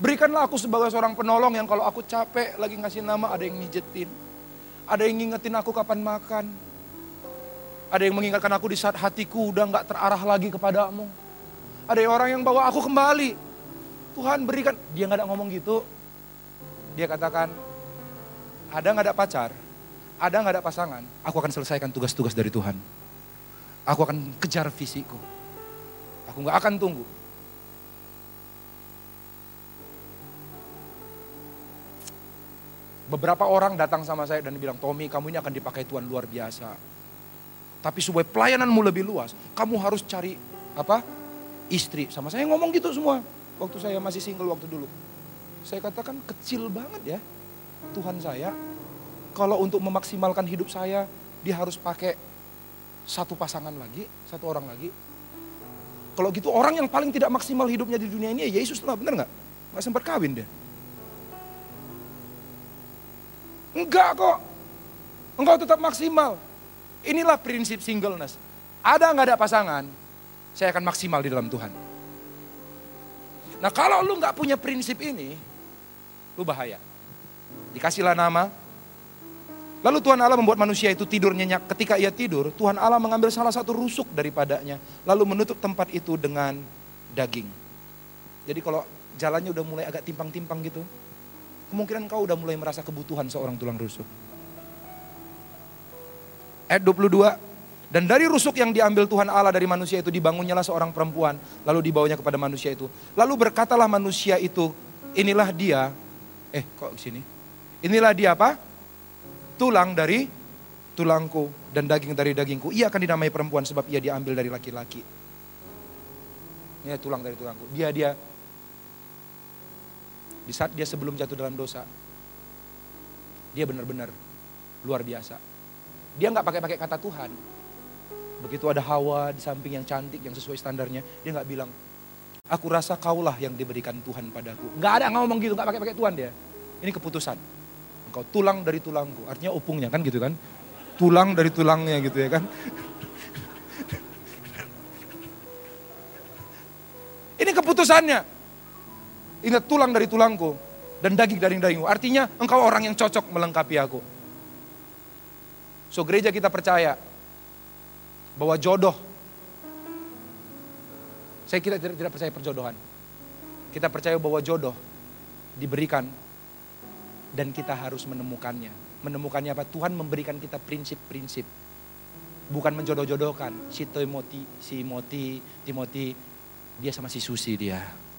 Berikanlah 0.00 0.48
aku 0.48 0.56
sebagai 0.56 0.88
seorang 0.88 1.12
penolong 1.12 1.52
yang 1.52 1.68
kalau 1.68 1.84
aku 1.84 2.00
capek 2.00 2.56
lagi 2.56 2.80
ngasih 2.80 3.04
nama 3.04 3.36
ada 3.36 3.44
yang 3.44 3.60
mijetin. 3.60 4.08
Ada 4.88 5.04
yang 5.04 5.20
ngingetin 5.20 5.52
aku 5.60 5.76
kapan 5.76 6.00
makan. 6.00 6.48
Ada 7.92 8.08
yang 8.08 8.16
mengingatkan 8.16 8.48
aku 8.56 8.72
di 8.72 8.80
saat 8.80 8.96
hatiku 8.96 9.52
udah 9.52 9.68
nggak 9.68 9.92
terarah 9.92 10.22
lagi 10.24 10.48
kepadamu. 10.48 11.04
Ada 11.84 12.00
orang 12.08 12.32
yang 12.32 12.42
bawa 12.42 12.72
aku 12.72 12.80
kembali. 12.88 13.36
Tuhan 14.16 14.48
berikan, 14.48 14.72
dia 14.96 15.04
nggak 15.04 15.20
ada 15.20 15.26
ngomong 15.28 15.52
gitu. 15.52 15.84
Dia 16.96 17.04
katakan, 17.04 17.52
ada 18.72 18.88
nggak 18.88 19.04
ada 19.04 19.14
pacar, 19.14 19.50
ada 20.16 20.36
nggak 20.40 20.54
ada 20.58 20.62
pasangan, 20.64 21.02
aku 21.22 21.36
akan 21.38 21.52
selesaikan 21.54 21.92
tugas-tugas 21.92 22.32
dari 22.32 22.48
Tuhan. 22.48 22.74
Aku 23.84 24.00
akan 24.00 24.32
kejar 24.40 24.66
visiku. 24.72 25.18
Aku 26.30 26.40
nggak 26.40 26.56
akan 26.56 26.74
tunggu. 26.80 27.04
Beberapa 33.10 33.42
orang 33.42 33.74
datang 33.74 34.06
sama 34.06 34.22
saya 34.22 34.38
dan 34.38 34.54
bilang, 34.54 34.78
Tommy 34.78 35.10
kamu 35.10 35.34
ini 35.34 35.38
akan 35.42 35.50
dipakai 35.50 35.82
Tuhan 35.82 36.06
luar 36.06 36.30
biasa. 36.30 36.70
Tapi 37.82 37.98
supaya 37.98 38.22
pelayananmu 38.22 38.80
lebih 38.86 39.02
luas, 39.02 39.34
kamu 39.58 39.74
harus 39.82 40.06
cari 40.06 40.38
apa? 40.78 41.02
Istri. 41.66 42.14
Sama 42.14 42.30
saya 42.30 42.46
ngomong 42.46 42.70
gitu 42.70 42.94
semua. 42.94 43.18
Waktu 43.58 43.82
saya 43.82 43.98
masih 43.98 44.22
single 44.22 44.54
waktu 44.54 44.70
dulu. 44.70 44.86
Saya 45.66 45.82
katakan 45.82 46.22
kecil 46.24 46.70
banget 46.70 47.18
ya 47.18 47.20
Tuhan 47.92 48.22
saya. 48.22 48.54
Kalau 49.34 49.58
untuk 49.58 49.82
memaksimalkan 49.82 50.46
hidup 50.46 50.70
saya, 50.70 51.06
dia 51.42 51.54
harus 51.58 51.74
pakai 51.74 52.14
satu 53.06 53.34
pasangan 53.34 53.72
lagi, 53.74 54.06
satu 54.30 54.46
orang 54.46 54.70
lagi. 54.70 54.90
Kalau 56.14 56.28
gitu 56.34 56.50
orang 56.50 56.78
yang 56.78 56.88
paling 56.90 57.10
tidak 57.10 57.30
maksimal 57.32 57.66
hidupnya 57.66 57.96
di 57.96 58.10
dunia 58.10 58.30
ini 58.34 58.46
ya 58.46 58.60
Yesus 58.60 58.82
lah, 58.82 58.98
bener 58.98 59.22
nggak? 59.22 59.30
Nggak 59.74 59.82
sempat 59.82 60.02
kawin 60.02 60.42
dia. 60.42 60.46
Enggak 63.74 64.18
kok. 64.18 64.38
Engkau 65.38 65.56
tetap 65.56 65.78
maksimal. 65.78 66.36
Inilah 67.06 67.40
prinsip 67.40 67.80
singleness. 67.80 68.36
Ada 68.80 69.12
nggak 69.12 69.26
ada 69.32 69.36
pasangan, 69.36 69.84
saya 70.56 70.72
akan 70.72 70.84
maksimal 70.84 71.20
di 71.20 71.28
dalam 71.28 71.48
Tuhan. 71.52 71.72
Nah 73.60 73.70
kalau 73.72 74.00
lu 74.00 74.16
nggak 74.16 74.32
punya 74.32 74.56
prinsip 74.56 74.96
ini, 75.04 75.36
lu 76.36 76.42
bahaya. 76.44 76.80
Dikasihlah 77.76 78.16
nama. 78.16 78.48
Lalu 79.80 79.96
Tuhan 80.04 80.20
Allah 80.20 80.36
membuat 80.36 80.60
manusia 80.60 80.92
itu 80.92 81.08
tidur 81.08 81.32
nyenyak. 81.32 81.64
Ketika 81.72 81.96
ia 81.96 82.12
tidur, 82.12 82.52
Tuhan 82.52 82.76
Allah 82.76 83.00
mengambil 83.00 83.32
salah 83.32 83.52
satu 83.52 83.72
rusuk 83.72 84.12
daripadanya. 84.12 84.76
Lalu 85.08 85.32
menutup 85.32 85.56
tempat 85.56 85.88
itu 85.88 86.20
dengan 86.20 86.60
daging. 87.16 87.48
Jadi 88.44 88.60
kalau 88.60 88.84
jalannya 89.16 89.48
udah 89.52 89.64
mulai 89.64 89.84
agak 89.88 90.04
timpang-timpang 90.04 90.60
gitu, 90.68 90.84
kemungkinan 91.70 92.10
kau 92.10 92.26
udah 92.26 92.36
mulai 92.36 92.58
merasa 92.58 92.84
kebutuhan 92.84 93.30
seorang 93.30 93.54
tulang 93.56 93.78
rusuk. 93.78 94.04
Ayat 96.70 96.82
22, 96.86 97.90
dan 97.90 98.06
dari 98.06 98.30
rusuk 98.30 98.54
yang 98.54 98.70
diambil 98.70 99.06
Tuhan 99.06 99.26
Allah 99.26 99.50
dari 99.50 99.66
manusia 99.66 99.98
itu 99.98 100.10
dibangunnyalah 100.12 100.62
seorang 100.62 100.94
perempuan, 100.94 101.34
lalu 101.66 101.90
dibawanya 101.90 102.14
kepada 102.14 102.38
manusia 102.38 102.70
itu. 102.70 102.86
Lalu 103.18 103.48
berkatalah 103.48 103.90
manusia 103.90 104.38
itu, 104.38 104.70
inilah 105.18 105.50
dia 105.50 105.90
Eh 106.50 106.64
kok 106.74 106.98
sini? 106.98 107.22
Inilah 107.86 108.12
dia 108.12 108.34
apa? 108.34 108.58
Tulang 109.54 109.94
dari 109.94 110.26
tulangku 110.98 111.70
dan 111.70 111.86
daging 111.86 112.12
dari 112.12 112.34
dagingku. 112.34 112.74
Ia 112.74 112.90
akan 112.90 113.00
dinamai 113.00 113.30
perempuan 113.30 113.62
sebab 113.62 113.86
ia 113.86 114.02
diambil 114.02 114.34
dari 114.34 114.50
laki-laki. 114.50 115.02
Ini 116.84 116.96
tulang 116.98 117.22
dari 117.22 117.38
tulangku. 117.38 117.70
Dia 117.70 117.94
dia 117.94 118.10
di 120.50 120.58
saat 120.58 120.74
dia 120.74 120.82
sebelum 120.82 121.14
jatuh 121.14 121.38
dalam 121.38 121.54
dosa, 121.54 121.86
dia 123.54 123.62
benar-benar 123.70 124.10
luar 124.82 125.06
biasa. 125.06 125.38
Dia 126.18 126.26
nggak 126.34 126.42
pakai-pakai 126.42 126.74
kata 126.74 126.98
Tuhan. 126.98 127.30
Begitu 128.42 128.66
ada 128.66 128.82
Hawa 128.82 129.30
di 129.30 129.38
samping 129.38 129.78
yang 129.78 129.86
cantik, 129.86 130.18
yang 130.26 130.34
sesuai 130.34 130.58
standarnya, 130.58 131.06
dia 131.22 131.30
nggak 131.30 131.46
bilang, 131.46 131.70
Aku 132.50 132.66
rasa 132.66 132.98
kaulah 132.98 133.38
yang 133.38 133.54
diberikan 133.54 133.94
Tuhan 134.02 134.34
padaku. 134.34 134.66
Enggak 134.74 134.98
ada 134.98 135.06
ngomong 135.14 135.38
gitu, 135.38 135.54
enggak 135.54 135.70
pakai-pakai 135.70 135.94
Tuhan 135.94 136.18
dia. 136.18 136.34
Ini 136.82 136.90
keputusan. 136.90 137.38
Engkau 138.10 138.26
tulang 138.34 138.66
dari 138.66 138.82
tulangku, 138.82 139.30
artinya 139.30 139.54
opungnya 139.54 139.86
kan 139.86 140.02
gitu 140.02 140.18
kan. 140.18 140.34
Tulang 140.98 141.38
dari 141.38 141.54
tulangnya 141.54 142.02
gitu 142.02 142.18
ya 142.18 142.26
kan. 142.26 142.42
Ini 147.38 147.54
keputusannya. 147.54 148.39
Ingat 149.40 149.64
tulang 149.64 149.90
dari 149.90 150.04
tulangku 150.04 150.52
dan 151.00 151.16
daging 151.16 151.40
dari 151.40 151.56
dagingku. 151.56 151.88
Artinya 151.88 152.28
engkau 152.36 152.60
orang 152.60 152.88
yang 152.88 152.94
cocok 152.96 153.32
melengkapi 153.32 153.76
aku. 153.80 154.00
So 155.90 156.04
gereja 156.04 156.30
kita 156.30 156.52
percaya 156.52 156.94
bahwa 158.38 158.54
jodoh 158.60 158.94
saya 161.50 161.58
kita 161.58 161.82
tidak, 161.82 161.98
tidak 161.98 162.12
percaya 162.14 162.30
perjodohan. 162.30 162.76
Kita 163.74 163.90
percaya 163.90 164.14
bahwa 164.22 164.38
jodoh 164.38 164.74
diberikan 165.58 166.06
Dan 167.30 167.54
kita 167.54 167.78
harus 167.78 168.10
menemukannya. 168.10 168.74
Menemukannya 169.06 169.54
apa? 169.54 169.62
Tuhan 169.62 169.94
memberikan 169.94 170.34
kita 170.42 170.58
prinsip-prinsip. 170.58 171.46
Bukan 172.50 172.74
menjodoh-jodohkan. 172.74 173.70
Si 173.70 173.86
Timothy, 173.86 174.42
si 174.58 174.82
Timothy, 174.82 175.38
Timothy, 175.62 176.10
dia 176.82 176.90
sama 176.90 177.06
si 177.06 177.22
Susi 177.22 177.54
dia. 177.54 178.09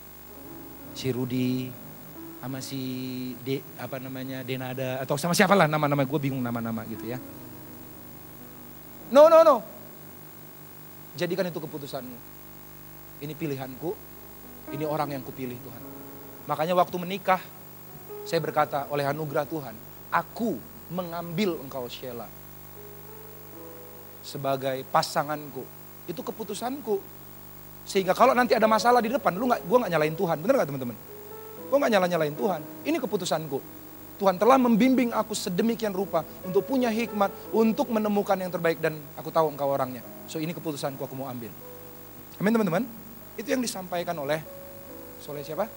Si 0.92 1.08
Rudi, 1.12 1.72
sama 2.42 2.58
si 2.58 2.82
De, 3.46 3.62
apa 3.78 4.02
namanya 4.02 4.42
Denada 4.42 4.98
atau 4.98 5.14
sama 5.14 5.38
siapa 5.38 5.54
lah 5.54 5.70
nama-nama 5.70 6.02
gue 6.02 6.20
bingung 6.20 6.42
nama-nama 6.42 6.82
gitu 6.90 7.06
ya. 7.06 7.22
No 9.14 9.30
no 9.30 9.46
no. 9.46 9.62
Jadikan 11.14 11.46
itu 11.46 11.60
keputusanmu. 11.62 12.18
Ini 13.22 13.34
pilihanku, 13.38 13.94
ini 14.74 14.82
orang 14.88 15.14
yang 15.14 15.22
kupilih 15.22 15.54
Tuhan. 15.54 15.84
Makanya 16.50 16.74
waktu 16.74 16.98
menikah, 16.98 17.38
saya 18.26 18.42
berkata 18.42 18.90
oleh 18.90 19.06
anugerah 19.06 19.46
Tuhan, 19.46 19.76
aku 20.10 20.58
mengambil 20.90 21.62
engkau 21.62 21.86
Sheila 21.86 22.26
sebagai 24.26 24.82
pasanganku. 24.90 25.62
Itu 26.10 26.26
keputusanku. 26.26 27.21
Sehingga 27.92 28.16
kalau 28.16 28.32
nanti 28.32 28.56
ada 28.56 28.72
masalah 28.72 29.04
di 29.04 29.12
depan, 29.12 29.36
lu 29.36 29.52
nggak, 29.52 29.68
gue 29.68 29.78
nggak 29.84 29.92
nyalain 29.92 30.16
Tuhan, 30.16 30.38
bener 30.40 30.56
nggak 30.64 30.70
teman-teman? 30.72 30.96
Gue 31.68 31.76
nggak 31.76 31.92
nyala 31.92 32.08
nyalain 32.08 32.36
Tuhan. 32.40 32.62
Ini 32.88 32.98
keputusanku. 33.04 33.60
Tuhan 34.16 34.40
telah 34.40 34.56
membimbing 34.56 35.12
aku 35.12 35.36
sedemikian 35.36 35.92
rupa 35.92 36.24
untuk 36.48 36.64
punya 36.64 36.88
hikmat, 36.88 37.52
untuk 37.52 37.92
menemukan 37.92 38.40
yang 38.40 38.48
terbaik 38.48 38.80
dan 38.80 38.96
aku 39.20 39.28
tahu 39.28 39.52
engkau 39.52 39.68
orangnya. 39.76 40.00
So 40.32 40.40
ini 40.40 40.56
keputusanku 40.56 41.04
aku 41.04 41.20
mau 41.20 41.28
ambil. 41.28 41.52
Amin 42.40 42.56
teman-teman. 42.56 42.88
Itu 43.36 43.52
yang 43.52 43.60
disampaikan 43.60 44.16
oleh 44.16 44.40
soleh 45.20 45.44
siapa? 45.44 45.68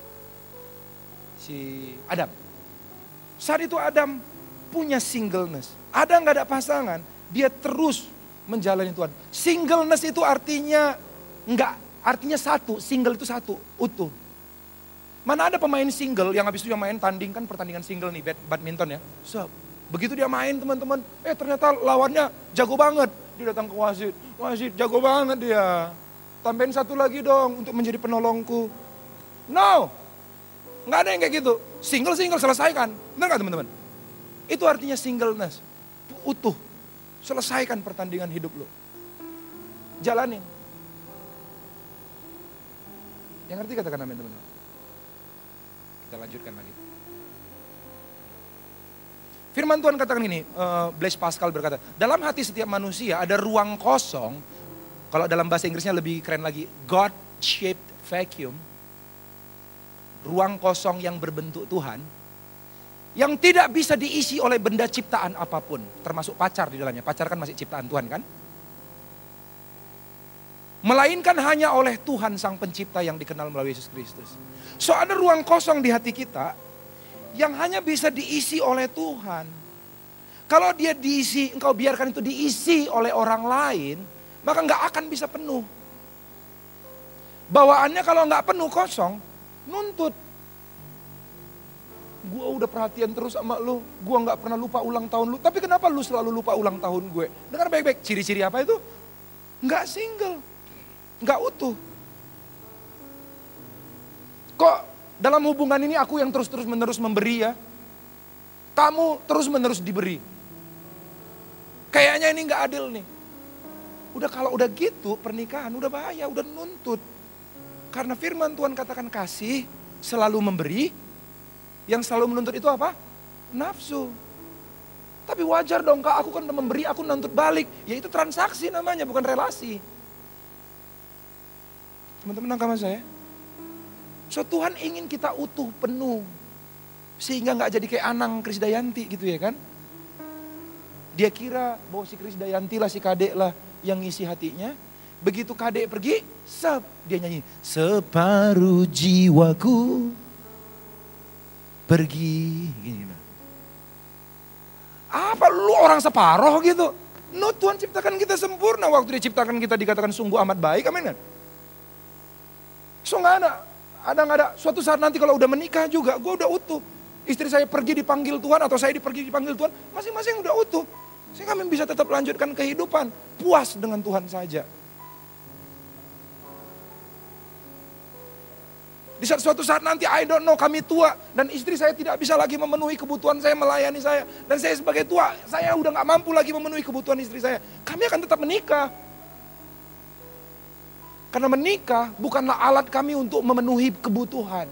Si 1.42 1.90
Adam. 2.06 2.30
Saat 3.42 3.66
itu 3.66 3.74
Adam 3.74 4.22
punya 4.70 5.02
singleness. 5.02 5.74
Ada 5.90 6.22
nggak 6.22 6.34
ada 6.38 6.46
pasangan, 6.46 7.02
dia 7.34 7.50
terus 7.50 8.06
menjalani 8.46 8.94
Tuhan. 8.94 9.10
Singleness 9.34 10.06
itu 10.06 10.22
artinya 10.22 10.94
nggak 11.50 11.83
artinya 12.04 12.36
satu, 12.36 12.76
single 12.78 13.16
itu 13.16 13.24
satu, 13.24 13.56
utuh. 13.80 14.12
Mana 15.24 15.48
ada 15.48 15.56
pemain 15.56 15.88
single 15.88 16.36
yang 16.36 16.44
habis 16.44 16.60
itu 16.60 16.68
yang 16.68 16.78
main 16.78 17.00
tanding 17.00 17.32
kan 17.32 17.48
pertandingan 17.48 17.80
single 17.80 18.12
nih 18.12 18.36
badminton 18.44 18.94
ya. 18.94 19.00
So, 19.24 19.48
begitu 19.88 20.12
dia 20.12 20.28
main 20.28 20.60
teman-teman, 20.60 21.00
eh 21.24 21.32
ternyata 21.32 21.72
lawannya 21.72 22.28
jago 22.52 22.76
banget. 22.76 23.08
Dia 23.40 23.50
datang 23.50 23.66
ke 23.66 23.74
wasit, 23.74 24.14
wasit 24.36 24.76
jago 24.76 25.00
banget 25.00 25.40
dia. 25.48 25.90
Tambahin 26.44 26.76
satu 26.76 26.92
lagi 26.92 27.24
dong 27.24 27.64
untuk 27.64 27.72
menjadi 27.72 27.96
penolongku. 27.96 28.68
No, 29.48 29.88
nggak 30.84 30.98
ada 31.00 31.08
yang 31.16 31.20
kayak 31.24 31.34
gitu. 31.40 31.56
Single-single 31.80 32.36
selesaikan, 32.36 32.92
benar 33.16 33.26
nggak 33.32 33.40
teman-teman? 33.40 33.68
Itu 34.44 34.68
artinya 34.68 34.94
singleness, 34.94 35.64
utuh. 36.20 36.52
Selesaikan 37.24 37.80
pertandingan 37.80 38.28
hidup 38.28 38.52
lo. 38.52 38.68
Jalanin. 40.04 40.44
Yang 43.48 43.56
ngerti 43.64 43.72
katakan 43.76 44.00
amin 44.04 44.16
teman-teman. 44.16 44.46
Kita 46.08 46.16
lanjutkan 46.16 46.52
lagi. 46.56 46.72
Firman 49.54 49.78
Tuhan 49.78 49.94
katakan 49.94 50.24
ini, 50.26 50.42
uh, 50.58 50.90
Blaise 50.98 51.14
Pascal 51.14 51.54
berkata, 51.54 51.78
dalam 51.94 52.18
hati 52.26 52.42
setiap 52.42 52.66
manusia 52.66 53.22
ada 53.22 53.38
ruang 53.38 53.78
kosong, 53.78 54.34
kalau 55.14 55.30
dalam 55.30 55.46
bahasa 55.46 55.70
Inggrisnya 55.70 55.94
lebih 55.94 56.18
keren 56.26 56.42
lagi, 56.42 56.66
God-shaped 56.90 58.10
vacuum, 58.10 58.50
ruang 60.26 60.58
kosong 60.58 60.98
yang 60.98 61.22
berbentuk 61.22 61.70
Tuhan, 61.70 62.02
yang 63.14 63.38
tidak 63.38 63.70
bisa 63.70 63.94
diisi 63.94 64.42
oleh 64.42 64.58
benda 64.58 64.90
ciptaan 64.90 65.38
apa 65.38 65.62
pun, 65.62 65.78
termasuk 66.02 66.34
pacar 66.34 66.66
di 66.66 66.82
dalamnya. 66.82 67.06
Pacar 67.06 67.30
kan 67.30 67.38
masih 67.38 67.54
ciptaan 67.54 67.86
Tuhan 67.86 68.10
kan? 68.10 68.22
Melainkan 70.84 71.32
hanya 71.40 71.72
oleh 71.72 71.96
Tuhan 71.96 72.36
Sang 72.36 72.60
Pencipta 72.60 73.00
yang 73.00 73.16
dikenal 73.16 73.48
melalui 73.48 73.72
Yesus 73.72 73.88
Kristus. 73.88 74.36
So 74.76 74.92
ada 74.92 75.16
ruang 75.16 75.40
kosong 75.40 75.80
di 75.80 75.88
hati 75.88 76.12
kita 76.12 76.52
yang 77.32 77.56
hanya 77.56 77.80
bisa 77.80 78.12
diisi 78.12 78.60
oleh 78.60 78.84
Tuhan. 78.92 79.48
Kalau 80.44 80.76
dia 80.76 80.92
diisi, 80.92 81.48
engkau 81.56 81.72
biarkan 81.72 82.12
itu 82.12 82.20
diisi 82.20 82.84
oleh 82.84 83.16
orang 83.16 83.42
lain, 83.48 83.96
maka 84.44 84.60
nggak 84.60 84.82
akan 84.92 85.04
bisa 85.08 85.24
penuh. 85.24 85.64
Bawaannya 87.48 88.04
kalau 88.04 88.28
nggak 88.28 88.44
penuh 88.44 88.68
kosong, 88.68 89.16
nuntut. 89.64 90.12
Gue 92.28 92.46
udah 92.60 92.68
perhatian 92.68 93.16
terus 93.16 93.40
sama 93.40 93.56
lu, 93.56 93.80
gue 93.80 94.18
nggak 94.20 94.36
pernah 94.36 94.60
lupa 94.60 94.84
ulang 94.84 95.08
tahun 95.08 95.32
lu. 95.32 95.36
Tapi 95.40 95.64
kenapa 95.64 95.88
lu 95.88 96.04
selalu 96.04 96.28
lupa 96.28 96.52
ulang 96.52 96.76
tahun 96.76 97.08
gue? 97.08 97.26
Dengar 97.48 97.72
baik-baik, 97.72 98.04
ciri-ciri 98.04 98.44
apa 98.44 98.60
itu? 98.60 98.76
Nggak 99.64 99.84
single, 99.88 100.44
nggak 101.24 101.40
utuh. 101.40 101.74
Kok 104.54 104.78
dalam 105.18 105.42
hubungan 105.48 105.80
ini 105.80 105.96
aku 105.96 106.20
yang 106.20 106.30
terus-terus 106.30 106.68
menerus 106.68 107.00
memberi 107.00 107.42
ya? 107.42 107.52
Kamu 108.76 109.24
terus 109.26 109.48
menerus 109.48 109.80
diberi. 109.80 110.20
Kayaknya 111.88 112.28
ini 112.34 112.40
nggak 112.44 112.62
adil 112.70 112.84
nih. 112.90 113.04
Udah 114.14 114.30
kalau 114.30 114.54
udah 114.54 114.68
gitu 114.70 115.18
pernikahan 115.18 115.74
udah 115.74 115.90
bahaya, 115.90 116.28
udah 116.30 116.44
nuntut. 116.46 117.00
Karena 117.90 118.14
firman 118.18 118.54
Tuhan 118.54 118.74
katakan 118.74 119.06
kasih 119.06 119.66
selalu 120.02 120.38
memberi, 120.42 120.90
yang 121.86 122.02
selalu 122.02 122.34
menuntut 122.34 122.54
itu 122.54 122.66
apa? 122.66 122.94
Nafsu. 123.54 124.10
Tapi 125.24 125.40
wajar 125.40 125.80
dong 125.80 126.04
kak, 126.04 126.20
aku 126.20 126.30
kan 126.34 126.44
memberi, 126.44 126.84
aku 126.84 127.00
nuntut 127.00 127.32
balik. 127.32 127.64
Ya 127.88 127.96
itu 127.96 128.10
transaksi 128.10 128.68
namanya, 128.68 129.06
bukan 129.08 129.24
relasi. 129.24 129.80
Teman-teman 132.24 132.56
nangkap 132.56 132.72
saya? 132.80 133.04
So 134.32 134.40
Tuhan 134.40 134.80
ingin 134.80 135.04
kita 135.04 135.36
utuh 135.36 135.68
penuh. 135.76 136.24
Sehingga 137.20 137.52
nggak 137.52 137.76
jadi 137.76 137.86
kayak 137.86 138.04
Anang 138.16 138.40
Krisdayanti 138.40 139.12
gitu 139.12 139.28
ya 139.28 139.36
kan. 139.36 139.54
Dia 141.14 141.28
kira 141.28 141.76
bahwa 141.92 142.08
si 142.08 142.16
Krisdayanti 142.16 142.80
lah 142.80 142.88
si 142.88 142.96
kadek 142.96 143.36
lah 143.36 143.52
yang 143.84 144.00
ngisi 144.00 144.24
hatinya. 144.24 144.72
Begitu 145.20 145.52
kadek 145.52 145.92
pergi, 145.92 146.24
sep, 146.48 146.80
dia 147.04 147.20
nyanyi. 147.20 147.44
Separuh 147.60 148.88
jiwaku 148.88 150.08
pergi. 151.84 152.72
Gini, 152.80 153.04
gini. 153.04 153.16
Apa 155.12 155.46
lu 155.52 155.76
orang 155.76 156.00
separoh 156.00 156.56
gitu? 156.64 156.90
No 157.36 157.52
Tuhan 157.52 157.76
ciptakan 157.76 158.16
kita 158.16 158.34
sempurna. 158.34 158.88
Waktu 158.88 159.20
dia 159.20 159.30
ciptakan 159.30 159.60
kita 159.60 159.76
dikatakan 159.76 160.10
sungguh 160.10 160.40
amat 160.40 160.58
baik, 160.58 160.88
amin 160.88 161.12
kan? 161.12 161.16
So 163.04 163.20
nggak 163.20 163.36
ada 163.44 163.52
ada 164.04 164.20
nggak 164.20 164.36
ada. 164.36 164.48
Suatu 164.60 164.84
saat 164.84 165.00
nanti 165.00 165.16
kalau 165.16 165.40
udah 165.40 165.48
menikah 165.48 165.88
juga, 165.88 166.20
gue 166.20 166.32
udah 166.36 166.48
utuh. 166.48 166.80
Istri 167.24 167.48
saya 167.48 167.64
pergi 167.64 168.04
dipanggil 168.04 168.36
Tuhan 168.36 168.60
atau 168.60 168.76
saya 168.76 168.92
dipergi 168.92 169.32
dipanggil 169.32 169.56
Tuhan, 169.56 169.72
masing-masing 169.96 170.44
udah 170.44 170.52
utuh. 170.60 170.84
Sehingga 171.32 171.56
kami 171.56 171.72
bisa 171.72 171.88
tetap 171.88 172.04
lanjutkan 172.04 172.52
kehidupan, 172.52 173.08
puas 173.40 173.80
dengan 173.80 174.04
Tuhan 174.04 174.28
saja. 174.28 174.62
Di 179.14 179.24
saat 179.24 179.40
suatu 179.40 179.64
saat 179.64 179.80
nanti 179.80 180.04
I 180.04 180.28
don't 180.28 180.44
know 180.44 180.52
kami 180.52 180.84
tua 180.84 181.16
dan 181.32 181.48
istri 181.48 181.80
saya 181.80 181.96
tidak 181.96 182.20
bisa 182.20 182.36
lagi 182.36 182.60
memenuhi 182.60 182.92
kebutuhan 182.92 183.40
saya 183.40 183.56
melayani 183.56 183.96
saya 183.96 184.26
dan 184.44 184.60
saya 184.60 184.76
sebagai 184.76 185.06
tua 185.08 185.32
saya 185.48 185.72
udah 185.72 185.96
nggak 185.96 186.04
mampu 186.04 186.34
lagi 186.34 186.52
memenuhi 186.52 186.84
kebutuhan 186.84 187.16
istri 187.24 187.40
saya. 187.40 187.56
Kami 187.88 188.04
akan 188.04 188.20
tetap 188.20 188.36
menikah. 188.36 188.92
Karena 191.34 191.50
menikah 191.50 192.14
bukanlah 192.14 192.62
alat 192.62 192.86
kami 192.86 193.18
untuk 193.18 193.42
memenuhi 193.42 193.90
kebutuhan. 193.90 194.70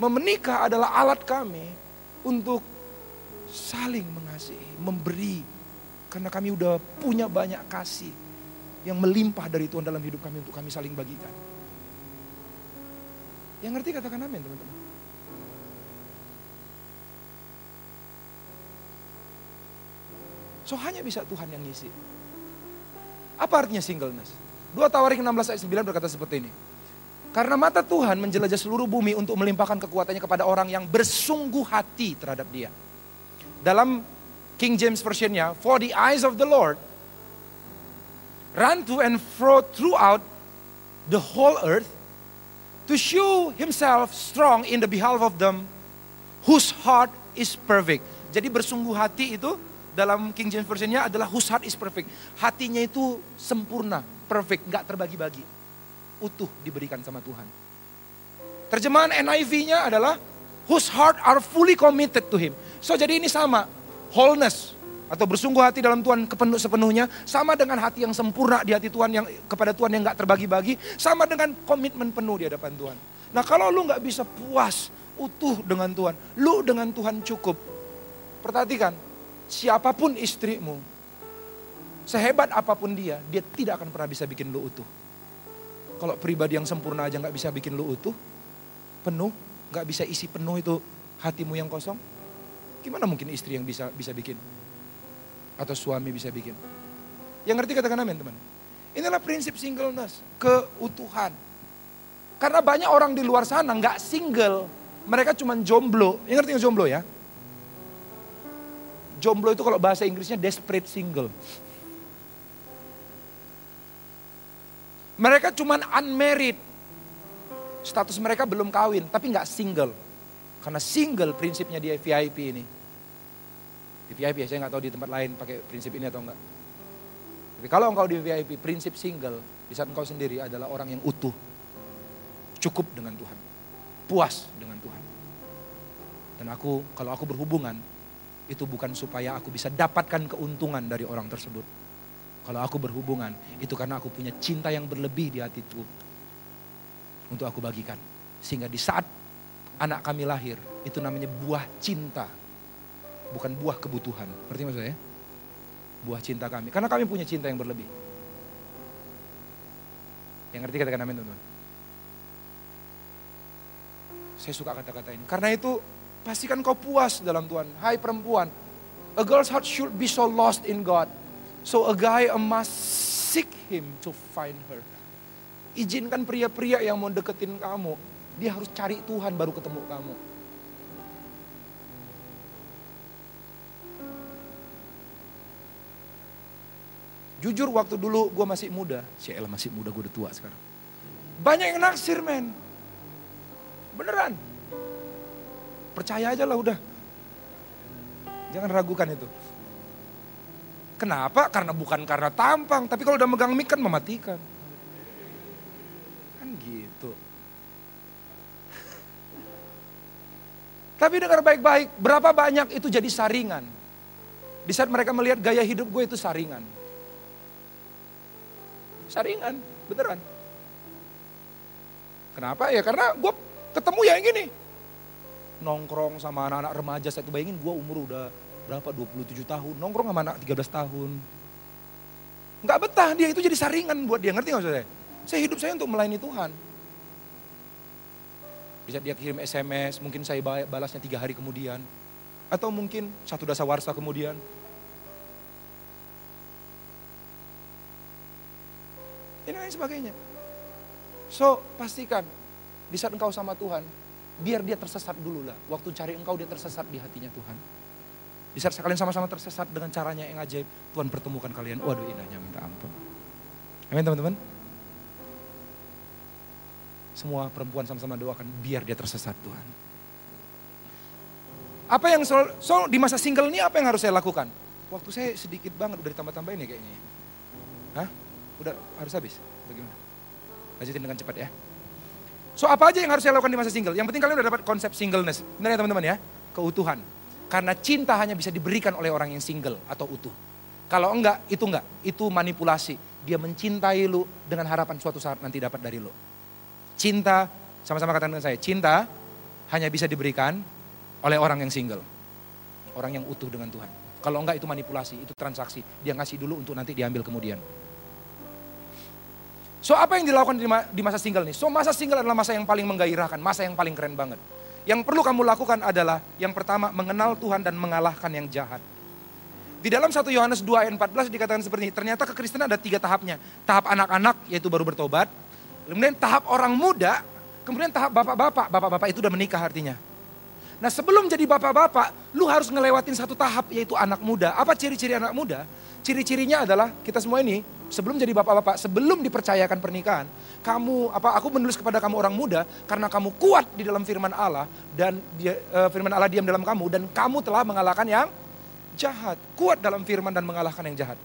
Memenikah 0.00 0.64
adalah 0.64 0.96
alat 0.96 1.20
kami 1.28 1.60
untuk 2.24 2.64
saling 3.52 4.08
mengasihi, 4.08 4.80
memberi. 4.80 5.44
Karena 6.08 6.32
kami 6.32 6.56
udah 6.56 6.80
punya 7.04 7.28
banyak 7.28 7.60
kasih 7.68 8.08
yang 8.88 8.96
melimpah 8.96 9.44
dari 9.52 9.68
Tuhan 9.68 9.84
dalam 9.84 10.00
hidup 10.00 10.24
kami 10.24 10.40
untuk 10.40 10.56
kami 10.56 10.72
saling 10.72 10.96
bagikan. 10.96 11.34
Yang 13.60 13.76
ngerti 13.76 14.00
katakan 14.00 14.24
amin 14.24 14.40
teman-teman. 14.40 14.76
So 20.64 20.80
hanya 20.80 21.04
bisa 21.04 21.28
Tuhan 21.28 21.52
yang 21.52 21.60
ngisi. 21.60 21.92
Apa 23.36 23.68
artinya 23.68 23.84
singleness? 23.84 24.48
2 24.74 24.86
Tawarik 24.86 25.18
16 25.18 25.50
ayat 25.50 25.60
9 25.66 25.88
berkata 25.88 26.08
seperti 26.10 26.46
ini. 26.46 26.50
Karena 27.30 27.54
mata 27.54 27.82
Tuhan 27.82 28.18
menjelajah 28.18 28.58
seluruh 28.58 28.90
bumi 28.90 29.14
untuk 29.14 29.38
melimpahkan 29.38 29.78
kekuatannya 29.86 30.18
kepada 30.18 30.42
orang 30.42 30.66
yang 30.66 30.82
bersungguh 30.82 31.62
hati 31.62 32.18
terhadap 32.18 32.46
dia. 32.50 32.70
Dalam 33.62 34.02
King 34.58 34.74
James 34.74 34.98
Versionnya, 34.98 35.54
For 35.62 35.78
the 35.78 35.94
eyes 35.94 36.26
of 36.26 36.34
the 36.38 36.46
Lord 36.46 36.78
run 38.58 38.82
to 38.82 38.98
and 38.98 39.22
fro 39.38 39.62
throughout 39.62 40.18
the 41.06 41.22
whole 41.22 41.54
earth 41.62 41.86
to 42.90 42.98
show 42.98 43.54
himself 43.54 44.10
strong 44.10 44.66
in 44.66 44.82
the 44.82 44.90
behalf 44.90 45.22
of 45.22 45.38
them 45.38 45.70
Whose 46.48 46.72
heart 46.72 47.12
is 47.36 47.52
perfect. 47.52 48.00
Jadi 48.32 48.48
bersungguh 48.48 48.96
hati 48.96 49.36
itu 49.36 49.60
dalam 49.92 50.32
King 50.32 50.48
James 50.48 50.64
Version-nya 50.64 51.12
adalah 51.12 51.28
whose 51.28 51.50
heart 51.52 51.68
is 51.68 51.76
perfect. 51.76 52.08
Hatinya 52.40 52.80
itu 52.80 53.20
sempurna, 53.36 54.00
perfect, 54.30 54.62
nggak 54.70 54.86
terbagi-bagi. 54.86 55.42
Utuh 56.22 56.46
diberikan 56.62 57.02
sama 57.02 57.18
Tuhan. 57.18 57.42
Terjemahan 58.70 59.10
NIV-nya 59.18 59.90
adalah 59.90 60.14
whose 60.70 60.86
heart 60.86 61.18
are 61.26 61.42
fully 61.42 61.74
committed 61.74 62.30
to 62.30 62.38
him. 62.38 62.54
So 62.78 62.94
jadi 62.94 63.18
ini 63.18 63.26
sama, 63.26 63.66
wholeness 64.14 64.78
atau 65.10 65.26
bersungguh 65.26 65.58
hati 65.58 65.82
dalam 65.82 66.06
Tuhan 66.06 66.30
kepenuh 66.30 66.54
sepenuhnya 66.54 67.10
sama 67.26 67.58
dengan 67.58 67.82
hati 67.82 68.06
yang 68.06 68.14
sempurna 68.14 68.62
di 68.62 68.70
hati 68.70 68.86
Tuhan 68.86 69.10
yang 69.10 69.26
kepada 69.50 69.74
Tuhan 69.74 69.90
yang 69.90 70.06
nggak 70.06 70.22
terbagi-bagi 70.22 70.78
sama 70.94 71.26
dengan 71.26 71.50
komitmen 71.66 72.14
penuh 72.14 72.38
di 72.38 72.46
hadapan 72.46 72.70
Tuhan. 72.78 72.96
Nah 73.34 73.42
kalau 73.42 73.74
lu 73.74 73.90
nggak 73.90 73.98
bisa 74.06 74.22
puas 74.22 74.94
utuh 75.18 75.58
dengan 75.66 75.90
Tuhan, 75.90 76.14
lu 76.38 76.62
dengan 76.62 76.86
Tuhan 76.94 77.26
cukup. 77.26 77.58
Perhatikan, 78.40 78.94
siapa 79.50 79.90
pun 79.92 80.14
istrimu, 80.14 80.78
sehebat 82.08 82.52
apa 82.52 82.72
pun 82.76 82.92
dia, 82.92 83.20
dia 83.28 83.42
tidak 83.42 83.80
akan 83.80 83.88
pernah 83.92 84.08
bisa 84.08 84.24
bikin 84.24 84.52
lu 84.52 84.68
utuh. 84.68 84.86
Kalau 86.00 86.16
pribadi 86.16 86.56
yang 86.56 86.64
sempurna 86.64 87.08
aja 87.08 87.20
nggak 87.20 87.34
bisa 87.34 87.52
bikin 87.52 87.76
lu 87.76 87.92
utuh, 87.92 88.14
penuh, 89.04 89.32
nggak 89.72 89.84
bisa 89.84 90.02
isi 90.04 90.28
penuh 90.28 90.56
itu 90.56 90.80
hatimu 91.20 91.56
yang 91.56 91.68
kosong, 91.68 91.96
gimana 92.80 93.04
mungkin 93.04 93.28
istri 93.28 93.56
yang 93.56 93.64
bisa 93.68 93.92
bisa 93.92 94.16
bikin? 94.16 94.36
atau 95.60 95.76
suami 95.76 96.08
bisa 96.08 96.32
bikin. 96.32 96.56
Yang 97.44 97.56
ngerti 97.60 97.72
katakan 97.76 98.00
amin 98.00 98.16
teman. 98.16 98.36
Inilah 98.96 99.20
prinsip 99.20 99.60
singleness, 99.60 100.24
keutuhan. 100.40 101.36
Karena 102.40 102.64
banyak 102.64 102.88
orang 102.88 103.12
di 103.12 103.20
luar 103.20 103.44
sana 103.44 103.76
nggak 103.76 104.00
single, 104.00 104.64
mereka 105.04 105.36
cuma 105.36 105.52
jomblo. 105.60 106.16
Yang 106.24 106.36
ngerti 106.40 106.50
yang 106.56 106.62
jomblo 106.64 106.84
ya? 106.88 107.04
Jomblo 109.20 109.52
itu 109.52 109.60
kalau 109.60 109.76
bahasa 109.76 110.08
Inggrisnya 110.08 110.40
desperate 110.40 110.88
single. 110.88 111.28
Mereka 115.20 115.52
cuma 115.52 115.76
unmarried. 116.00 116.56
Status 117.84 118.16
mereka 118.16 118.48
belum 118.48 118.72
kawin, 118.72 119.04
tapi 119.12 119.28
nggak 119.28 119.44
single. 119.44 119.92
Karena 120.64 120.80
single 120.80 121.36
prinsipnya 121.36 121.76
di 121.76 121.92
VIP 121.96 122.38
ini 122.52 122.64
di 124.10 124.18
VIP 124.18 124.42
saya 124.42 124.66
nggak 124.66 124.74
tahu 124.74 124.82
di 124.82 124.90
tempat 124.90 125.06
lain 125.06 125.38
pakai 125.38 125.62
prinsip 125.62 125.94
ini 125.94 126.10
atau 126.10 126.18
enggak. 126.18 126.34
Tapi 127.62 127.68
kalau 127.70 127.94
engkau 127.94 128.10
di 128.10 128.18
VIP, 128.18 128.58
prinsip 128.58 128.98
single, 128.98 129.38
di 129.70 129.74
saat 129.78 129.86
engkau 129.86 130.02
sendiri 130.02 130.42
adalah 130.42 130.66
orang 130.66 130.98
yang 130.98 131.02
utuh. 131.06 131.30
Cukup 132.58 132.90
dengan 132.90 133.14
Tuhan. 133.14 133.38
Puas 134.10 134.50
dengan 134.58 134.74
Tuhan. 134.82 135.02
Dan 136.42 136.46
aku, 136.50 136.82
kalau 136.98 137.14
aku 137.14 137.22
berhubungan, 137.30 137.78
itu 138.50 138.66
bukan 138.66 138.90
supaya 138.98 139.38
aku 139.38 139.54
bisa 139.54 139.70
dapatkan 139.70 140.34
keuntungan 140.34 140.82
dari 140.90 141.06
orang 141.06 141.30
tersebut. 141.30 141.62
Kalau 142.50 142.66
aku 142.66 142.82
berhubungan, 142.82 143.30
itu 143.62 143.78
karena 143.78 144.02
aku 144.02 144.10
punya 144.10 144.34
cinta 144.42 144.74
yang 144.74 144.82
berlebih 144.82 145.30
di 145.30 145.38
hatiku. 145.38 145.86
Untuk 147.30 147.46
aku 147.46 147.62
bagikan. 147.62 147.94
Sehingga 148.42 148.66
di 148.66 148.74
saat 148.74 149.06
anak 149.78 150.02
kami 150.02 150.26
lahir, 150.26 150.58
itu 150.82 150.98
namanya 150.98 151.30
buah 151.30 151.62
cinta 151.78 152.26
bukan 153.30 153.54
buah 153.54 153.78
kebutuhan. 153.78 154.26
Ngerti 154.50 154.62
maksud 154.66 154.82
saya? 154.82 154.98
Buah 156.02 156.18
cinta 156.18 156.50
kami. 156.50 156.74
Karena 156.74 156.90
kami 156.90 157.06
punya 157.06 157.22
cinta 157.22 157.46
yang 157.46 157.54
berlebih. 157.54 157.86
Yang 160.50 160.66
ngerti 160.66 160.76
katakan 160.82 161.06
amin 161.06 161.22
teman-teman. 161.22 161.40
Saya 164.42 164.54
suka 164.58 164.74
kata-kata 164.74 165.14
ini. 165.14 165.22
Karena 165.30 165.54
itu 165.54 165.78
pastikan 166.26 166.66
kau 166.66 166.74
puas 166.74 167.22
dalam 167.22 167.46
Tuhan. 167.46 167.78
Hai 167.78 167.94
perempuan, 167.94 168.50
a 169.14 169.22
girl's 169.22 169.46
heart 169.46 169.62
should 169.62 169.94
be 169.94 170.10
so 170.10 170.26
lost 170.26 170.66
in 170.66 170.82
God. 170.82 171.19
So 171.62 171.86
a 171.86 171.94
guy 171.94 172.30
must 172.34 172.72
seek 173.30 173.48
him 173.68 173.86
to 174.02 174.10
find 174.34 174.56
her. 174.72 174.82
Izinkan 175.78 176.26
pria-pria 176.26 176.82
yang 176.82 176.98
mau 176.98 177.12
deketin 177.12 177.54
kamu, 177.62 177.94
dia 178.40 178.50
harus 178.50 178.66
cari 178.74 178.98
Tuhan 179.06 179.38
baru 179.38 179.54
ketemu 179.54 179.80
kamu. 179.86 180.14
Jujur 187.40 187.72
waktu 187.72 187.96
dulu 187.96 188.28
gue 188.28 188.44
masih 188.44 188.68
muda, 188.68 189.00
si 189.16 189.32
Ella 189.32 189.48
masih 189.48 189.72
muda, 189.72 189.88
gue 189.88 190.04
udah 190.04 190.12
tua 190.12 190.28
sekarang. 190.28 190.58
Banyak 191.40 191.72
yang 191.72 191.80
naksir 191.80 192.20
men. 192.20 192.52
Beneran. 193.96 194.36
Percaya 195.96 196.36
aja 196.36 196.44
lah 196.44 196.56
udah. 196.60 196.76
Jangan 198.52 198.68
ragukan 198.68 199.08
itu. 199.08 199.24
Kenapa? 201.00 201.48
Karena 201.48 201.72
bukan 201.72 202.04
karena 202.04 202.28
tampang, 202.28 202.84
tapi 202.84 203.08
kalau 203.08 203.16
udah 203.16 203.24
megang 203.24 203.56
mic 203.56 203.72
kan 203.72 203.80
mematikan. 203.80 204.36
Kan 206.36 206.48
gitu. 206.60 207.08
Tapi 211.00 211.16
dengar 211.16 211.40
baik-baik, 211.40 211.96
berapa 211.96 212.36
banyak 212.36 212.76
itu 212.76 212.92
jadi 212.92 213.08
saringan. 213.08 213.64
Di 214.68 214.76
saat 214.76 214.92
mereka 214.92 215.16
melihat 215.16 215.40
gaya 215.40 215.64
hidup 215.64 215.88
gue 215.88 216.04
itu 216.04 216.20
saringan. 216.20 216.60
Saringan, 219.08 219.56
beneran. 219.88 220.20
Kenapa? 222.36 222.68
Ya 222.68 222.84
karena 222.84 223.16
gue 223.16 223.32
ketemu 223.72 224.00
ya 224.04 224.20
yang 224.20 224.26
gini. 224.28 224.52
Nongkrong 225.64 226.20
sama 226.20 226.44
anak-anak 226.44 226.76
remaja, 226.76 227.08
saya 227.08 227.24
tuh 227.24 227.32
bayangin 227.32 227.56
gue 227.56 227.72
umur 227.72 228.04
udah 228.04 228.49
berapa, 228.70 228.88
27 228.94 229.42
tahun. 229.42 229.74
Nongkrong 229.82 230.14
sama 230.14 230.22
anak 230.22 230.38
13 230.46 230.70
tahun. 230.70 231.10
Nggak 232.62 232.78
betah 232.86 233.10
dia, 233.18 233.26
itu 233.26 233.42
jadi 233.42 233.56
saringan 233.58 233.98
buat 234.06 234.22
dia, 234.22 234.30
ngerti 234.30 234.54
gak 234.54 234.62
saya? 234.62 234.86
Saya 235.26 235.40
hidup 235.42 235.58
saya 235.58 235.74
untuk 235.74 235.90
melayani 235.90 236.22
Tuhan. 236.22 236.54
Bisa 238.86 239.02
dia 239.02 239.14
kirim 239.18 239.42
SMS, 239.42 239.98
mungkin 239.98 240.22
saya 240.22 240.38
balasnya 240.44 241.02
tiga 241.02 241.18
hari 241.18 241.34
kemudian. 241.34 241.82
Atau 242.46 242.70
mungkin 242.70 243.10
satu 243.26 243.42
dasa 243.42 243.66
warsa 243.66 243.90
kemudian. 243.90 244.38
ini 249.50 249.58
lain 249.58 249.74
sebagainya. 249.74 250.14
So, 251.26 251.58
pastikan 251.74 252.22
di 252.86 252.94
saat 252.94 253.10
engkau 253.10 253.34
sama 253.34 253.58
Tuhan, 253.58 253.82
biar 254.42 254.62
dia 254.62 254.78
tersesat 254.78 255.18
dulu 255.18 255.42
lah. 255.42 255.58
Waktu 255.66 255.90
cari 255.90 256.12
engkau 256.14 256.38
dia 256.38 256.46
tersesat 256.46 256.86
di 256.86 257.02
hatinya 257.02 257.30
Tuhan. 257.34 257.79
Di 258.50 258.58
saat 258.58 258.74
kalian 258.74 258.98
sama-sama 258.98 259.30
tersesat 259.30 259.70
dengan 259.70 259.90
caranya 259.94 260.26
yang 260.26 260.42
ajaib, 260.42 260.66
Tuhan 260.66 261.06
pertemukan 261.06 261.50
kalian. 261.54 261.78
Waduh 261.78 262.02
indahnya 262.02 262.38
minta 262.42 262.66
ampun. 262.66 262.90
Amin 263.94 264.02
teman-teman. 264.02 264.34
Semua 267.14 267.46
perempuan 267.50 267.86
sama-sama 267.86 268.18
doakan 268.18 268.46
biar 268.62 268.82
dia 268.82 268.98
tersesat 268.98 269.34
Tuhan. 269.44 269.66
Apa 271.90 272.06
yang 272.10 272.22
so, 272.22 272.38
so 272.62 272.86
di 272.86 273.02
masa 273.02 273.18
single 273.18 273.50
ini 273.50 273.58
apa 273.58 273.78
yang 273.82 273.90
harus 273.90 274.02
saya 274.02 274.14
lakukan? 274.14 274.46
Waktu 274.90 275.10
saya 275.10 275.28
sedikit 275.34 275.74
banget 275.74 275.98
udah 276.02 276.10
ditambah-tambahin 276.10 276.58
ya 276.62 276.68
kayaknya. 276.74 276.98
Hah? 277.98 278.08
Udah 278.62 278.74
harus 278.98 279.12
habis? 279.14 279.34
Bagaimana? 279.66 279.94
Lanjutin 280.78 281.02
dengan 281.02 281.18
cepat 281.18 281.36
ya. 281.46 281.48
So 282.54 282.66
apa 282.66 282.90
aja 282.90 282.98
yang 283.02 283.10
harus 283.10 283.22
saya 283.22 283.34
lakukan 283.34 283.50
di 283.50 283.58
masa 283.58 283.70
single? 283.74 283.94
Yang 283.94 284.10
penting 284.10 284.22
kalian 284.22 284.36
udah 284.38 284.48
dapat 284.50 284.62
konsep 284.66 284.90
singleness. 284.94 285.42
Benar 285.58 285.74
ya 285.74 285.78
teman-teman 285.82 286.04
ya? 286.14 286.16
Keutuhan. 286.54 286.98
Karena 287.50 287.74
cinta 287.74 288.14
hanya 288.14 288.38
bisa 288.38 288.54
diberikan 288.54 288.94
oleh 288.94 289.10
orang 289.10 289.34
yang 289.34 289.42
single 289.42 289.74
atau 289.90 290.06
utuh. 290.06 290.30
Kalau 290.86 291.10
enggak, 291.10 291.42
itu 291.50 291.66
enggak. 291.66 291.82
Itu 292.06 292.30
manipulasi. 292.30 292.94
Dia 293.26 293.36
mencintai 293.42 294.06
lu 294.06 294.22
dengan 294.46 294.70
harapan 294.70 294.96
suatu 295.02 295.18
saat 295.18 295.42
nanti 295.42 295.58
dapat 295.58 295.82
dari 295.82 295.98
lu. 295.98 296.14
Cinta, 296.94 297.50
sama-sama 297.82 298.14
katakan 298.14 298.38
dengan 298.38 298.46
saya, 298.46 298.54
cinta 298.54 299.02
hanya 299.74 299.90
bisa 299.90 300.06
diberikan 300.06 300.62
oleh 301.26 301.38
orang 301.42 301.66
yang 301.66 301.74
single. 301.74 302.00
Orang 302.94 303.18
yang 303.18 303.26
utuh 303.26 303.50
dengan 303.50 303.66
Tuhan. 303.66 303.90
Kalau 304.22 304.38
enggak 304.46 304.62
itu 304.62 304.70
manipulasi, 304.70 305.18
itu 305.18 305.34
transaksi. 305.34 305.82
Dia 306.06 306.14
ngasih 306.14 306.38
dulu 306.38 306.62
untuk 306.62 306.78
nanti 306.78 306.94
diambil 306.94 307.26
kemudian. 307.26 307.58
So 309.80 309.96
apa 309.96 310.20
yang 310.20 310.28
dilakukan 310.28 310.60
di 310.92 311.02
masa 311.02 311.16
single 311.16 311.42
nih? 311.42 311.56
So 311.56 311.72
masa 311.72 311.90
single 311.96 312.20
adalah 312.20 312.36
masa 312.36 312.52
yang 312.52 312.68
paling 312.68 312.84
menggairahkan, 312.84 313.40
masa 313.40 313.64
yang 313.64 313.74
paling 313.74 313.96
keren 313.96 314.12
banget. 314.12 314.38
Yang 314.88 315.04
perlu 315.04 315.20
kamu 315.20 315.44
lakukan 315.44 315.80
adalah 315.84 316.24
yang 316.40 316.56
pertama 316.56 316.88
mengenal 316.90 317.36
Tuhan 317.36 317.60
dan 317.60 317.76
mengalahkan 317.76 318.32
yang 318.32 318.48
jahat. 318.48 318.80
Di 319.80 319.88
dalam 319.88 320.12
1 320.12 320.20
Yohanes 320.28 320.60
2 320.60 320.76
ayat 320.76 320.92
14 320.92 321.32
dikatakan 321.32 321.62
seperti 321.64 321.88
ini, 321.88 321.94
ternyata 321.94 322.28
kekristenan 322.28 322.68
ada 322.68 322.76
tiga 322.76 323.00
tahapnya. 323.00 323.40
Tahap 323.64 323.88
anak-anak 323.88 324.36
yaitu 324.52 324.68
baru 324.68 324.84
bertobat, 324.84 325.28
kemudian 325.88 326.12
tahap 326.12 326.44
orang 326.52 326.76
muda, 326.76 327.24
kemudian 327.64 327.88
tahap 327.88 328.12
bapak-bapak, 328.12 328.68
bapak-bapak 328.68 329.08
itu 329.08 329.24
udah 329.24 329.32
menikah 329.32 329.60
artinya. 329.60 329.96
Nah 330.80 330.88
sebelum 330.88 331.28
jadi 331.28 331.44
bapak-bapak, 331.44 332.32
lu 332.32 332.48
harus 332.48 332.72
ngelewatin 332.72 333.12
satu 333.12 333.36
tahap 333.36 333.68
yaitu 333.68 333.92
anak 333.92 334.18
muda. 334.24 334.56
Apa 334.56 334.72
ciri-ciri 334.72 335.12
anak 335.12 335.36
muda? 335.36 335.68
Ciri-cirinya 336.00 336.64
adalah 336.64 336.88
kita 337.04 337.20
semua 337.20 337.44
ini 337.44 337.60
sebelum 337.92 338.16
jadi 338.16 338.32
bapak-bapak, 338.32 338.80
sebelum 338.80 339.20
dipercayakan 339.20 339.76
pernikahan, 339.76 340.24
kamu 340.64 341.12
apa 341.12 341.36
aku 341.36 341.52
menulis 341.52 341.76
kepada 341.76 342.00
kamu 342.00 342.16
orang 342.16 342.32
muda 342.32 342.64
karena 342.88 343.12
kamu 343.12 343.36
kuat 343.36 343.68
di 343.76 343.84
dalam 343.84 344.08
firman 344.08 344.32
Allah 344.32 344.64
dan 344.96 345.20
dia, 345.36 345.60
uh, 345.68 345.92
firman 345.92 346.08
Allah 346.08 346.32
diam 346.32 346.48
dalam 346.48 346.64
kamu 346.64 346.84
dan 346.88 347.02
kamu 347.12 347.44
telah 347.44 347.60
mengalahkan 347.60 348.08
yang 348.08 348.28
jahat. 348.96 349.36
Kuat 349.60 349.84
dalam 349.84 350.00
firman 350.08 350.32
dan 350.32 350.48
mengalahkan 350.48 350.80
yang 350.88 350.96
jahat. 350.96 351.20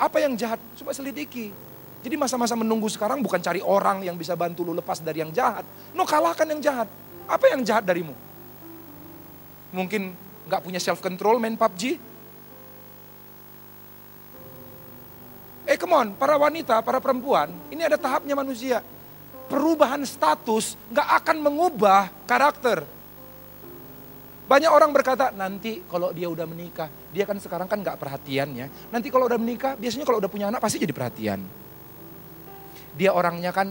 Apa 0.00 0.16
yang 0.24 0.32
jahat? 0.32 0.56
Coba 0.80 0.96
selidiki. 0.96 1.52
Jadi 2.00 2.16
masa-masa 2.16 2.56
menunggu 2.56 2.88
sekarang 2.88 3.20
bukan 3.20 3.36
cari 3.44 3.60
orang 3.60 4.00
yang 4.00 4.16
bisa 4.16 4.32
bantu 4.32 4.64
lu 4.64 4.72
lepas 4.72 5.04
dari 5.04 5.20
yang 5.20 5.28
jahat. 5.28 5.68
No 5.92 6.08
kalahkan 6.08 6.48
yang 6.48 6.64
jahat. 6.64 6.88
Apa 7.28 7.52
yang 7.52 7.60
jahat 7.60 7.84
darimu? 7.84 8.16
Mungkin 9.70 10.12
nggak 10.50 10.62
punya 10.66 10.82
self 10.82 10.98
control 10.98 11.38
main 11.38 11.54
PUBG? 11.54 11.98
Eh 15.70 15.78
come 15.78 15.94
on, 15.94 16.08
para 16.18 16.34
wanita, 16.34 16.82
para 16.82 16.98
perempuan, 16.98 17.54
ini 17.70 17.86
ada 17.86 17.94
tahapnya 17.94 18.34
manusia. 18.34 18.82
Perubahan 19.46 20.02
status 20.02 20.74
nggak 20.90 21.08
akan 21.22 21.36
mengubah 21.38 22.10
karakter. 22.26 22.82
Banyak 24.50 24.66
orang 24.66 24.90
berkata, 24.90 25.30
nanti 25.30 25.86
kalau 25.86 26.10
dia 26.10 26.26
udah 26.26 26.42
menikah, 26.42 26.90
dia 27.14 27.22
kan 27.22 27.38
sekarang 27.38 27.70
kan 27.70 27.78
nggak 27.78 27.94
perhatian 28.02 28.50
ya. 28.50 28.66
Nanti 28.90 29.06
kalau 29.06 29.30
udah 29.30 29.38
menikah, 29.38 29.78
biasanya 29.78 30.02
kalau 30.02 30.18
udah 30.18 30.26
punya 30.26 30.50
anak 30.50 30.58
pasti 30.58 30.82
jadi 30.82 30.90
perhatian. 30.90 31.38
Dia 32.98 33.14
orangnya 33.14 33.54
kan 33.54 33.70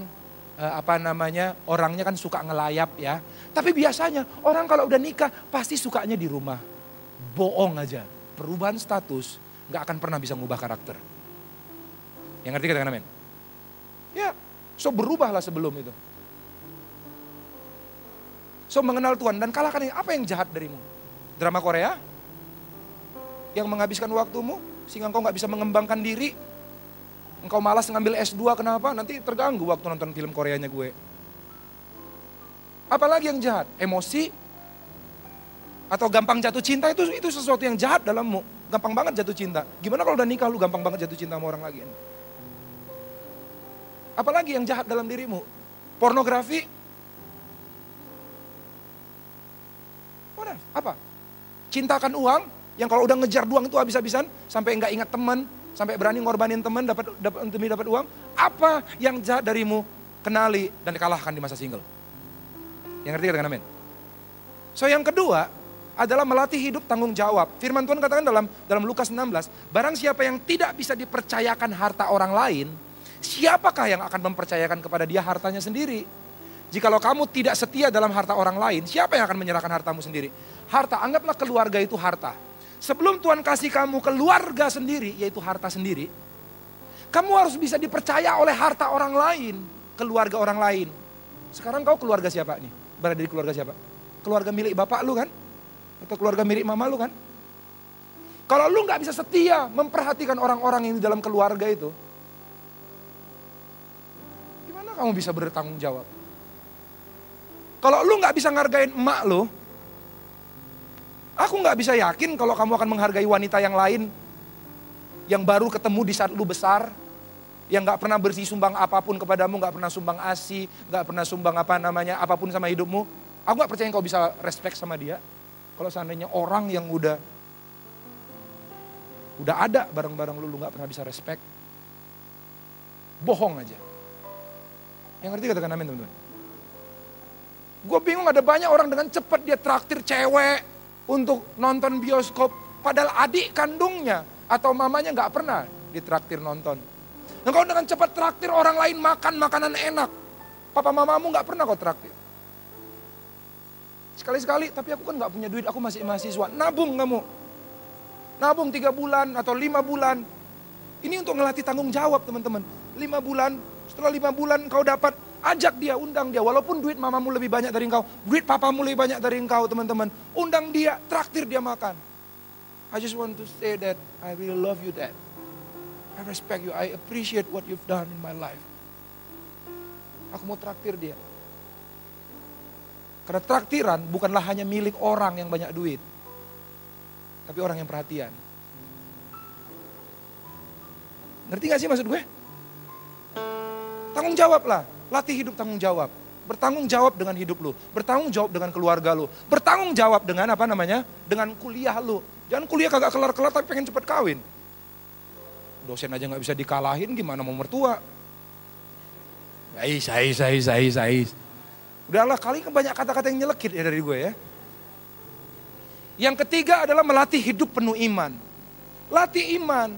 apa 0.59 0.99
namanya 0.99 1.55
orangnya 1.71 2.03
kan 2.03 2.19
suka 2.19 2.43
ngelayap 2.43 2.99
ya. 2.99 3.23
Tapi 3.55 3.71
biasanya 3.71 4.27
orang 4.43 4.67
kalau 4.67 4.91
udah 4.91 4.99
nikah 4.99 5.31
pasti 5.47 5.79
sukanya 5.79 6.19
di 6.19 6.27
rumah. 6.27 6.59
Bohong 7.31 7.79
aja. 7.79 8.03
Perubahan 8.35 8.75
status 8.75 9.39
nggak 9.71 9.81
akan 9.87 9.97
pernah 10.03 10.19
bisa 10.19 10.35
ngubah 10.35 10.59
karakter. 10.59 10.99
Yang 12.43 12.51
ngerti 12.59 12.67
katakan 12.71 12.91
amin? 12.91 13.05
Ya, 14.11 14.35
so 14.75 14.91
berubahlah 14.91 15.39
sebelum 15.39 15.71
itu. 15.79 15.93
So 18.69 18.83
mengenal 18.85 19.17
Tuhan 19.17 19.39
dan 19.39 19.49
kalahkan 19.49 19.81
yang 19.81 19.95
apa 19.97 20.09
yang 20.13 20.23
jahat 20.27 20.51
darimu? 20.51 20.77
Drama 21.39 21.63
Korea? 21.63 21.95
Yang 23.55 23.65
menghabiskan 23.65 24.11
waktumu 24.13 24.61
sehingga 24.85 25.09
engkau 25.09 25.23
nggak 25.23 25.35
bisa 25.39 25.47
mengembangkan 25.49 25.99
diri. 26.03 26.35
Engkau 27.39 27.63
malas 27.63 27.87
ngambil 27.87 28.19
S2 28.19 28.59
kenapa? 28.59 28.91
Nanti 28.91 29.23
terganggu 29.23 29.63
waktu 29.69 29.85
nonton 29.87 30.11
film 30.11 30.31
Koreanya 30.35 30.67
gue. 30.67 30.91
Apalagi 32.89 33.31
yang 33.31 33.39
jahat? 33.39 33.67
Emosi? 33.79 34.33
Atau 35.89 36.09
gampang 36.09 36.37
jatuh 36.37 36.61
cinta 36.61 36.91
itu 36.91 37.05
itu 37.09 37.29
sesuatu 37.31 37.63
yang 37.63 37.79
jahat 37.79 38.03
dalammu. 38.03 38.43
Gampang 38.69 38.93
banget 38.93 39.23
jatuh 39.23 39.33
cinta. 39.33 39.65
Gimana 39.81 40.05
kalau 40.05 40.19
udah 40.19 40.27
nikah 40.27 40.49
lu 40.51 40.61
gampang 40.61 40.83
banget 40.85 41.07
jatuh 41.07 41.17
cinta 41.17 41.37
sama 41.39 41.49
orang 41.49 41.63
lagi? 41.65 41.81
Apalagi 44.13 44.59
yang 44.59 44.65
jahat 44.67 44.85
dalam 44.85 45.07
dirimu? 45.07 45.41
Pornografi? 45.97 46.79
Apa? 50.73 50.93
Cintakan 51.69 52.13
uang 52.13 52.41
yang 52.79 52.87
kalau 52.87 53.03
udah 53.03 53.17
ngejar 53.19 53.43
doang 53.43 53.67
itu 53.67 53.75
habis-habisan 53.75 54.25
sampai 54.47 54.79
nggak 54.79 54.91
ingat 54.95 55.09
teman, 55.11 55.43
sampai 55.79 55.95
berani 55.95 56.19
ngorbanin 56.19 56.59
teman 56.59 56.83
dapat 56.83 57.07
demi 57.47 57.71
dapat 57.71 57.87
uang. 57.87 58.03
Apa 58.35 58.83
yang 58.99 59.23
jahat 59.23 59.47
darimu? 59.47 59.87
Kenali 60.19 60.67
dan 60.83 60.91
dikalahkan 60.91 61.31
di 61.31 61.39
masa 61.39 61.55
single. 61.55 61.79
Yang 63.07 63.15
ngerti 63.15 63.25
katakan 63.31 63.47
amin. 63.47 63.63
So 64.75 64.91
yang 64.91 64.99
kedua 64.99 65.47
adalah 65.95 66.27
melatih 66.27 66.59
hidup 66.59 66.83
tanggung 66.83 67.15
jawab. 67.15 67.47
Firman 67.63 67.87
Tuhan 67.87 68.03
katakan 68.03 68.27
dalam 68.27 68.51
dalam 68.67 68.83
Lukas 68.83 69.07
16, 69.07 69.47
barang 69.71 69.95
siapa 69.95 70.27
yang 70.27 70.35
tidak 70.43 70.75
bisa 70.75 70.99
dipercayakan 70.99 71.71
harta 71.71 72.11
orang 72.11 72.35
lain, 72.35 72.67
siapakah 73.23 73.87
yang 73.87 74.03
akan 74.03 74.19
mempercayakan 74.27 74.83
kepada 74.83 75.07
dia 75.07 75.23
hartanya 75.23 75.63
sendiri? 75.63 76.03
Jikalau 76.75 76.99
kamu 76.99 77.23
tidak 77.31 77.55
setia 77.55 77.87
dalam 77.87 78.11
harta 78.11 78.35
orang 78.35 78.59
lain, 78.59 78.83
siapa 78.83 79.15
yang 79.15 79.23
akan 79.23 79.39
menyerahkan 79.39 79.71
hartamu 79.71 80.03
sendiri? 80.03 80.27
Harta, 80.67 80.99
anggaplah 80.99 81.39
keluarga 81.39 81.79
itu 81.79 81.95
harta. 81.95 82.48
Sebelum 82.79 83.19
Tuhan 83.19 83.43
kasih 83.43 83.67
kamu 83.67 83.99
keluarga 83.99 84.71
sendiri, 84.71 85.19
yaitu 85.19 85.43
harta 85.43 85.67
sendiri, 85.67 86.07
kamu 87.11 87.31
harus 87.35 87.59
bisa 87.59 87.75
dipercaya 87.75 88.39
oleh 88.39 88.55
harta 88.55 88.87
orang 88.89 89.13
lain, 89.13 89.55
keluarga 89.99 90.39
orang 90.39 90.57
lain. 90.57 90.87
Sekarang 91.51 91.83
kau 91.83 91.99
keluarga 91.99 92.31
siapa 92.31 92.55
nih? 92.55 92.89
berada 92.99 93.19
di 93.23 93.31
keluarga 93.31 93.55
siapa? 93.55 93.73
Keluarga 94.21 94.51
milik 94.51 94.75
bapak 94.75 95.01
lu 95.07 95.15
kan? 95.15 95.31
Atau 96.03 96.15
keluarga 96.19 96.43
milik 96.43 96.67
mama 96.67 96.85
lu 96.91 96.99
kan? 96.99 97.11
Kalau 98.49 98.65
lu 98.67 98.83
nggak 98.83 98.99
bisa 98.99 99.13
setia 99.15 99.71
memperhatikan 99.71 100.35
orang-orang 100.35 100.91
yang 100.91 100.95
di 100.99 101.03
dalam 101.03 101.23
keluarga 101.23 101.69
itu, 101.69 101.89
gimana 104.67 104.91
kamu 104.97 105.11
bisa 105.15 105.31
bertanggung 105.31 105.77
jawab? 105.79 106.03
Kalau 107.79 107.99
lu 108.03 108.19
nggak 108.19 108.35
bisa 108.35 108.49
ngargain 108.51 108.91
emak 108.91 109.21
lu, 109.23 109.47
aku 111.39 111.55
nggak 111.63 111.77
bisa 111.79 111.95
yakin 111.95 112.35
kalau 112.35 112.51
kamu 112.51 112.75
akan 112.75 112.89
menghargai 112.91 113.23
wanita 113.23 113.63
yang 113.63 113.71
lain 113.71 114.11
yang 115.31 115.47
baru 115.47 115.71
ketemu 115.71 116.01
di 116.09 116.13
saat 116.17 116.33
lu 116.33 116.41
besar, 116.41 116.89
yang 117.69 117.85
nggak 117.85 118.01
pernah 118.01 118.17
bersih 118.17 118.49
sumbang 118.49 118.73
apa 118.73 118.97
pun 118.97 119.13
kepadamu, 119.15 119.61
nggak 119.61 119.77
pernah 119.77 119.87
sumbang 119.93 120.17
asi, 120.25 120.65
nggak 120.89 121.05
pernah 121.05 121.21
sumbang 121.21 121.53
apa 121.53 121.77
namanya 121.77 122.17
apa 122.17 122.33
pun 122.33 122.49
sama 122.49 122.65
hidupmu, 122.65 123.05
aku 123.45 123.55
nggak 123.55 123.69
percaya 123.69 123.93
kau 123.93 124.01
bisa 124.01 124.33
respect 124.41 124.75
sama 124.75 124.97
dia. 124.97 125.21
Kalau 125.77 125.87
seandainya 125.93 126.27
orang 126.33 126.67
yang 126.73 126.89
udah 126.89 127.15
udah 129.39 129.55
ada 129.69 129.85
bareng-bareng 129.87 130.35
lu, 130.41 130.49
lu 130.49 130.57
nggak 130.59 130.73
pernah 130.73 130.89
bisa 130.89 131.05
respect, 131.05 131.39
bohong 133.21 133.61
aja. 133.61 133.77
Yang 135.21 135.29
ngerti 135.37 135.45
katakan 135.53 135.71
amin 135.77 135.93
teman-teman. 135.93 136.13
Gue 137.85 137.99
bingung 138.01 138.25
ada 138.27 138.41
banyak 138.41 138.67
orang 138.67 138.89
dengan 138.89 139.07
cepat 139.13 139.39
dia 139.45 139.55
traktir 139.55 140.01
cewek 140.03 140.78
untuk 141.09 141.57
nonton 141.57 141.97
bioskop, 141.97 142.53
padahal 142.85 143.09
adik 143.25 143.49
kandungnya 143.57 144.21
atau 144.45 144.69
mamanya 144.77 145.09
nggak 145.09 145.31
pernah 145.33 145.65
ditraktir 145.89 146.37
nonton. 146.37 146.77
Engkau 147.41 147.65
dengan 147.65 147.81
cepat 147.87 148.09
traktir 148.13 148.53
orang 148.53 148.77
lain 148.77 149.01
makan 149.01 149.33
makanan 149.41 149.73
enak. 149.73 150.09
Papa 150.69 150.93
mamamu 150.93 151.33
nggak 151.33 151.45
pernah 151.49 151.65
kau 151.65 151.79
traktir. 151.79 152.13
Sekali-sekali, 154.19 154.69
tapi 154.69 154.93
aku 154.93 155.07
kan 155.07 155.15
nggak 155.17 155.31
punya 155.31 155.47
duit, 155.49 155.65
aku 155.65 155.79
masih 155.81 156.05
mahasiswa. 156.05 156.51
Nabung 156.51 156.93
kamu. 156.99 157.19
Nabung 158.37 158.69
tiga 158.69 158.91
bulan 158.93 159.33
atau 159.33 159.55
lima 159.55 159.79
bulan. 159.79 160.21
Ini 160.99 161.23
untuk 161.23 161.39
ngelatih 161.39 161.63
tanggung 161.63 161.89
jawab 161.89 162.27
teman-teman. 162.27 162.61
Lima 162.99 163.23
bulan, 163.23 163.55
setelah 163.87 164.11
lima 164.11 164.29
bulan 164.35 164.67
kau 164.67 164.83
dapat, 164.83 165.15
ajak 165.43 165.79
dia, 165.79 165.95
undang 165.95 166.31
dia. 166.31 166.43
Walaupun 166.43 166.83
duit 166.83 166.99
mamamu 166.99 167.31
lebih 167.31 167.47
banyak 167.47 167.71
dari 167.71 167.87
engkau, 167.87 168.03
duit 168.27 168.43
papamu 168.43 168.83
lebih 168.83 168.99
banyak 168.99 169.19
dari 169.23 169.39
engkau 169.39 169.65
teman-teman. 169.65 170.11
Undang 170.35 170.71
dia, 170.75 170.99
traktir 171.07 171.47
dia 171.47 171.63
makan. 171.63 171.95
I 172.89 172.97
just 172.97 173.13
want 173.13 173.37
to 173.37 173.45
say 173.61 173.77
that 173.79 173.95
I 174.19 174.33
really 174.33 174.57
love 174.57 174.81
you 174.81 174.89
dad. 174.89 175.13
I 176.19 176.21
respect 176.27 176.67
you, 176.67 176.75
I 176.75 176.91
appreciate 176.91 177.47
what 177.47 177.63
you've 177.69 177.85
done 177.87 178.09
in 178.09 178.19
my 178.19 178.35
life. 178.35 178.59
Aku 180.35 180.43
mau 180.43 180.59
traktir 180.59 180.99
dia. 180.99 181.15
Karena 183.23 183.41
traktiran 183.45 184.01
bukanlah 184.09 184.41
hanya 184.41 184.65
milik 184.65 184.97
orang 184.99 185.37
yang 185.37 185.47
banyak 185.47 185.69
duit. 185.71 186.01
Tapi 187.45 187.59
orang 187.61 187.77
yang 187.77 187.87
perhatian. 187.87 188.33
Ngerti 191.49 191.65
gak 191.65 191.79
sih 191.81 191.89
maksud 191.89 192.05
gue? 192.05 192.21
Tanggung 194.13 194.37
jawab 194.37 194.65
lah. 194.65 194.83
Latih 195.09 195.45
hidup 195.45 195.53
tanggung 195.57 195.81
jawab. 195.81 196.09
Bertanggung 196.49 196.89
jawab 196.89 197.13
dengan 197.13 197.37
hidup 197.37 197.57
lu. 197.61 197.71
Bertanggung 197.93 198.33
jawab 198.33 198.49
dengan 198.49 198.69
keluarga 198.73 199.13
lu. 199.13 199.29
Bertanggung 199.49 199.93
jawab 199.93 200.25
dengan 200.25 200.49
apa 200.49 200.65
namanya? 200.65 201.05
Dengan 201.29 201.53
kuliah 201.57 201.97
lu. 202.01 202.21
Jangan 202.49 202.65
kuliah 202.65 202.89
kagak 202.89 203.13
kelar-kelar 203.13 203.53
tapi 203.53 203.65
pengen 203.69 203.85
cepet 203.85 204.05
kawin 204.05 204.41
dosen 205.89 206.13
aja 206.13 206.29
nggak 206.29 206.45
bisa 206.45 206.53
dikalahin 206.53 207.17
gimana 207.17 207.41
mau 207.41 207.57
mertua. 207.57 207.97
Ais, 209.73 210.05
ais, 210.05 210.37
ais, 210.37 210.65
ais, 210.69 210.95
ais. 211.01 211.29
Udahlah 212.05 212.37
kali 212.37 212.61
kan 212.61 212.69
banyak 212.69 212.93
kata-kata 212.93 213.33
yang 213.33 213.47
nyelekit 213.47 213.73
ya 213.73 213.81
dari 213.81 213.97
gue 213.97 214.17
ya. 214.29 214.31
Yang 216.29 216.45
ketiga 216.45 216.85
adalah 216.85 217.01
melatih 217.01 217.41
hidup 217.41 217.73
penuh 217.73 217.97
iman. 217.97 218.35
Latih 219.09 219.57
iman. 219.57 219.89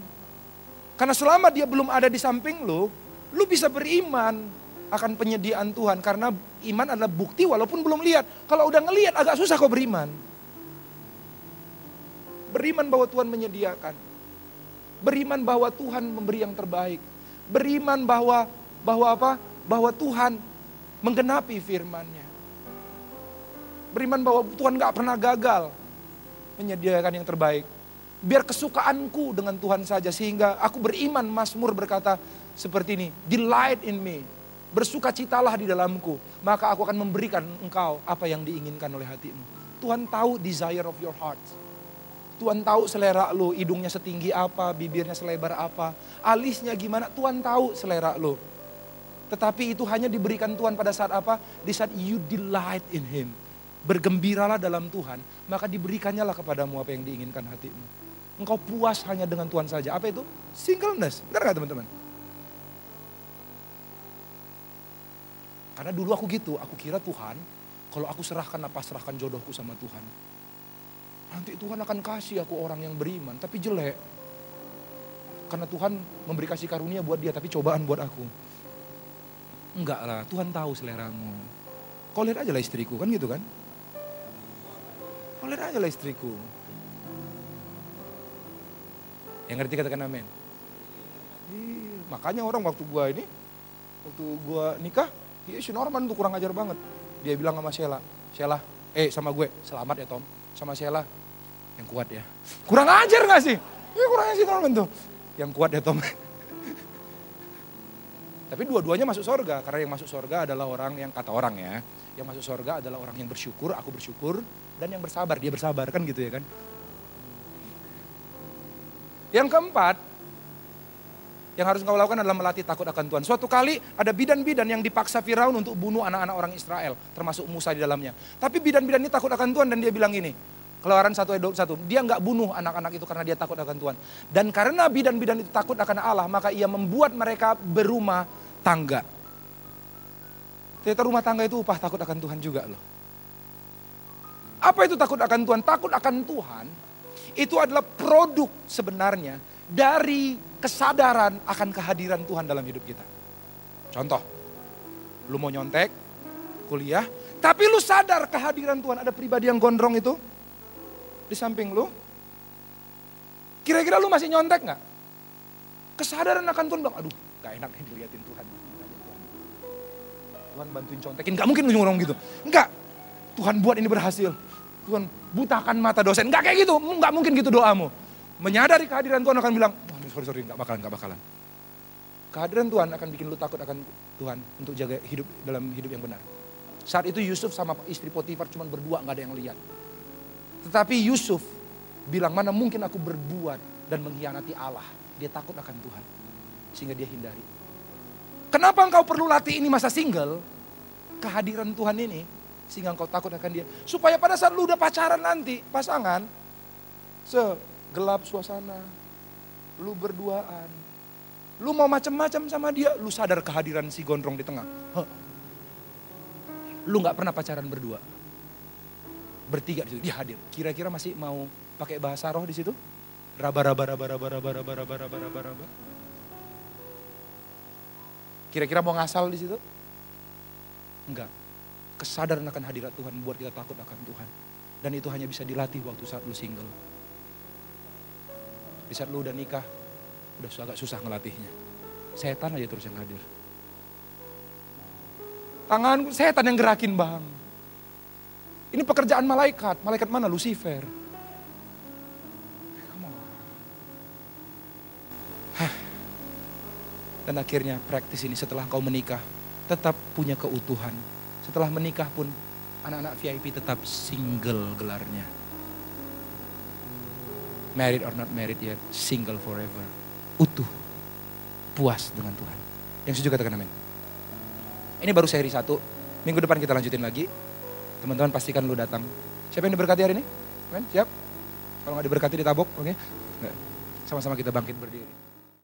Karena 0.96 1.18
selama 1.18 1.50
dia 1.50 1.66
belum 1.66 1.90
ada 1.90 2.08
di 2.08 2.22
samping 2.22 2.62
lu, 2.62 2.88
lu 3.34 3.44
bisa 3.50 3.68
beriman 3.68 4.48
akan 4.92 5.16
penyediaan 5.16 5.72
Tuhan. 5.72 6.04
Karena 6.04 6.30
iman 6.68 6.88
adalah 6.92 7.10
bukti 7.10 7.48
walaupun 7.48 7.82
belum 7.82 8.04
lihat. 8.04 8.46
Kalau 8.46 8.68
udah 8.68 8.84
ngelihat 8.84 9.16
agak 9.16 9.40
susah 9.40 9.56
kok 9.56 9.72
beriman. 9.72 10.12
Beriman 12.52 12.92
bahwa 12.92 13.08
Tuhan 13.08 13.32
menyediakan 13.32 14.12
beriman 15.02 15.42
bahwa 15.42 15.68
Tuhan 15.74 16.06
memberi 16.06 16.46
yang 16.46 16.54
terbaik, 16.54 17.02
beriman 17.50 18.06
bahwa 18.06 18.46
bahwa 18.86 19.08
apa? 19.10 19.32
Bahwa 19.66 19.90
Tuhan 19.90 20.38
menggenapi 21.02 21.58
firman-Nya. 21.58 22.26
Beriman 23.92 24.22
bahwa 24.24 24.42
Tuhan 24.56 24.78
gak 24.78 24.94
pernah 24.96 25.18
gagal 25.18 25.74
menyediakan 26.62 27.12
yang 27.18 27.28
terbaik. 27.28 27.66
Biar 28.22 28.46
kesukaanku 28.46 29.34
dengan 29.34 29.58
Tuhan 29.58 29.82
saja 29.82 30.14
sehingga 30.14 30.62
aku 30.62 30.78
beriman 30.78 31.26
Mazmur 31.26 31.74
berkata 31.74 32.22
seperti 32.54 32.94
ini, 32.94 33.08
delight 33.26 33.82
in 33.82 33.98
me, 33.98 34.22
bersukacitalah 34.72 35.60
di 35.60 35.68
dalamku, 35.68 36.16
maka 36.42 36.72
aku 36.72 36.88
akan 36.88 36.98
memberikan 37.08 37.44
engkau 37.60 38.00
apa 38.08 38.26
yang 38.26 38.42
diinginkan 38.42 38.88
oleh 38.92 39.06
hatimu. 39.06 39.44
Tuhan 39.84 40.08
tahu 40.08 40.40
desire 40.40 40.88
of 40.88 40.96
your 41.04 41.16
heart. 41.20 41.40
Tuhan 42.42 42.66
tahu 42.66 42.90
selera 42.90 43.30
lu, 43.30 43.54
hidungnya 43.54 43.92
setinggi 43.92 44.34
apa, 44.34 44.74
bibirnya 44.74 45.14
selebar 45.14 45.54
apa, 45.54 45.94
alisnya 46.26 46.74
gimana, 46.74 47.06
Tuhan 47.14 47.38
tahu 47.38 47.78
selera 47.78 48.18
lu. 48.18 48.34
Tetapi 49.30 49.78
itu 49.78 49.86
hanya 49.86 50.10
diberikan 50.10 50.50
Tuhan 50.58 50.74
pada 50.74 50.90
saat 50.90 51.14
apa? 51.14 51.38
Di 51.62 51.70
saat 51.72 51.94
you 51.94 52.18
delight 52.18 52.84
in 52.90 53.06
Him. 53.06 53.30
Bergembiralah 53.86 54.58
dalam 54.58 54.90
Tuhan, 54.90 55.22
maka 55.46 55.70
diberikannya 55.70 56.26
lah 56.26 56.34
kepadamu 56.34 56.82
apa 56.82 56.92
yang 56.94 57.06
diinginkan 57.06 57.46
hatimu. 57.46 57.86
Engkau 58.42 58.58
puas 58.58 59.06
hanya 59.06 59.30
dengan 59.30 59.46
Tuhan 59.46 59.70
saja. 59.70 59.94
Apa 59.94 60.10
itu? 60.10 60.26
Singleness. 60.58 61.22
Benar 61.30 61.54
gak 61.54 61.56
teman-teman? 61.62 62.01
Karena 65.82 65.98
dulu 65.98 66.14
aku 66.14 66.30
gitu, 66.30 66.62
aku 66.62 66.78
kira 66.78 67.02
Tuhan, 67.02 67.34
kalau 67.90 68.06
aku 68.06 68.22
serahkan 68.22 68.62
apa, 68.62 68.86
serahkan 68.86 69.18
jodohku 69.18 69.50
sama 69.50 69.74
Tuhan. 69.82 70.06
Nanti 71.34 71.58
Tuhan 71.58 71.82
akan 71.82 72.06
kasih 72.06 72.46
aku 72.46 72.54
orang 72.54 72.86
yang 72.86 72.94
beriman, 72.94 73.34
tapi 73.42 73.58
jelek. 73.58 73.98
Karena 75.50 75.66
Tuhan 75.66 75.98
memberi 76.30 76.46
kasih 76.46 76.70
karunia 76.70 77.02
buat 77.02 77.18
dia, 77.18 77.34
tapi 77.34 77.50
cobaan 77.50 77.82
buat 77.82 77.98
aku. 77.98 78.22
Enggak 79.82 80.06
lah, 80.06 80.22
Tuhan 80.30 80.54
tahu 80.54 80.78
seleramu. 80.78 81.34
Kau 82.14 82.30
lihat 82.30 82.46
aja 82.46 82.54
lah 82.54 82.62
istriku, 82.62 83.02
kan 83.02 83.10
gitu 83.10 83.26
kan? 83.26 83.42
Kau 85.42 85.50
lihat 85.50 85.74
aja 85.74 85.82
lah 85.82 85.90
istriku. 85.90 86.38
Yang 89.50 89.58
ngerti 89.66 89.82
katakan 89.82 90.06
amin. 90.06 90.30
makanya 92.14 92.46
orang 92.46 92.62
waktu 92.70 92.86
gua 92.86 93.10
ini, 93.10 93.26
waktu 94.06 94.26
gua 94.46 94.78
nikah, 94.78 95.10
ya 95.50 95.58
si 95.62 95.74
Norman 95.74 96.06
tuh 96.06 96.16
kurang 96.18 96.34
ajar 96.38 96.54
banget. 96.54 96.78
Dia 97.22 97.38
bilang 97.38 97.56
sama 97.58 97.72
Sheila, 97.74 98.00
Sheila, 98.34 98.58
eh 98.94 99.10
sama 99.14 99.30
gue, 99.34 99.50
selamat 99.66 99.96
ya 100.02 100.06
Tom. 100.10 100.24
Sama 100.58 100.74
Sheila, 100.74 101.06
yang 101.78 101.88
kuat 101.88 102.12
ya. 102.12 102.24
Kurang 102.66 102.90
ajar 102.90 103.26
gak 103.26 103.42
sih? 103.42 103.58
Ya 103.94 104.06
kurang 104.10 104.28
ajar 104.34 104.46
Norman 104.46 104.74
tuh. 104.74 104.88
Yang 105.38 105.52
kuat 105.54 105.72
ya 105.74 105.82
Tom. 105.82 106.02
Tapi 108.52 108.68
dua-duanya 108.68 109.08
masuk 109.08 109.24
sorga, 109.24 109.64
karena 109.64 109.80
yang 109.88 109.92
masuk 109.96 110.12
sorga 110.12 110.44
adalah 110.44 110.68
orang 110.68 111.00
yang 111.00 111.12
kata 111.14 111.32
orang 111.32 111.56
ya. 111.56 111.80
Yang 112.20 112.28
masuk 112.36 112.44
sorga 112.44 112.84
adalah 112.84 113.00
orang 113.00 113.16
yang 113.16 113.32
bersyukur, 113.32 113.72
aku 113.72 113.96
bersyukur, 113.96 114.44
dan 114.76 114.92
yang 114.92 115.00
bersabar, 115.00 115.40
dia 115.40 115.48
bersabar 115.48 115.88
kan 115.88 116.04
gitu 116.04 116.20
ya 116.20 116.36
kan. 116.36 116.44
Yang 119.32 119.48
keempat, 119.48 119.96
yang 121.62 121.70
harus 121.70 121.86
engkau 121.86 121.94
lakukan 121.94 122.26
adalah 122.26 122.34
melatih 122.34 122.66
takut 122.66 122.90
akan 122.90 123.06
Tuhan. 123.06 123.22
Suatu 123.22 123.46
kali 123.46 123.78
ada 123.78 124.10
bidan-bidan 124.10 124.66
yang 124.66 124.82
dipaksa 124.82 125.22
Firaun 125.22 125.54
untuk 125.54 125.78
bunuh 125.78 126.02
anak-anak 126.02 126.34
orang 126.34 126.52
Israel, 126.58 126.98
termasuk 127.14 127.46
Musa 127.46 127.70
di 127.78 127.86
dalamnya. 127.86 128.18
Tapi 128.42 128.58
bidan-bidan 128.58 128.98
ini 129.06 129.14
takut 129.14 129.30
akan 129.30 129.54
Tuhan 129.54 129.70
dan 129.70 129.78
dia 129.78 129.94
bilang 129.94 130.10
ini, 130.10 130.34
Keluaran 130.82 131.14
1 131.14 131.22
ayat 131.22 131.44
21. 131.46 131.86
Dia 131.86 132.02
nggak 132.02 132.18
bunuh 132.26 132.50
anak-anak 132.50 132.98
itu 132.98 133.06
karena 133.06 133.22
dia 133.22 133.38
takut 133.38 133.54
akan 133.54 133.78
Tuhan. 133.78 133.96
Dan 134.34 134.50
karena 134.50 134.90
bidan-bidan 134.90 135.46
itu 135.46 135.54
takut 135.54 135.78
akan 135.78 136.02
Allah, 136.02 136.26
maka 136.26 136.50
ia 136.50 136.66
membuat 136.66 137.14
mereka 137.14 137.54
berumah 137.54 138.26
tangga. 138.66 139.06
Ternyata 140.82 141.02
rumah 141.06 141.22
tangga 141.22 141.46
itu 141.46 141.62
upah 141.62 141.78
takut 141.78 142.02
akan 142.02 142.18
Tuhan 142.18 142.42
juga 142.42 142.66
loh. 142.66 142.82
Apa 144.58 144.90
itu 144.90 144.98
takut 144.98 145.22
akan 145.22 145.46
Tuhan? 145.46 145.62
Takut 145.62 145.94
akan 145.94 146.16
Tuhan 146.26 146.66
itu 147.38 147.56
adalah 147.62 147.86
produk 147.86 148.50
sebenarnya 148.68 149.40
dari 149.70 150.36
kesadaran 150.62 151.42
akan 151.50 151.70
kehadiran 151.74 152.22
Tuhan 152.24 152.46
dalam 152.46 152.62
hidup 152.62 152.86
kita. 152.86 153.02
Contoh, 153.92 154.22
lu 155.28 155.36
mau 155.42 155.50
nyontek, 155.50 155.90
kuliah, 156.70 157.04
tapi 157.42 157.66
lu 157.68 157.82
sadar 157.82 158.30
kehadiran 158.30 158.80
Tuhan. 158.80 159.02
Ada 159.02 159.12
pribadi 159.12 159.50
yang 159.50 159.58
gondrong 159.58 159.98
itu, 159.98 160.14
di 161.28 161.36
samping 161.36 161.74
lu. 161.74 161.90
Kira-kira 163.66 163.98
lu 163.98 164.08
masih 164.08 164.30
nyontek 164.30 164.62
nggak? 164.64 164.80
Kesadaran 166.00 166.46
akan 166.46 166.66
Tuhan 166.70 166.80
bilang, 166.86 166.98
aduh 166.98 167.14
gak 167.42 167.54
enak 167.58 167.70
nih 167.74 167.84
diliatin 167.90 168.22
Tuhan. 168.26 168.46
Tuhan 170.52 170.68
bantuin 170.72 171.00
contekin, 171.02 171.34
gak 171.36 171.48
mungkin 171.50 171.64
lu 171.68 171.78
ngomong 171.82 171.98
gitu. 172.02 172.14
Enggak, 172.46 172.70
Tuhan 173.38 173.56
buat 173.60 173.76
ini 173.82 173.90
berhasil. 173.90 174.32
Tuhan 174.82 175.06
butakan 175.36 175.78
mata 175.78 176.02
dosen, 176.02 176.30
enggak 176.32 176.42
kayak 176.50 176.66
gitu, 176.66 176.74
enggak 176.82 177.12
mungkin 177.14 177.32
gitu 177.38 177.54
doamu. 177.54 177.94
Menyadari 178.42 178.90
kehadiran 178.90 179.22
Tuhan 179.22 179.38
akan 179.38 179.52
bilang, 179.54 179.74
sorry 180.12 180.26
sorry, 180.28 180.42
enggak 180.44 180.60
bakalan, 180.60 180.80
enggak 180.84 180.94
bakalan. 180.94 181.20
Kehadiran 182.32 182.68
Tuhan 182.72 182.88
akan 182.96 183.08
bikin 183.12 183.28
lu 183.28 183.36
takut 183.36 183.60
akan 183.60 183.84
Tuhan 184.16 184.38
untuk 184.64 184.72
jaga 184.72 184.96
hidup 185.04 185.28
dalam 185.44 185.68
hidup 185.76 185.92
yang 185.92 186.04
benar. 186.04 186.22
Saat 186.88 187.12
itu 187.12 187.20
Yusuf 187.20 187.52
sama 187.52 187.76
istri 187.92 188.08
Potifar 188.08 188.48
cuma 188.48 188.64
berdua, 188.64 189.04
nggak 189.04 189.16
ada 189.20 189.24
yang 189.24 189.36
lihat. 189.36 189.58
Tetapi 190.68 190.96
Yusuf 191.12 191.44
bilang 192.08 192.32
mana 192.32 192.50
mungkin 192.56 192.82
aku 192.82 192.98
berbuat 192.98 193.90
dan 193.92 194.00
mengkhianati 194.02 194.56
Allah. 194.56 194.86
Dia 195.20 195.28
takut 195.28 195.54
akan 195.54 195.76
Tuhan. 195.84 196.04
Sehingga 196.72 196.96
dia 196.96 197.06
hindari. 197.06 197.44
Kenapa 198.48 198.84
engkau 198.88 199.04
perlu 199.04 199.28
latih 199.28 199.60
ini 199.60 199.68
masa 199.68 199.92
single? 199.92 200.40
Kehadiran 201.20 201.76
Tuhan 201.76 201.96
ini. 202.00 202.24
Sehingga 202.72 202.96
engkau 202.96 203.06
takut 203.12 203.30
akan 203.30 203.50
dia. 203.52 203.68
Supaya 203.84 204.16
pada 204.16 204.40
saat 204.40 204.56
lu 204.56 204.64
udah 204.64 204.80
pacaran 204.80 205.20
nanti, 205.20 205.60
pasangan. 205.70 206.24
Segelap 207.28 208.24
suasana. 208.24 209.01
Lu 209.80 209.96
berduaan. 209.96 210.68
Lu 211.62 211.72
mau 211.72 211.88
macam-macam 211.88 212.50
sama 212.50 212.74
dia, 212.74 212.92
lu 212.98 213.14
sadar 213.14 213.40
kehadiran 213.46 213.88
si 213.88 214.02
gondrong 214.02 214.36
di 214.36 214.44
tengah. 214.44 214.66
Huh. 214.98 215.08
Lu 216.90 217.00
gak 217.00 217.16
pernah 217.16 217.32
pacaran 217.32 217.70
berdua 217.70 218.02
bertiga 219.52 219.84
di 219.84 220.00
situ, 220.00 220.02
dia 220.08 220.16
hadir. 220.16 220.40
Kira-kira 220.48 220.88
masih 220.88 221.12
mau 221.20 221.44
pakai 221.76 222.00
bahasa 222.00 222.32
roh 222.32 222.48
di 222.48 222.56
situ? 222.56 222.72
Raba 223.36 223.68
raba 223.68 223.84
raba 223.84 224.06
raba 224.16 224.28
raba 224.40 224.50
raba 224.56 224.74
raba 224.80 224.96
raba 224.96 225.18
raba 225.20 225.40
raba. 225.52 225.66
Kira-kira 228.56 228.80
mau 228.80 228.96
ngasal 228.96 229.28
di 229.28 229.38
situ? 229.44 229.58
Enggak. 231.12 231.28
Kesadaran 232.00 232.48
akan 232.48 232.64
hadirat 232.64 232.96
Tuhan 232.96 233.14
buat 233.28 233.36
kita 233.36 233.52
takut 233.52 233.76
akan 233.76 234.00
Tuhan. 234.08 234.28
Dan 234.82 234.92
itu 234.96 235.08
hanya 235.12 235.28
bisa 235.28 235.44
dilatih 235.44 235.84
waktu 235.84 236.08
saat 236.08 236.24
lu 236.24 236.34
single. 236.34 236.66
Di 238.92 239.00
saat 239.00 239.08
lu 239.08 239.24
udah 239.24 239.32
nikah, 239.32 239.64
udah 240.44 240.52
agak 240.68 240.76
susah 240.76 241.00
ngelatihnya. 241.00 241.48
Setan 242.12 242.60
aja 242.60 242.68
terus 242.68 242.84
yang 242.84 243.00
hadir. 243.00 243.24
Tangan 245.72 246.12
setan 246.12 246.44
yang 246.52 246.60
gerakin 246.60 247.00
bang. 247.00 247.24
Ini 248.76 248.84
pekerjaan 248.84 249.24
malaikat. 249.24 249.80
Malaikat 249.88 250.12
mana? 250.12 250.28
Lucifer. 250.28 250.84
Dan 257.24 257.40
akhirnya 257.40 257.80
praktis 257.88 258.28
ini 258.28 258.36
setelah 258.36 258.68
kau 258.68 258.84
menikah 258.84 259.24
tetap 259.72 259.96
punya 260.12 260.36
keutuhan. 260.36 260.92
Setelah 261.48 261.72
menikah 261.72 262.12
pun 262.12 262.28
anak-anak 262.84 263.16
VIP 263.24 263.56
tetap 263.56 263.80
single 263.88 264.76
gelarnya. 264.76 265.41
Married 267.72 268.04
or 268.04 268.12
not 268.16 268.28
married 268.36 268.60
yet, 268.60 268.80
single 268.92 269.40
forever. 269.40 269.84
Utuh, 270.42 270.68
puas 271.78 272.12
dengan 272.12 272.36
Tuhan. 272.36 272.58
Yang 273.08 273.22
setuju 273.22 273.40
katakan 273.40 273.56
amin. 273.56 273.70
Ini 275.02 275.12
baru 275.16 275.26
seri 275.26 275.50
satu, 275.50 275.80
minggu 276.28 276.44
depan 276.44 276.60
kita 276.60 276.76
lanjutin 276.76 277.02
lagi. 277.02 277.26
Teman-teman 278.04 278.30
pastikan 278.34 278.66
lu 278.66 278.76
datang. 278.76 279.02
Siapa 279.50 279.66
yang 279.66 279.74
diberkati 279.78 280.02
hari 280.04 280.14
ini? 280.20 280.24
Men, 280.74 280.84
siap? 280.90 281.08
Kalau 281.86 281.94
nggak 281.98 282.06
diberkati 282.06 282.36
ditabok, 282.38 282.68
oke? 282.78 282.86
Okay? 282.86 282.96
Sama-sama 284.06 284.36
kita 284.36 284.52
bangkit 284.52 284.76
berdiri. 284.78 285.31